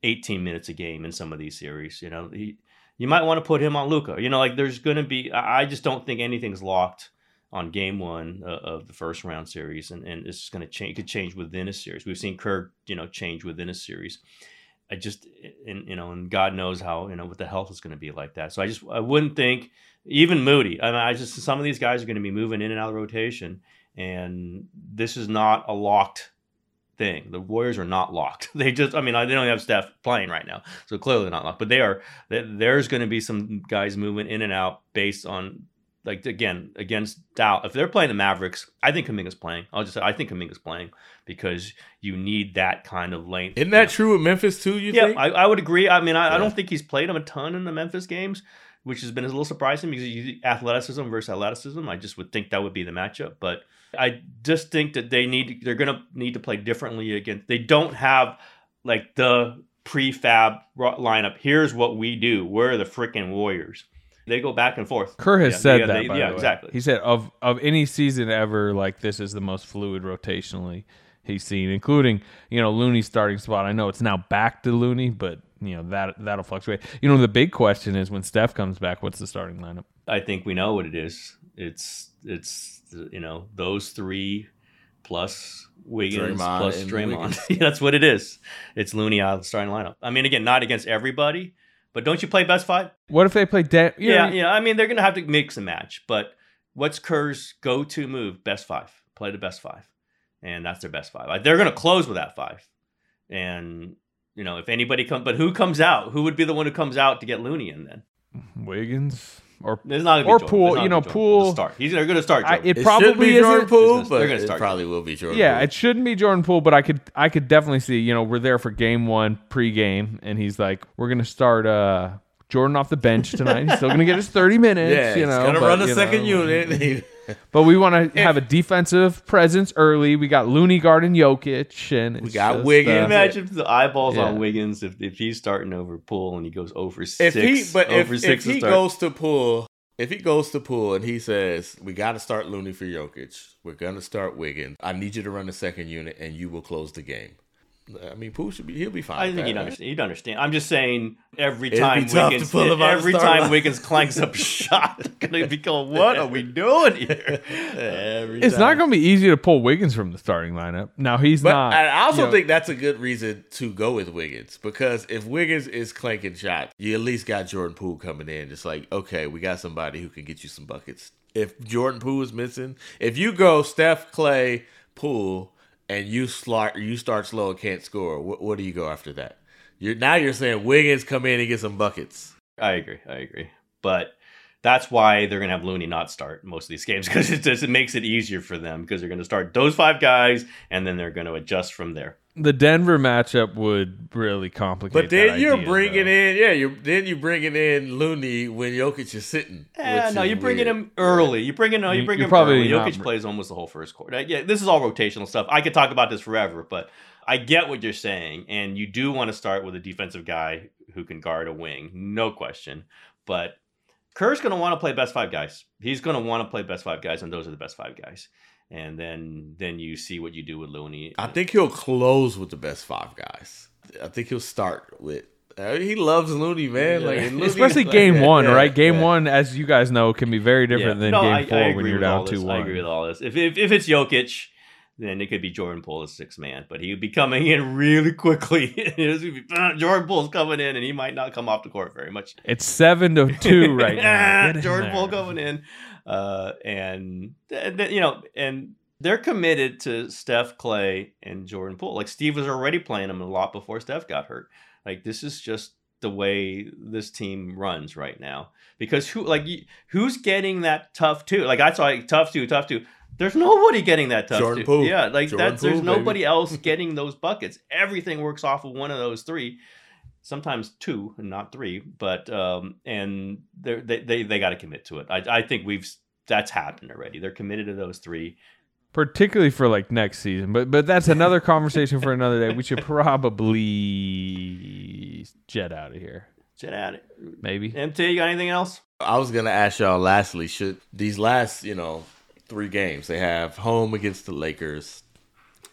18 0.01 0.43
minutes 0.43 0.69
a 0.69 0.73
game 0.73 1.05
in 1.05 1.11
some 1.11 1.31
of 1.31 1.37
these 1.37 1.59
series. 1.59 2.01
You 2.01 2.09
know, 2.09 2.29
he 2.33 2.57
you 2.97 3.07
might 3.07 3.21
want 3.23 3.37
to 3.37 3.47
put 3.47 3.61
him 3.61 3.75
on 3.75 3.89
Luka. 3.89 4.15
You 4.17 4.29
know, 4.29 4.39
like 4.39 4.55
there's 4.55 4.79
going 4.79 4.97
to 4.97 5.03
be. 5.03 5.31
I 5.31 5.61
I 5.61 5.65
just 5.65 5.83
don't 5.83 6.03
think 6.03 6.19
anything's 6.19 6.63
locked 6.63 7.11
on 7.53 7.69
game 7.69 7.99
one 7.99 8.41
uh, 8.45 8.49
of 8.49 8.87
the 8.87 8.93
first 8.93 9.23
round 9.23 9.47
series, 9.47 9.91
and, 9.91 10.03
and 10.05 10.25
it's 10.25 10.49
going 10.49 10.61
to 10.61 10.67
change. 10.67 10.97
Could 10.97 11.07
change 11.07 11.35
within 11.35 11.67
a 11.67 11.73
series. 11.73 12.05
We've 12.05 12.17
seen 12.17 12.35
Kerr, 12.35 12.71
you 12.87 12.95
know, 12.95 13.07
change 13.07 13.45
within 13.45 13.69
a 13.69 13.73
series. 13.73 14.19
I 14.91 14.95
just, 14.95 15.27
and 15.65 15.87
you 15.87 15.95
know, 15.95 16.11
and 16.11 16.29
God 16.29 16.55
knows 16.55 16.81
how 16.81 17.07
you 17.07 17.15
know 17.15 17.25
what 17.25 17.37
the 17.37 17.45
health 17.45 17.71
is 17.71 17.79
going 17.79 17.91
to 17.91 17.97
be 17.97 18.11
like 18.11 18.33
that. 18.33 18.51
So 18.51 18.61
I 18.61 18.67
just, 18.67 18.83
I 18.91 18.99
wouldn't 18.99 19.35
think 19.35 19.69
even 20.05 20.43
Moody. 20.43 20.81
I 20.81 20.87
mean, 20.87 20.95
I 20.95 21.13
just 21.13 21.35
some 21.35 21.59
of 21.59 21.63
these 21.63 21.79
guys 21.79 22.01
are 22.01 22.07
going 22.07 22.15
to 22.15 22.21
be 22.21 22.31
moving 22.31 22.61
in 22.61 22.71
and 22.71 22.79
out 22.79 22.89
of 22.89 22.95
rotation, 22.95 23.61
and 23.95 24.67
this 24.75 25.15
is 25.15 25.29
not 25.29 25.65
a 25.67 25.73
locked 25.73 26.31
thing. 26.97 27.27
The 27.29 27.39
Warriors 27.39 27.77
are 27.77 27.85
not 27.85 28.13
locked. 28.13 28.49
They 28.55 28.71
just, 28.71 28.95
I 28.95 29.01
mean, 29.01 29.13
they 29.13 29.33
don't 29.33 29.47
have 29.47 29.61
Steph 29.61 29.91
playing 30.03 30.29
right 30.29 30.45
now, 30.45 30.63
so 30.87 30.97
clearly 30.97 31.29
not 31.29 31.45
locked. 31.45 31.59
But 31.59 31.69
they 31.69 31.81
are. 31.81 32.01
There's 32.29 32.87
going 32.87 33.01
to 33.01 33.07
be 33.07 33.19
some 33.19 33.61
guys 33.67 33.95
moving 33.95 34.27
in 34.27 34.41
and 34.41 34.53
out 34.53 34.81
based 34.93 35.25
on 35.25 35.63
like 36.05 36.25
again 36.25 36.71
against 36.75 37.19
Dallas. 37.35 37.67
If 37.67 37.73
they're 37.73 37.87
playing 37.87 38.09
the 38.09 38.15
Mavericks, 38.15 38.69
I 38.81 38.91
think 38.91 39.07
Kuminga's 39.07 39.35
playing. 39.35 39.67
I'll 39.71 39.83
just 39.83 39.93
say 39.93 40.01
I 40.01 40.13
think 40.13 40.29
Kuminga's 40.29 40.57
playing 40.57 40.91
because 41.25 41.73
you 42.01 42.17
need 42.17 42.55
that 42.55 42.83
kind 42.83 43.13
of 43.13 43.27
length. 43.27 43.57
Isn't 43.57 43.71
that 43.71 43.89
true 43.89 44.13
with 44.13 44.21
Memphis 44.21 44.61
too? 44.61 44.77
You 44.79 44.91
yeah, 44.91 45.05
think? 45.05 45.17
I, 45.17 45.29
I 45.29 45.47
would 45.47 45.59
agree. 45.59 45.87
I 45.89 46.01
mean, 46.01 46.15
I, 46.15 46.27
Yeah. 46.27 46.35
I 46.35 46.37
don't 46.37 46.53
think 46.53 46.69
he's 46.69 46.81
played 46.81 47.09
him 47.09 47.15
a 47.15 47.21
ton 47.21 47.55
in 47.55 47.63
the 47.63 47.71
Memphis 47.71 48.05
games, 48.05 48.43
which 48.83 49.01
has 49.01 49.11
been 49.11 49.23
a 49.23 49.27
little 49.27 49.45
surprising 49.45 49.89
because 49.89 50.07
you 50.07 50.39
athleticism 50.43 51.03
versus 51.03 51.29
athleticism. 51.29 51.87
I 51.87 51.95
just 51.95 52.17
would 52.17 52.31
think 52.31 52.49
that 52.49 52.63
would 52.63 52.73
be 52.73 52.83
the 52.83 52.91
matchup, 52.91 53.35
but 53.39 53.61
I 53.97 54.21
just 54.43 54.71
think 54.71 54.93
that 54.93 55.09
they 55.09 55.25
need 55.25 55.61
they're 55.63 55.75
going 55.75 55.95
to 55.95 56.01
need 56.13 56.33
to 56.33 56.39
play 56.39 56.57
differently 56.57 57.15
against. 57.15 57.47
They 57.47 57.59
don't 57.59 57.93
have 57.93 58.39
like 58.83 59.15
the 59.15 59.63
prefab 59.85 60.61
lineup. 60.77 61.37
Here's 61.39 61.73
what 61.73 61.97
we 61.97 62.15
do. 62.15 62.45
We're 62.45 62.77
the 62.77 62.85
freaking 62.85 63.31
Warriors. 63.31 63.85
They 64.25 64.39
go 64.39 64.53
back 64.53 64.77
and 64.77 64.87
forth. 64.87 65.17
Kerr 65.17 65.39
has 65.39 65.53
Yeah, 65.53 65.57
said 65.59 65.79
yeah, 65.81 65.85
that. 65.87 65.93
they- 66.01 66.07
by 66.07 66.17
yeah, 66.17 66.25
the 66.27 66.31
way. 66.33 66.35
exactly. 66.35 66.69
He 66.73 66.81
said 66.81 66.99
of 67.01 67.29
of 67.41 67.59
any 67.61 67.85
season 67.85 68.29
ever, 68.29 68.73
like 68.73 68.99
this 69.01 69.19
is 69.19 69.33
the 69.33 69.41
most 69.41 69.65
fluid 69.65 70.03
rotationally 70.03 70.85
he's 71.23 71.43
seen, 71.43 71.69
including 71.69 72.21
you 72.49 72.61
know 72.61 72.71
Looney's 72.71 73.05
starting 73.05 73.37
spot. 73.37 73.65
I 73.65 73.71
know 73.71 73.89
it's 73.89 74.01
now 74.01 74.17
back 74.29 74.63
to 74.63 74.71
Looney, 74.71 75.09
but 75.09 75.39
you 75.61 75.75
know 75.75 75.83
that 75.89 76.15
that'll 76.19 76.43
fluctuate. 76.43 76.81
You 77.01 77.09
know 77.09 77.17
the 77.17 77.27
big 77.27 77.51
question 77.51 77.95
is 77.95 78.09
when 78.11 78.23
Steph 78.23 78.53
comes 78.53 78.79
back, 78.79 79.01
what's 79.03 79.19
the 79.19 79.27
starting 79.27 79.59
lineup? 79.59 79.85
I 80.07 80.19
think 80.19 80.45
we 80.45 80.53
know 80.53 80.73
what 80.73 80.85
it 80.85 80.95
is. 80.95 81.37
It's 81.57 82.09
it's 82.25 82.81
you 83.11 83.19
know 83.19 83.47
those 83.55 83.89
three 83.89 84.47
plus 85.03 85.67
Wiggins 85.85 86.39
Draymond 86.39 86.57
plus 86.59 86.81
and 86.81 86.91
Draymond. 86.91 87.17
Wiggins. 87.17 87.39
Yeah, 87.49 87.57
That's 87.59 87.81
what 87.81 87.93
it 87.93 88.03
is. 88.03 88.39
It's 88.75 88.93
Looney 88.93 89.19
out 89.21 89.33
of 89.35 89.39
the 89.41 89.45
starting 89.45 89.73
lineup. 89.73 89.95
I 90.01 90.09
mean, 90.11 90.25
again, 90.25 90.43
not 90.45 90.63
against 90.63 90.87
everybody, 90.87 91.53
but 91.93 92.03
don't 92.03 92.21
you 92.21 92.27
play 92.27 92.43
best 92.43 92.65
five? 92.65 92.91
What 93.07 93.25
if 93.25 93.33
they 93.33 93.45
play 93.45 93.63
Dan? 93.63 93.93
you 93.97 94.11
Yeah, 94.11 94.31
yeah. 94.31 94.51
I 94.51 94.59
mean, 94.59 94.77
they're 94.77 94.87
gonna 94.87 95.01
have 95.01 95.15
to 95.15 95.21
mix 95.21 95.57
and 95.57 95.65
match. 95.65 96.03
But 96.07 96.33
what's 96.73 96.99
Kerr's 96.99 97.53
go-to 97.61 98.07
move? 98.07 98.43
Best 98.43 98.67
five. 98.67 98.91
Play 99.15 99.31
the 99.31 99.37
best 99.37 99.61
five, 99.61 99.87
and 100.41 100.65
that's 100.65 100.81
their 100.81 100.89
best 100.89 101.11
five. 101.11 101.27
Like, 101.27 101.43
They're 101.43 101.57
gonna 101.57 101.71
close 101.71 102.07
with 102.07 102.15
that 102.15 102.35
five, 102.35 102.67
and 103.29 103.95
you 104.35 104.43
know 104.43 104.57
if 104.57 104.69
anybody 104.69 105.05
comes, 105.05 105.23
but 105.23 105.35
who 105.35 105.53
comes 105.53 105.79
out? 105.79 106.11
Who 106.11 106.23
would 106.23 106.35
be 106.35 106.43
the 106.43 106.53
one 106.53 106.65
who 106.65 106.71
comes 106.71 106.97
out 106.97 107.19
to 107.21 107.25
get 107.25 107.41
Looney 107.41 107.69
in 107.69 107.85
then? 107.85 108.03
Wiggins 108.55 109.41
or 109.63 109.79
It's 109.87 110.03
not 110.03 110.23
gonna 110.23 110.29
or 110.29 110.39
Jordan. 110.39 110.59
It's 110.67 110.75
not 110.75 110.83
You 110.83 110.89
know, 110.89 110.99
be 111.01 111.05
Jordan. 111.05 111.11
Poole. 111.13 111.45
To 111.45 111.51
start. 111.53 111.73
He's 111.77 111.91
they're 111.93 112.05
going 112.05 112.17
to 112.17 112.23
start. 112.23 112.45
I- 112.45 112.57
it 112.63 112.77
It 112.77 112.83
probably 112.83 113.29
isn't. 113.35 113.43
Jordan 113.43 113.67
Poole, 113.69 114.03
They're 114.03 114.27
gonna 114.27 114.39
it 114.39 114.45
start 114.45 114.59
probably 114.59 114.85
will 114.85 115.01
be 115.01 115.15
Jordan. 115.15 115.39
Yeah, 115.39 115.55
Poole. 115.55 115.63
it 115.63 115.73
shouldn't 115.73 116.05
be 116.05 116.15
Jordan 116.15 116.43
Poole, 116.43 116.61
but 116.61 116.73
I 116.73 116.81
could 116.81 117.01
I 117.15 117.29
could 117.29 117.47
definitely 117.47 117.79
see. 117.79 117.99
You 117.99 118.13
know, 118.13 118.23
we're 118.23 118.39
there 118.39 118.59
for 118.59 118.69
game 118.71 119.07
one 119.07 119.39
pregame, 119.49 120.19
and 120.21 120.37
he's 120.37 120.59
like, 120.59 120.83
we're 120.97 121.09
gonna 121.09 121.25
start 121.25 121.65
uh 121.65 122.09
Jordan 122.49 122.75
off 122.75 122.89
the 122.89 122.97
bench 122.97 123.31
tonight. 123.31 123.63
He's 123.69 123.77
still 123.77 123.89
gonna 123.89 124.05
get 124.05 124.17
his 124.17 124.27
thirty 124.29 124.57
minutes. 124.57 124.93
Yeah, 124.95 125.09
you 125.15 125.19
he's 125.21 125.27
know, 125.29 125.43
gonna 125.45 125.59
but, 125.59 125.67
run 125.67 125.79
the 125.79 125.95
second 125.95 126.21
know, 126.23 126.43
unit. 126.43 127.05
But 127.51 127.63
we 127.63 127.77
want 127.77 128.13
to 128.13 128.21
have 128.23 128.37
a 128.37 128.41
defensive 128.41 129.25
presence 129.25 129.71
early. 129.75 130.15
We 130.15 130.27
got 130.27 130.47
Looney 130.47 130.79
guarding 130.79 131.13
Jokic, 131.13 131.91
and 131.91 132.21
We 132.21 132.29
got 132.31 132.53
just, 132.55 132.65
Wiggins. 132.65 133.01
uh, 133.01 133.05
Imagine 133.05 133.49
the 133.51 133.69
eyeballs 133.69 134.15
Yeah. 134.15 134.23
on 134.25 134.39
Wiggins 134.39 134.83
if, 134.83 135.01
if 135.01 135.17
he's 135.17 135.37
starting 135.37 135.73
over 135.73 135.97
Poole 135.97 136.35
and 136.37 136.45
he 136.45 136.51
goes 136.51 136.71
over 136.75 137.05
six. 137.05 137.35
if 137.35 137.43
six. 137.43 137.67
he 137.69 137.73
but 137.73 137.87
if, 137.91 138.05
over 138.05 138.13
if 138.15 138.21
six 138.21 138.43
to 138.43 138.53
he 138.53 138.59
start. 138.59 138.73
goes 138.73 138.97
to 138.97 139.09
Poole 139.09 139.67
if 139.99 140.09
he 140.09 140.15
goes 140.17 140.49
to 140.49 140.59
Poole 140.59 140.95
and 140.95 141.05
he 141.05 141.19
says 141.19 141.75
we 141.81 141.93
got 141.93 142.13
to 142.13 142.19
start 142.19 142.47
Looney 142.47 142.73
for 142.73 142.85
Jokic, 142.85 143.53
we're 143.63 143.73
gonna 143.73 144.01
start 144.01 144.35
Wiggins. 144.35 144.75
I 144.81 144.91
need 144.93 145.15
you 145.15 145.21
to 145.21 145.29
run 145.29 145.45
the 145.45 145.53
second 145.53 145.87
unit 145.87 146.17
and 146.19 146.33
you 146.33 146.49
will 146.49 146.63
close 146.63 146.91
the 146.91 147.03
game. 147.03 147.33
I 148.11 148.15
mean, 148.15 148.31
Poole 148.31 148.51
should 148.51 148.65
be 148.65 148.75
he'll 148.75 148.89
be 148.91 149.01
fine. 149.01 149.17
I 149.19 149.25
think 149.25 149.37
that, 149.37 149.47
he'd 149.47 149.55
right? 149.55 149.61
understand. 149.61 149.89
He'd 149.89 149.99
understand. 149.99 150.39
I'm 150.39 150.51
just 150.53 150.67
saying 150.67 151.17
every 151.37 151.67
It'd 151.67 151.79
time 151.79 152.05
Wiggins, 152.05 152.49
pull 152.49 152.71
him 152.71 152.81
every 152.81 153.11
time 153.11 153.21
starting 153.21 153.49
Wiggins 153.49 153.79
clanks 153.79 154.17
up 154.19 154.33
a 154.33 154.37
shot, 154.39 154.99
they're 155.19 155.29
gonna 155.29 155.47
be 155.47 155.57
going, 155.57 155.89
"What 155.91 156.17
are 156.17 156.27
we 156.27 156.43
doing 156.43 156.95
here?" 156.95 157.41
Every 157.75 158.41
It's 158.41 158.55
time. 158.55 158.59
not 158.61 158.77
going 158.77 158.89
to 158.91 158.97
be 158.97 159.03
easy 159.03 159.29
to 159.29 159.37
pull 159.37 159.61
Wiggins 159.61 159.93
from 159.93 160.11
the 160.11 160.17
starting 160.17 160.53
lineup. 160.53 160.89
Now 160.97 161.17
he's 161.17 161.41
But 161.43 161.51
not. 161.51 161.73
I 161.73 162.01
also 162.03 162.21
you 162.21 162.25
know, 162.27 162.31
think 162.31 162.47
that's 162.47 162.69
a 162.69 162.75
good 162.75 162.99
reason 162.99 163.43
to 163.51 163.71
go 163.73 163.93
with 163.93 164.09
Wiggins 164.09 164.57
because 164.61 165.05
if 165.09 165.25
Wiggins 165.25 165.67
is 165.67 165.91
clanking 165.93 166.35
shots, 166.35 166.73
you 166.77 166.93
at 166.93 167.01
least 167.01 167.25
got 167.25 167.47
Jordan 167.47 167.75
Poole 167.75 167.97
coming 167.97 168.29
in. 168.29 168.51
It's 168.51 168.65
like, 168.65 168.91
okay, 168.91 169.27
we 169.27 169.39
got 169.39 169.59
somebody 169.59 170.01
who 170.01 170.09
can 170.09 170.23
get 170.23 170.43
you 170.43 170.49
some 170.49 170.65
buckets. 170.65 171.11
If 171.35 171.59
Jordan 171.61 171.99
Poole 171.99 172.21
is 172.21 172.31
missing, 172.31 172.75
if 172.99 173.17
you 173.17 173.31
go 173.33 173.63
Steph, 173.63 174.11
Klay, 174.11 174.63
Poole, 174.95 175.51
and 175.93 176.07
you 176.07 176.27
start 176.27 176.75
you 176.77 176.97
start 176.97 177.25
slow 177.25 177.51
and 177.51 177.59
can't 177.59 177.83
score, 177.83 178.19
what, 178.21 178.41
what 178.41 178.57
do 178.57 178.63
you 178.63 178.73
go 178.73 178.89
after 178.89 179.13
that? 179.13 179.37
You're 179.79 179.95
now 179.95 180.15
you're 180.15 180.33
saying 180.33 180.63
Wiggins 180.63 181.03
come 181.03 181.25
in 181.25 181.39
and 181.39 181.47
get 181.47 181.59
some 181.59 181.77
buckets. 181.77 182.33
I 182.57 182.73
agree. 182.73 182.99
I 183.07 183.15
agree. 183.15 183.49
But 183.81 184.13
that's 184.61 184.89
why 184.89 185.25
they're 185.25 185.39
going 185.39 185.49
to 185.49 185.55
have 185.55 185.65
Looney 185.65 185.87
not 185.87 186.09
start 186.09 186.43
most 186.43 186.65
of 186.65 186.69
these 186.69 186.85
games 186.85 187.07
because 187.09 187.29
it 187.31 187.43
just 187.43 187.63
it 187.63 187.69
makes 187.69 187.95
it 187.95 188.03
easier 188.03 188.41
for 188.41 188.57
them 188.57 188.81
because 188.81 189.01
they're 189.01 189.09
going 189.09 189.19
to 189.19 189.25
start 189.25 189.53
those 189.53 189.75
five 189.75 189.99
guys 189.99 190.45
and 190.69 190.87
then 190.87 190.97
they're 190.97 191.11
going 191.11 191.27
to 191.27 191.33
adjust 191.33 191.73
from 191.73 191.93
there. 191.93 192.17
The 192.35 192.51
Denver 192.53 192.97
matchup 192.97 193.53
would 193.55 194.09
really 194.15 194.49
complicate. 194.49 194.93
But 194.93 195.09
then 195.11 195.27
that 195.27 195.39
you're 195.39 195.53
idea, 195.53 195.65
bringing 195.67 196.05
though. 196.05 196.11
in, 196.11 196.37
yeah, 196.37 196.51
you're 196.51 196.75
then 196.75 197.05
you're 197.05 197.17
bringing 197.17 197.55
in 197.55 197.97
Looney 197.99 198.47
when 198.47 198.73
Jokic 198.73 199.13
is 199.13 199.25
sitting. 199.25 199.67
Yeah, 199.77 200.09
no, 200.13 200.23
is 200.23 200.29
you're 200.29 200.37
bringing 200.39 200.65
weird. 200.65 200.77
him 200.77 200.91
early. 200.97 201.41
You 201.43 201.53
bring 201.53 201.73
in, 201.73 201.81
no, 201.81 201.91
you 201.91 202.01
You- 202.01 202.05
bring 202.05 202.17
you're 202.19 202.25
him 202.25 202.29
probably 202.29 202.59
early. 202.61 202.69
not- 202.71 202.87
Jokic 202.91 203.01
plays 203.03 203.23
almost 203.25 203.49
the 203.49 203.55
whole 203.55 203.67
first 203.67 203.93
quarter. 203.93 204.19
Yeah, 204.21 204.41
this 204.41 204.61
is 204.61 204.67
all 204.67 204.81
rotational 204.81 205.27
stuff. 205.27 205.45
I 205.49 205.61
could 205.61 205.73
talk 205.73 205.91
about 205.91 206.09
this 206.09 206.21
forever, 206.21 206.65
but 206.67 206.89
I 207.27 207.37
get 207.37 207.69
what 207.69 207.83
you're 207.83 207.93
saying, 207.93 208.45
and 208.49 208.77
you 208.77 208.87
do 208.87 209.11
want 209.11 209.29
to 209.29 209.33
start 209.33 209.63
with 209.63 209.75
a 209.75 209.79
defensive 209.79 210.25
guy 210.25 210.69
who 210.93 211.03
can 211.05 211.19
guard 211.21 211.47
a 211.47 211.53
wing, 211.53 211.91
no 211.93 212.31
question. 212.31 212.85
But 213.25 213.55
Kerr's 214.15 214.41
going 214.41 214.51
to 214.51 214.57
want 214.59 214.73
to 214.73 214.79
play 214.79 214.93
best 214.93 215.13
five 215.13 215.31
guys. 215.31 215.65
He's 215.79 216.01
going 216.01 216.15
to 216.15 216.21
want 216.21 216.43
to 216.45 216.49
play 216.51 216.61
best 216.63 216.83
five 216.83 217.01
guys, 217.01 217.23
and 217.23 217.31
those 217.31 217.47
are 217.47 217.51
the 217.51 217.57
best 217.57 217.77
five 217.77 217.95
guys. 217.95 218.27
And 218.71 218.97
then 218.97 219.55
then 219.59 219.77
you 219.79 219.95
see 219.95 220.19
what 220.19 220.33
you 220.33 220.43
do 220.43 220.57
with 220.57 220.69
Looney. 220.69 221.13
I 221.17 221.27
think 221.27 221.51
he'll 221.51 221.69
close 221.69 222.37
with 222.37 222.49
the 222.49 222.57
best 222.57 222.85
five 222.85 223.15
guys. 223.15 223.67
I 224.01 224.07
think 224.07 224.29
he'll 224.29 224.39
start 224.39 224.95
with. 224.99 225.25
Uh, 225.55 225.75
he 225.75 225.93
loves 225.93 226.33
Looney, 226.33 226.67
man. 226.67 227.03
Like 227.05 227.19
Looney- 227.31 227.45
Especially 227.45 227.83
like, 227.83 227.91
game 227.93 228.15
yeah, 228.15 228.25
one, 228.25 228.45
yeah, 228.45 228.53
right? 228.53 228.73
Game 228.73 228.95
yeah. 228.95 229.01
one, 229.03 229.27
as 229.27 229.55
you 229.55 229.67
guys 229.67 229.91
know, 229.91 230.11
can 230.11 230.31
be 230.31 230.39
very 230.39 230.65
different 230.65 230.97
Yeah. 230.97 231.01
than 231.01 231.11
No, 231.11 231.21
game 231.21 231.33
I- 231.33 231.39
I 231.41 231.45
four 231.45 231.75
when 231.75 231.85
you're 231.85 231.99
down 231.99 232.25
this. 232.25 232.39
one. 232.39 232.55
I 232.57 232.61
agree 232.61 232.77
with 232.77 232.85
all 232.87 233.05
this. 233.07 233.21
If, 233.21 233.35
if 233.37 233.57
if 233.59 233.71
it's 233.71 233.87
Jokic, 233.87 234.47
then 234.97 235.21
it 235.21 235.27
could 235.27 235.41
be 235.43 235.51
Jordan 235.51 235.83
Poole 235.83 236.01
as 236.03 236.11
six 236.13 236.39
man, 236.39 236.65
but 236.69 236.79
he 236.79 236.89
would 236.91 236.99
be 237.01 237.09
coming 237.09 237.45
in 237.45 237.75
really 237.75 238.13
quickly. 238.13 238.73
It's 238.77 239.23
gonna 239.23 239.41
"Ah, 239.51 239.73
Jordan 239.77 240.07
Poole's 240.07 240.29
coming 240.29 240.59
in, 240.59 240.75
and 240.75 240.83
he 240.83 240.91
might 240.91 241.13
not 241.13 241.33
come 241.33 241.47
off 241.47 241.61
the 241.61 241.69
court 241.69 241.93
very 241.93 242.09
much. 242.11 242.35
It's 242.45 242.65
seven 242.65 243.13
to 243.15 243.31
two 243.37 243.75
right 243.75 243.97
now. 243.97 244.53
Get 244.53 244.63
Jordan 244.63 244.85
there. 244.91 244.93
Poole 244.93 245.07
coming 245.09 245.37
in, 245.37 245.63
uh, 246.05 246.53
and 246.63 247.35
th- 247.49 247.91
you 247.91 248.01
know, 248.01 248.21
and 248.35 248.75
they're 248.99 249.17
committed 249.17 249.79
to 249.81 250.09
Steph, 250.09 250.57
Klay, 250.57 251.11
and 251.21 251.47
Jordan 251.47 251.77
Poole. 251.77 251.95
Like 251.95 252.07
Steve 252.07 252.35
was 252.35 252.47
already 252.47 252.79
playing 252.79 253.09
them 253.09 253.21
a 253.21 253.25
lot 253.25 253.53
before 253.53 253.79
Steph 253.79 254.07
got 254.07 254.25
hurt. 254.25 254.49
Like 254.85 255.03
this 255.03 255.23
is 255.23 255.39
just 255.41 255.73
the 256.01 256.09
way 256.09 256.69
this 256.77 257.09
team 257.09 257.57
runs 257.57 257.95
right 257.97 258.19
now. 258.19 258.49
Because 258.77 259.09
who, 259.09 259.23
like, 259.23 259.45
who's 259.87 260.17
getting 260.17 260.61
that 260.61 260.93
tough 260.93 261.25
two? 261.25 261.43
Like 261.45 261.59
I 261.59 261.73
saw 261.73 261.83
like, 261.83 262.07
tough 262.07 262.31
two, 262.31 262.45
tough 262.47 262.67
two. 262.67 262.85
There's 263.17 263.35
nobody 263.35 263.81
getting 263.81 264.09
that 264.09 264.27
tough 264.27 264.39
Jordan 264.39 264.63
two. 264.63 264.65
Poole. 264.65 264.85
Yeah, 264.85 265.07
like 265.07 265.29
Jordan 265.29 265.37
that's 265.49 265.61
there's 265.61 265.75
Poole, 265.75 265.81
baby. 265.83 265.97
nobody 265.97 266.25
else 266.25 266.57
getting 266.61 266.95
those 266.95 267.15
buckets. 267.15 267.59
Everything 267.71 268.21
works 268.21 268.43
off 268.43 268.65
of 268.65 268.71
one 268.73 268.91
of 268.91 268.97
those 268.97 269.23
three 269.23 269.59
sometimes 270.23 270.71
two 270.79 271.13
and 271.17 271.29
not 271.29 271.51
three 271.51 271.79
but 271.79 272.29
um 272.31 272.75
and 272.85 273.43
they're, 273.61 273.81
they 273.81 274.01
they, 274.01 274.23
they 274.23 274.39
got 274.39 274.49
to 274.49 274.55
commit 274.55 274.85
to 274.85 274.97
it 274.99 275.07
I, 275.09 275.23
I 275.29 275.41
think 275.43 275.67
we've 275.67 275.87
that's 276.25 276.49
happened 276.49 276.91
already 276.91 277.19
they're 277.19 277.29
committed 277.31 277.67
to 277.67 277.75
those 277.75 277.99
three 277.99 278.37
particularly 278.93 279.49
for 279.49 279.67
like 279.67 279.91
next 279.91 280.19
season. 280.19 280.53
But 280.53 280.71
but 280.71 280.85
that's 280.85 281.07
another 281.09 281.41
conversation 281.41 281.99
for 281.99 282.13
another 282.13 282.39
day. 282.39 282.55
We 282.55 282.63
should 282.63 282.81
probably 282.81 283.65
jet 285.47 285.73
out 285.73 285.95
of 285.95 286.01
here. 286.01 286.27
Jet 286.57 286.73
at 286.73 286.93
it. 286.93 287.03
Maybe. 287.41 287.75
MT, 287.75 288.11
you 288.11 288.17
got 288.17 288.29
anything 288.29 288.49
else? 288.49 288.79
I 288.99 289.17
was 289.17 289.31
gonna 289.31 289.49
ask 289.49 289.79
y'all. 289.79 289.99
Lastly, 289.99 290.47
should 290.47 290.77
these 290.93 291.19
last 291.19 291.65
you 291.65 291.75
know 291.75 292.05
three 292.47 292.69
games 292.69 293.07
they 293.07 293.19
have 293.19 293.57
home 293.57 293.93
against 293.93 294.25
the 294.25 294.31
Lakers 294.31 295.03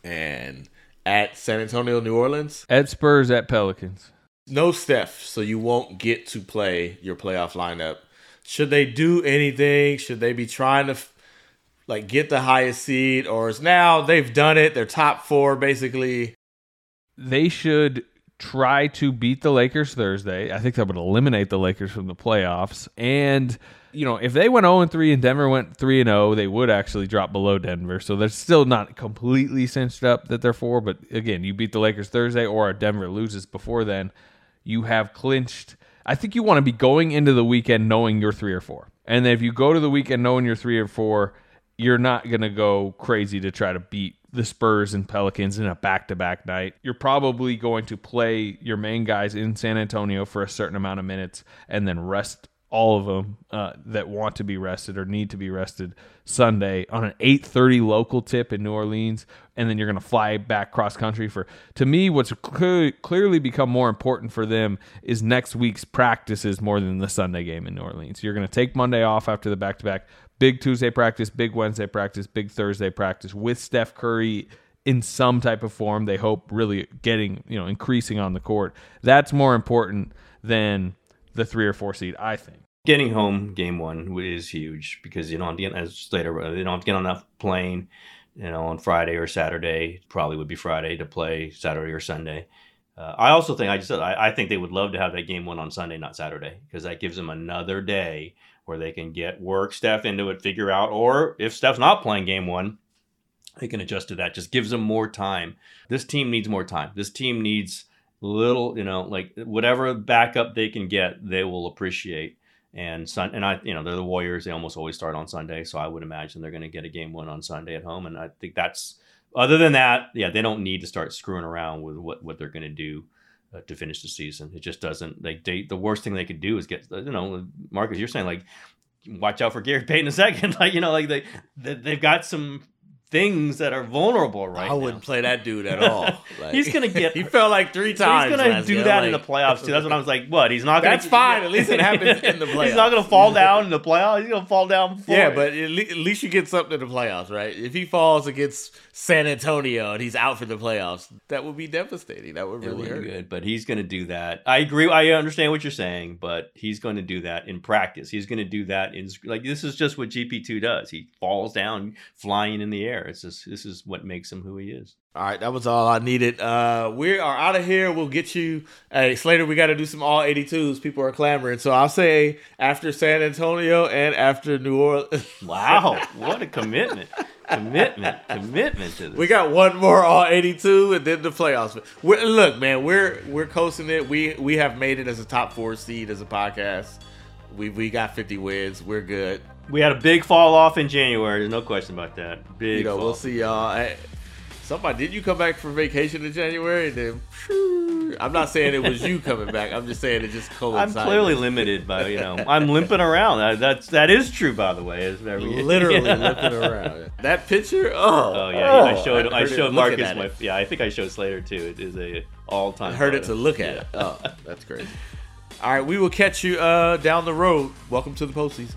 and 0.02 0.68
at 1.06 1.36
San 1.36 1.60
Antonio, 1.60 2.00
New 2.00 2.16
Orleans? 2.16 2.66
At 2.68 2.88
Spurs, 2.88 3.30
at 3.30 3.46
Pelicans. 3.46 4.10
No 4.46 4.72
Steph, 4.72 5.22
so 5.22 5.40
you 5.40 5.58
won't 5.58 5.98
get 5.98 6.26
to 6.28 6.40
play 6.40 6.98
your 7.02 7.16
playoff 7.16 7.52
lineup. 7.52 7.98
Should 8.42 8.70
they 8.70 8.84
do 8.84 9.22
anything? 9.22 9.98
Should 9.98 10.20
they 10.20 10.32
be 10.32 10.46
trying 10.46 10.88
to 10.88 10.96
like 11.86 12.08
get 12.08 12.30
the 12.30 12.40
highest 12.40 12.82
seed, 12.82 13.26
or 13.26 13.48
is 13.48 13.60
now 13.60 14.00
they've 14.00 14.32
done 14.32 14.58
it? 14.58 14.74
They're 14.74 14.86
top 14.86 15.24
four 15.24 15.56
basically. 15.56 16.34
They 17.16 17.48
should 17.48 18.04
try 18.40 18.88
to 18.88 19.12
beat 19.12 19.42
the 19.42 19.52
Lakers 19.52 19.94
Thursday. 19.94 20.52
I 20.52 20.58
think 20.58 20.74
that 20.74 20.88
would 20.88 20.96
eliminate 20.96 21.50
the 21.50 21.58
Lakers 21.58 21.92
from 21.92 22.06
the 22.06 22.16
playoffs. 22.16 22.88
And 22.96 23.56
you 23.92 24.04
know, 24.04 24.16
if 24.16 24.32
they 24.32 24.48
went 24.48 24.64
0 24.64 24.86
3 24.86 25.12
and 25.12 25.22
Denver 25.22 25.48
went 25.48 25.76
3 25.76 26.04
0, 26.04 26.34
they 26.34 26.46
would 26.46 26.70
actually 26.70 27.06
drop 27.06 27.32
below 27.32 27.58
Denver. 27.58 28.00
So 28.00 28.16
they're 28.16 28.28
still 28.28 28.64
not 28.64 28.96
completely 28.96 29.66
cinched 29.66 30.04
up 30.04 30.28
that 30.28 30.42
they're 30.42 30.52
four. 30.52 30.80
But 30.80 30.98
again, 31.10 31.44
you 31.44 31.54
beat 31.54 31.72
the 31.72 31.80
Lakers 31.80 32.08
Thursday, 32.08 32.46
or 32.46 32.72
Denver 32.72 33.08
loses 33.08 33.46
before 33.46 33.84
then, 33.84 34.12
you 34.64 34.82
have 34.82 35.12
clinched. 35.12 35.76
I 36.06 36.14
think 36.14 36.34
you 36.34 36.42
want 36.42 36.58
to 36.58 36.62
be 36.62 36.72
going 36.72 37.12
into 37.12 37.32
the 37.32 37.44
weekend 37.44 37.88
knowing 37.88 38.20
you're 38.20 38.32
three 38.32 38.54
or 38.54 38.60
four. 38.60 38.90
And 39.04 39.24
then 39.24 39.32
if 39.32 39.42
you 39.42 39.52
go 39.52 39.72
to 39.72 39.80
the 39.80 39.90
weekend 39.90 40.22
knowing 40.22 40.44
you're 40.44 40.56
three 40.56 40.78
or 40.78 40.88
four, 40.88 41.34
you're 41.76 41.98
not 41.98 42.28
going 42.28 42.42
to 42.42 42.48
go 42.48 42.94
crazy 42.98 43.40
to 43.40 43.50
try 43.50 43.72
to 43.72 43.80
beat 43.80 44.16
the 44.32 44.44
Spurs 44.44 44.94
and 44.94 45.08
Pelicans 45.08 45.58
in 45.58 45.66
a 45.66 45.74
back 45.74 46.08
to 46.08 46.16
back 46.16 46.46
night. 46.46 46.74
You're 46.82 46.94
probably 46.94 47.56
going 47.56 47.86
to 47.86 47.96
play 47.96 48.58
your 48.60 48.76
main 48.76 49.04
guys 49.04 49.34
in 49.34 49.56
San 49.56 49.76
Antonio 49.76 50.24
for 50.24 50.42
a 50.42 50.48
certain 50.48 50.76
amount 50.76 51.00
of 51.00 51.06
minutes 51.06 51.44
and 51.68 51.86
then 51.86 52.00
rest 52.00 52.48
all 52.70 52.98
of 52.98 53.06
them 53.06 53.36
uh, 53.50 53.72
that 53.84 54.08
want 54.08 54.36
to 54.36 54.44
be 54.44 54.56
rested 54.56 54.96
or 54.96 55.04
need 55.04 55.30
to 55.30 55.36
be 55.36 55.50
rested 55.50 55.94
Sunday 56.24 56.86
on 56.88 57.04
an 57.04 57.14
8:30 57.18 57.84
local 57.84 58.22
tip 58.22 58.52
in 58.52 58.62
New 58.62 58.72
Orleans, 58.72 59.26
and 59.56 59.68
then 59.68 59.76
you're 59.76 59.88
going 59.88 60.00
to 60.00 60.08
fly 60.08 60.36
back 60.38 60.70
cross 60.70 60.96
country 60.96 61.28
for. 61.28 61.48
To 61.74 61.84
me, 61.84 62.08
what's 62.08 62.32
clearly, 62.32 62.92
clearly 62.92 63.40
become 63.40 63.68
more 63.68 63.88
important 63.88 64.32
for 64.32 64.46
them 64.46 64.78
is 65.02 65.20
next 65.20 65.56
week's 65.56 65.84
practices 65.84 66.60
more 66.60 66.78
than 66.78 66.98
the 66.98 67.08
Sunday 67.08 67.42
game 67.42 67.66
in 67.66 67.74
New 67.74 67.82
Orleans. 67.82 68.22
You're 68.22 68.34
going 68.34 68.46
to 68.46 68.52
take 68.52 68.76
Monday 68.76 69.02
off 69.02 69.28
after 69.28 69.50
the 69.50 69.56
back 69.56 69.78
to 69.78 69.84
back, 69.84 70.06
big 70.40 70.60
Tuesday 70.60 70.90
practice, 70.90 71.30
big 71.30 71.54
Wednesday 71.54 71.86
practice, 71.86 72.26
big 72.26 72.50
Thursday 72.50 72.90
practice 72.90 73.32
with 73.32 73.58
Steph 73.58 73.94
Curry 73.94 74.48
in 74.84 75.02
some 75.02 75.40
type 75.40 75.62
of 75.62 75.72
form. 75.72 76.06
They 76.06 76.16
hope 76.16 76.48
really 76.50 76.88
getting 77.02 77.44
you 77.46 77.56
know 77.56 77.68
increasing 77.68 78.18
on 78.18 78.32
the 78.32 78.40
court. 78.40 78.74
That's 79.02 79.32
more 79.32 79.54
important 79.54 80.12
than 80.42 80.96
the 81.34 81.44
three 81.44 81.66
or 81.66 81.72
four 81.72 81.94
seed, 81.94 82.16
I 82.18 82.34
think. 82.34 82.58
Getting 82.86 83.12
home 83.12 83.54
game 83.54 83.78
one 83.78 84.18
is 84.18 84.48
huge 84.48 85.00
because 85.02 85.30
you 85.30 85.38
don't 85.38 85.56
get 85.56 85.74
as 85.74 86.08
later 86.10 86.56
you 86.56 86.64
don't 86.64 86.84
get 86.84 86.96
enough 86.96 87.24
plane, 87.38 87.88
you 88.34 88.50
know, 88.50 88.64
on 88.64 88.78
Friday 88.78 89.16
or 89.16 89.28
Saturday. 89.28 90.00
Probably 90.08 90.36
would 90.36 90.48
be 90.48 90.56
Friday 90.56 90.96
to 90.96 91.04
play 91.04 91.50
Saturday 91.50 91.92
or 91.92 92.00
Sunday. 92.00 92.48
Uh, 92.96 93.14
I 93.16 93.30
also 93.30 93.54
think 93.54 93.70
I 93.70 93.76
just 93.78 93.90
I, 93.90 94.28
I, 94.28 94.34
think 94.34 94.48
they 94.48 94.58
would 94.58 94.72
love 94.72 94.92
to 94.92 94.98
have 94.98 95.12
that 95.12 95.26
game 95.26 95.46
one 95.46 95.58
on 95.58 95.70
Sunday, 95.70 95.96
not 95.96 96.16
Saturday, 96.16 96.58
because 96.66 96.82
that 96.82 97.00
gives 97.00 97.16
them 97.16 97.30
another 97.30 97.80
day 97.80 98.34
where 98.70 98.78
they 98.78 98.92
can 98.92 99.10
get 99.10 99.40
work 99.40 99.72
Steph 99.72 100.04
into 100.04 100.30
it, 100.30 100.40
figure 100.40 100.70
out, 100.70 100.90
or 100.90 101.34
if 101.40 101.52
Steph's 101.52 101.80
not 101.80 102.02
playing 102.02 102.24
game 102.24 102.46
one, 102.46 102.78
they 103.58 103.66
can 103.66 103.80
adjust 103.80 104.06
to 104.08 104.14
that. 104.14 104.32
Just 104.32 104.52
gives 104.52 104.70
them 104.70 104.80
more 104.80 105.08
time. 105.08 105.56
This 105.88 106.04
team 106.04 106.30
needs 106.30 106.48
more 106.48 106.62
time. 106.62 106.92
This 106.94 107.10
team 107.10 107.42
needs 107.42 107.86
little, 108.20 108.78
you 108.78 108.84
know, 108.84 109.02
like 109.02 109.32
whatever 109.34 109.92
backup 109.92 110.54
they 110.54 110.68
can 110.68 110.86
get, 110.86 111.14
they 111.28 111.42
will 111.42 111.66
appreciate. 111.66 112.38
And 112.72 113.10
Sun 113.10 113.34
and 113.34 113.44
I, 113.44 113.58
you 113.64 113.74
know, 113.74 113.82
they're 113.82 113.96
the 113.96 114.04
Warriors. 114.04 114.44
They 114.44 114.52
almost 114.52 114.76
always 114.76 114.94
start 114.94 115.16
on 115.16 115.26
Sunday, 115.26 115.64
so 115.64 115.76
I 115.80 115.88
would 115.88 116.04
imagine 116.04 116.40
they're 116.40 116.52
going 116.52 116.60
to 116.62 116.68
get 116.68 116.84
a 116.84 116.88
game 116.88 117.12
one 117.12 117.28
on 117.28 117.42
Sunday 117.42 117.74
at 117.74 117.82
home. 117.82 118.06
And 118.06 118.16
I 118.16 118.28
think 118.38 118.54
that's 118.54 119.00
other 119.34 119.58
than 119.58 119.72
that, 119.72 120.10
yeah, 120.14 120.30
they 120.30 120.42
don't 120.42 120.62
need 120.62 120.80
to 120.82 120.86
start 120.86 121.12
screwing 121.12 121.42
around 121.42 121.82
with 121.82 121.96
what 121.96 122.22
what 122.22 122.38
they're 122.38 122.48
going 122.48 122.62
to 122.62 122.68
do 122.68 123.02
uh, 123.54 123.60
to 123.66 123.74
finish 123.74 124.02
the 124.02 124.08
season. 124.08 124.50
It 124.54 124.60
just 124.60 124.80
doesn't. 124.80 125.22
Like 125.22 125.44
they, 125.44 125.62
the 125.62 125.76
worst 125.76 126.04
thing 126.04 126.14
they 126.14 126.24
could 126.24 126.40
do 126.40 126.58
is 126.58 126.66
get, 126.66 126.86
you 126.90 127.02
know, 127.02 127.46
Marcus, 127.70 127.98
you're 127.98 128.08
saying 128.08 128.26
like 128.26 128.44
watch 129.08 129.40
out 129.40 129.52
for 129.52 129.60
Gary 129.60 129.84
Payton 129.84 130.08
a 130.08 130.12
second. 130.12 130.56
Like, 130.60 130.74
you 130.74 130.80
know, 130.80 130.92
like 130.92 131.08
they, 131.08 131.24
they 131.56 131.74
they've 131.74 132.00
got 132.00 132.24
some 132.24 132.62
things 133.10 133.58
that 133.58 133.72
are 133.72 133.82
vulnerable 133.82 134.48
right 134.48 134.70
I 134.70 134.74
wouldn't 134.74 135.02
play 135.02 135.22
that 135.22 135.42
dude 135.42 135.66
at 135.66 135.82
all. 135.82 136.00
Like, 136.40 136.54
he's 136.54 136.72
gonna 136.72 136.88
get. 136.88 137.12
he 137.16 137.22
fell 137.22 137.50
like 137.50 137.72
three 137.72 137.92
times. 137.92 138.30
He's 138.30 138.40
gonna 138.40 138.64
do 138.64 138.84
that 138.84 139.00
like, 139.00 139.06
in 139.06 139.12
the 139.12 139.18
playoffs 139.18 139.64
too. 139.64 139.72
That's 139.72 139.82
what 139.84 139.92
I 139.92 139.96
was 139.96 140.06
like. 140.06 140.28
What? 140.28 140.50
He's 140.50 140.64
not 140.64 140.82
gonna. 140.82 140.96
That's 140.96 141.06
fine. 141.06 141.42
At 141.42 141.50
least 141.50 141.70
it 141.70 141.80
happens 141.80 142.22
in 142.22 142.38
the 142.38 142.46
playoffs. 142.46 142.64
He's 142.66 142.74
not 142.74 142.90
gonna 142.90 143.04
fall 143.04 143.32
down 143.32 143.64
in 143.64 143.70
the 143.70 143.80
playoffs. 143.80 144.22
He's 144.22 144.30
gonna 144.30 144.46
fall 144.46 144.66
down. 144.66 145.02
Yeah, 145.06 145.28
it. 145.28 145.34
but 145.34 145.52
at 145.52 145.70
least 145.70 146.22
you 146.22 146.30
get 146.30 146.48
something 146.48 146.72
in 146.72 146.80
the 146.80 146.86
playoffs, 146.86 147.30
right? 147.30 147.54
If 147.54 147.74
he 147.74 147.84
falls 147.84 148.26
against 148.26 148.78
San 148.92 149.26
Antonio 149.26 149.92
and 149.92 150.00
he's 150.00 150.16
out 150.16 150.38
for 150.38 150.46
the 150.46 150.56
playoffs, 150.56 151.08
that 151.28 151.44
would 151.44 151.56
be 151.56 151.66
devastating. 151.66 152.34
That 152.34 152.48
would 152.48 152.64
really 152.64 152.88
hurt. 152.88 153.04
Good, 153.04 153.28
but 153.28 153.42
he's 153.42 153.66
gonna 153.66 153.82
do 153.82 154.06
that. 154.06 154.42
I 154.46 154.58
agree. 154.58 154.88
I 154.88 155.08
understand 155.08 155.52
what 155.52 155.62
you're 155.62 155.70
saying, 155.70 156.18
but 156.20 156.52
he's 156.54 156.80
going 156.80 156.96
to 156.96 157.02
do 157.02 157.20
that 157.22 157.48
in 157.48 157.60
practice. 157.60 158.10
He's 158.10 158.26
going 158.26 158.38
to 158.38 158.44
do 158.44 158.64
that 158.66 158.94
in 158.94 159.08
like 159.24 159.42
this 159.42 159.64
is 159.64 159.76
just 159.76 159.98
what 159.98 160.10
GP 160.10 160.44
two 160.44 160.60
does. 160.60 160.90
He 160.90 161.08
falls 161.18 161.52
down 161.52 161.96
flying 162.16 162.60
in 162.60 162.70
the 162.70 162.86
air. 162.86 162.99
It's 163.02 163.22
just 163.22 163.48
this 163.48 163.64
is 163.64 163.86
what 163.86 164.04
makes 164.04 164.30
him 164.30 164.42
who 164.42 164.56
he 164.56 164.70
is. 164.70 164.96
All 165.14 165.24
right, 165.24 165.40
that 165.40 165.52
was 165.52 165.66
all 165.66 165.88
I 165.88 165.98
needed. 165.98 166.40
Uh, 166.40 166.92
we 166.94 167.18
are 167.18 167.36
out 167.36 167.56
of 167.56 167.66
here. 167.66 167.90
We'll 167.90 168.08
get 168.08 168.34
you. 168.34 168.64
Hey, 168.92 169.16
Slater, 169.16 169.44
we 169.44 169.56
got 169.56 169.66
to 169.66 169.74
do 169.74 169.84
some 169.84 170.02
all 170.02 170.20
82s. 170.20 170.80
People 170.80 171.02
are 171.02 171.10
clamoring. 171.10 171.58
So 171.58 171.72
I'll 171.72 171.88
say 171.88 172.38
after 172.58 172.92
San 172.92 173.20
Antonio 173.20 173.86
and 173.86 174.14
after 174.14 174.58
New 174.58 174.80
Orleans. 174.80 175.26
wow, 175.44 176.00
what 176.16 176.42
a 176.42 176.46
commitment. 176.46 177.08
commitment, 177.48 178.18
commitment 178.28 178.96
to 178.96 179.08
this. 179.08 179.18
We 179.18 179.26
got 179.26 179.50
one 179.50 179.76
more 179.76 180.04
all 180.04 180.24
82 180.24 180.94
and 180.94 181.04
then 181.04 181.22
the 181.22 181.30
playoffs. 181.30 181.82
We're, 182.02 182.24
look, 182.24 182.58
man, 182.58 182.84
we're 182.84 183.20
we're 183.26 183.46
coasting 183.46 183.90
it. 183.90 184.08
We 184.08 184.34
we 184.34 184.56
have 184.58 184.78
made 184.78 185.00
it 185.00 185.08
as 185.08 185.18
a 185.18 185.24
top 185.24 185.52
4 185.52 185.74
seed 185.76 186.10
as 186.10 186.20
a 186.20 186.26
podcast. 186.26 187.00
We 187.56 187.70
we 187.70 187.90
got 187.90 188.14
50 188.14 188.38
wins. 188.38 188.82
We're 188.82 189.02
good. 189.02 189.40
We 189.70 189.80
had 189.80 189.92
a 189.92 190.00
big 190.00 190.24
fall 190.24 190.54
off 190.54 190.78
in 190.78 190.88
January. 190.88 191.40
There's 191.40 191.50
no 191.50 191.62
question 191.62 191.94
about 191.94 192.16
that. 192.16 192.58
Big. 192.58 192.78
You 192.78 192.84
know, 192.84 192.96
fall. 192.96 193.04
we'll 193.06 193.14
see 193.14 193.38
y'all. 193.38 193.74
Hey, 193.74 193.96
somebody, 194.62 195.06
did 195.06 195.14
you 195.14 195.22
come 195.22 195.38
back 195.38 195.56
for 195.56 195.70
vacation 195.70 196.24
in 196.24 196.32
January? 196.32 196.88
And 196.88 196.96
then, 196.96 198.16
I'm 198.20 198.32
not 198.32 198.48
saying 198.48 198.74
it 198.74 198.82
was 198.82 199.02
you 199.02 199.18
coming 199.30 199.52
back. 199.52 199.72
I'm 199.72 199.86
just 199.86 200.00
saying 200.00 200.24
it 200.24 200.32
just 200.32 200.50
coincided. 200.50 200.96
I'm 200.96 201.06
clearly 201.06 201.34
limited 201.34 201.86
by 201.86 202.08
you 202.08 202.18
know. 202.18 202.36
I'm 202.36 202.68
limping 202.68 203.00
around. 203.00 203.60
That's 203.60 203.86
that 203.88 204.10
is 204.10 204.30
true, 204.30 204.54
by 204.54 204.74
the 204.74 204.82
way. 204.82 205.04
Is 205.04 205.20
literally 205.22 206.00
limping 206.00 206.52
around. 206.52 207.10
That 207.22 207.46
picture. 207.46 207.92
Oh, 207.94 208.32
oh 208.34 208.50
yeah. 208.50 208.72
Oh, 208.72 208.84
I 208.84 209.02
showed. 209.02 209.32
I, 209.32 209.40
I 209.40 209.44
showed 209.46 209.72
Marcus. 209.72 210.16
My, 210.16 210.30
yeah, 210.40 210.56
I 210.56 210.64
think 210.64 210.80
I 210.80 210.88
showed 210.88 211.10
Slater 211.12 211.40
too. 211.40 211.74
It 211.76 211.80
is 211.80 211.96
a 211.96 212.24
all 212.48 212.72
time. 212.72 212.92
I 212.92 212.96
heard 212.96 213.12
photo. 213.12 213.24
it 213.24 213.26
to 213.26 213.34
look 213.34 213.60
at. 213.60 213.76
Yeah. 213.76 213.84
Oh, 213.94 214.18
that's 214.44 214.64
crazy. 214.64 214.88
All 215.62 215.72
right, 215.72 215.84
we 215.84 215.98
will 215.98 216.10
catch 216.10 216.42
you 216.42 216.58
uh, 216.58 216.96
down 216.96 217.24
the 217.24 217.34
road. 217.34 217.72
Welcome 217.90 218.14
to 218.16 218.26
the 218.26 218.32
postseason. 218.32 218.76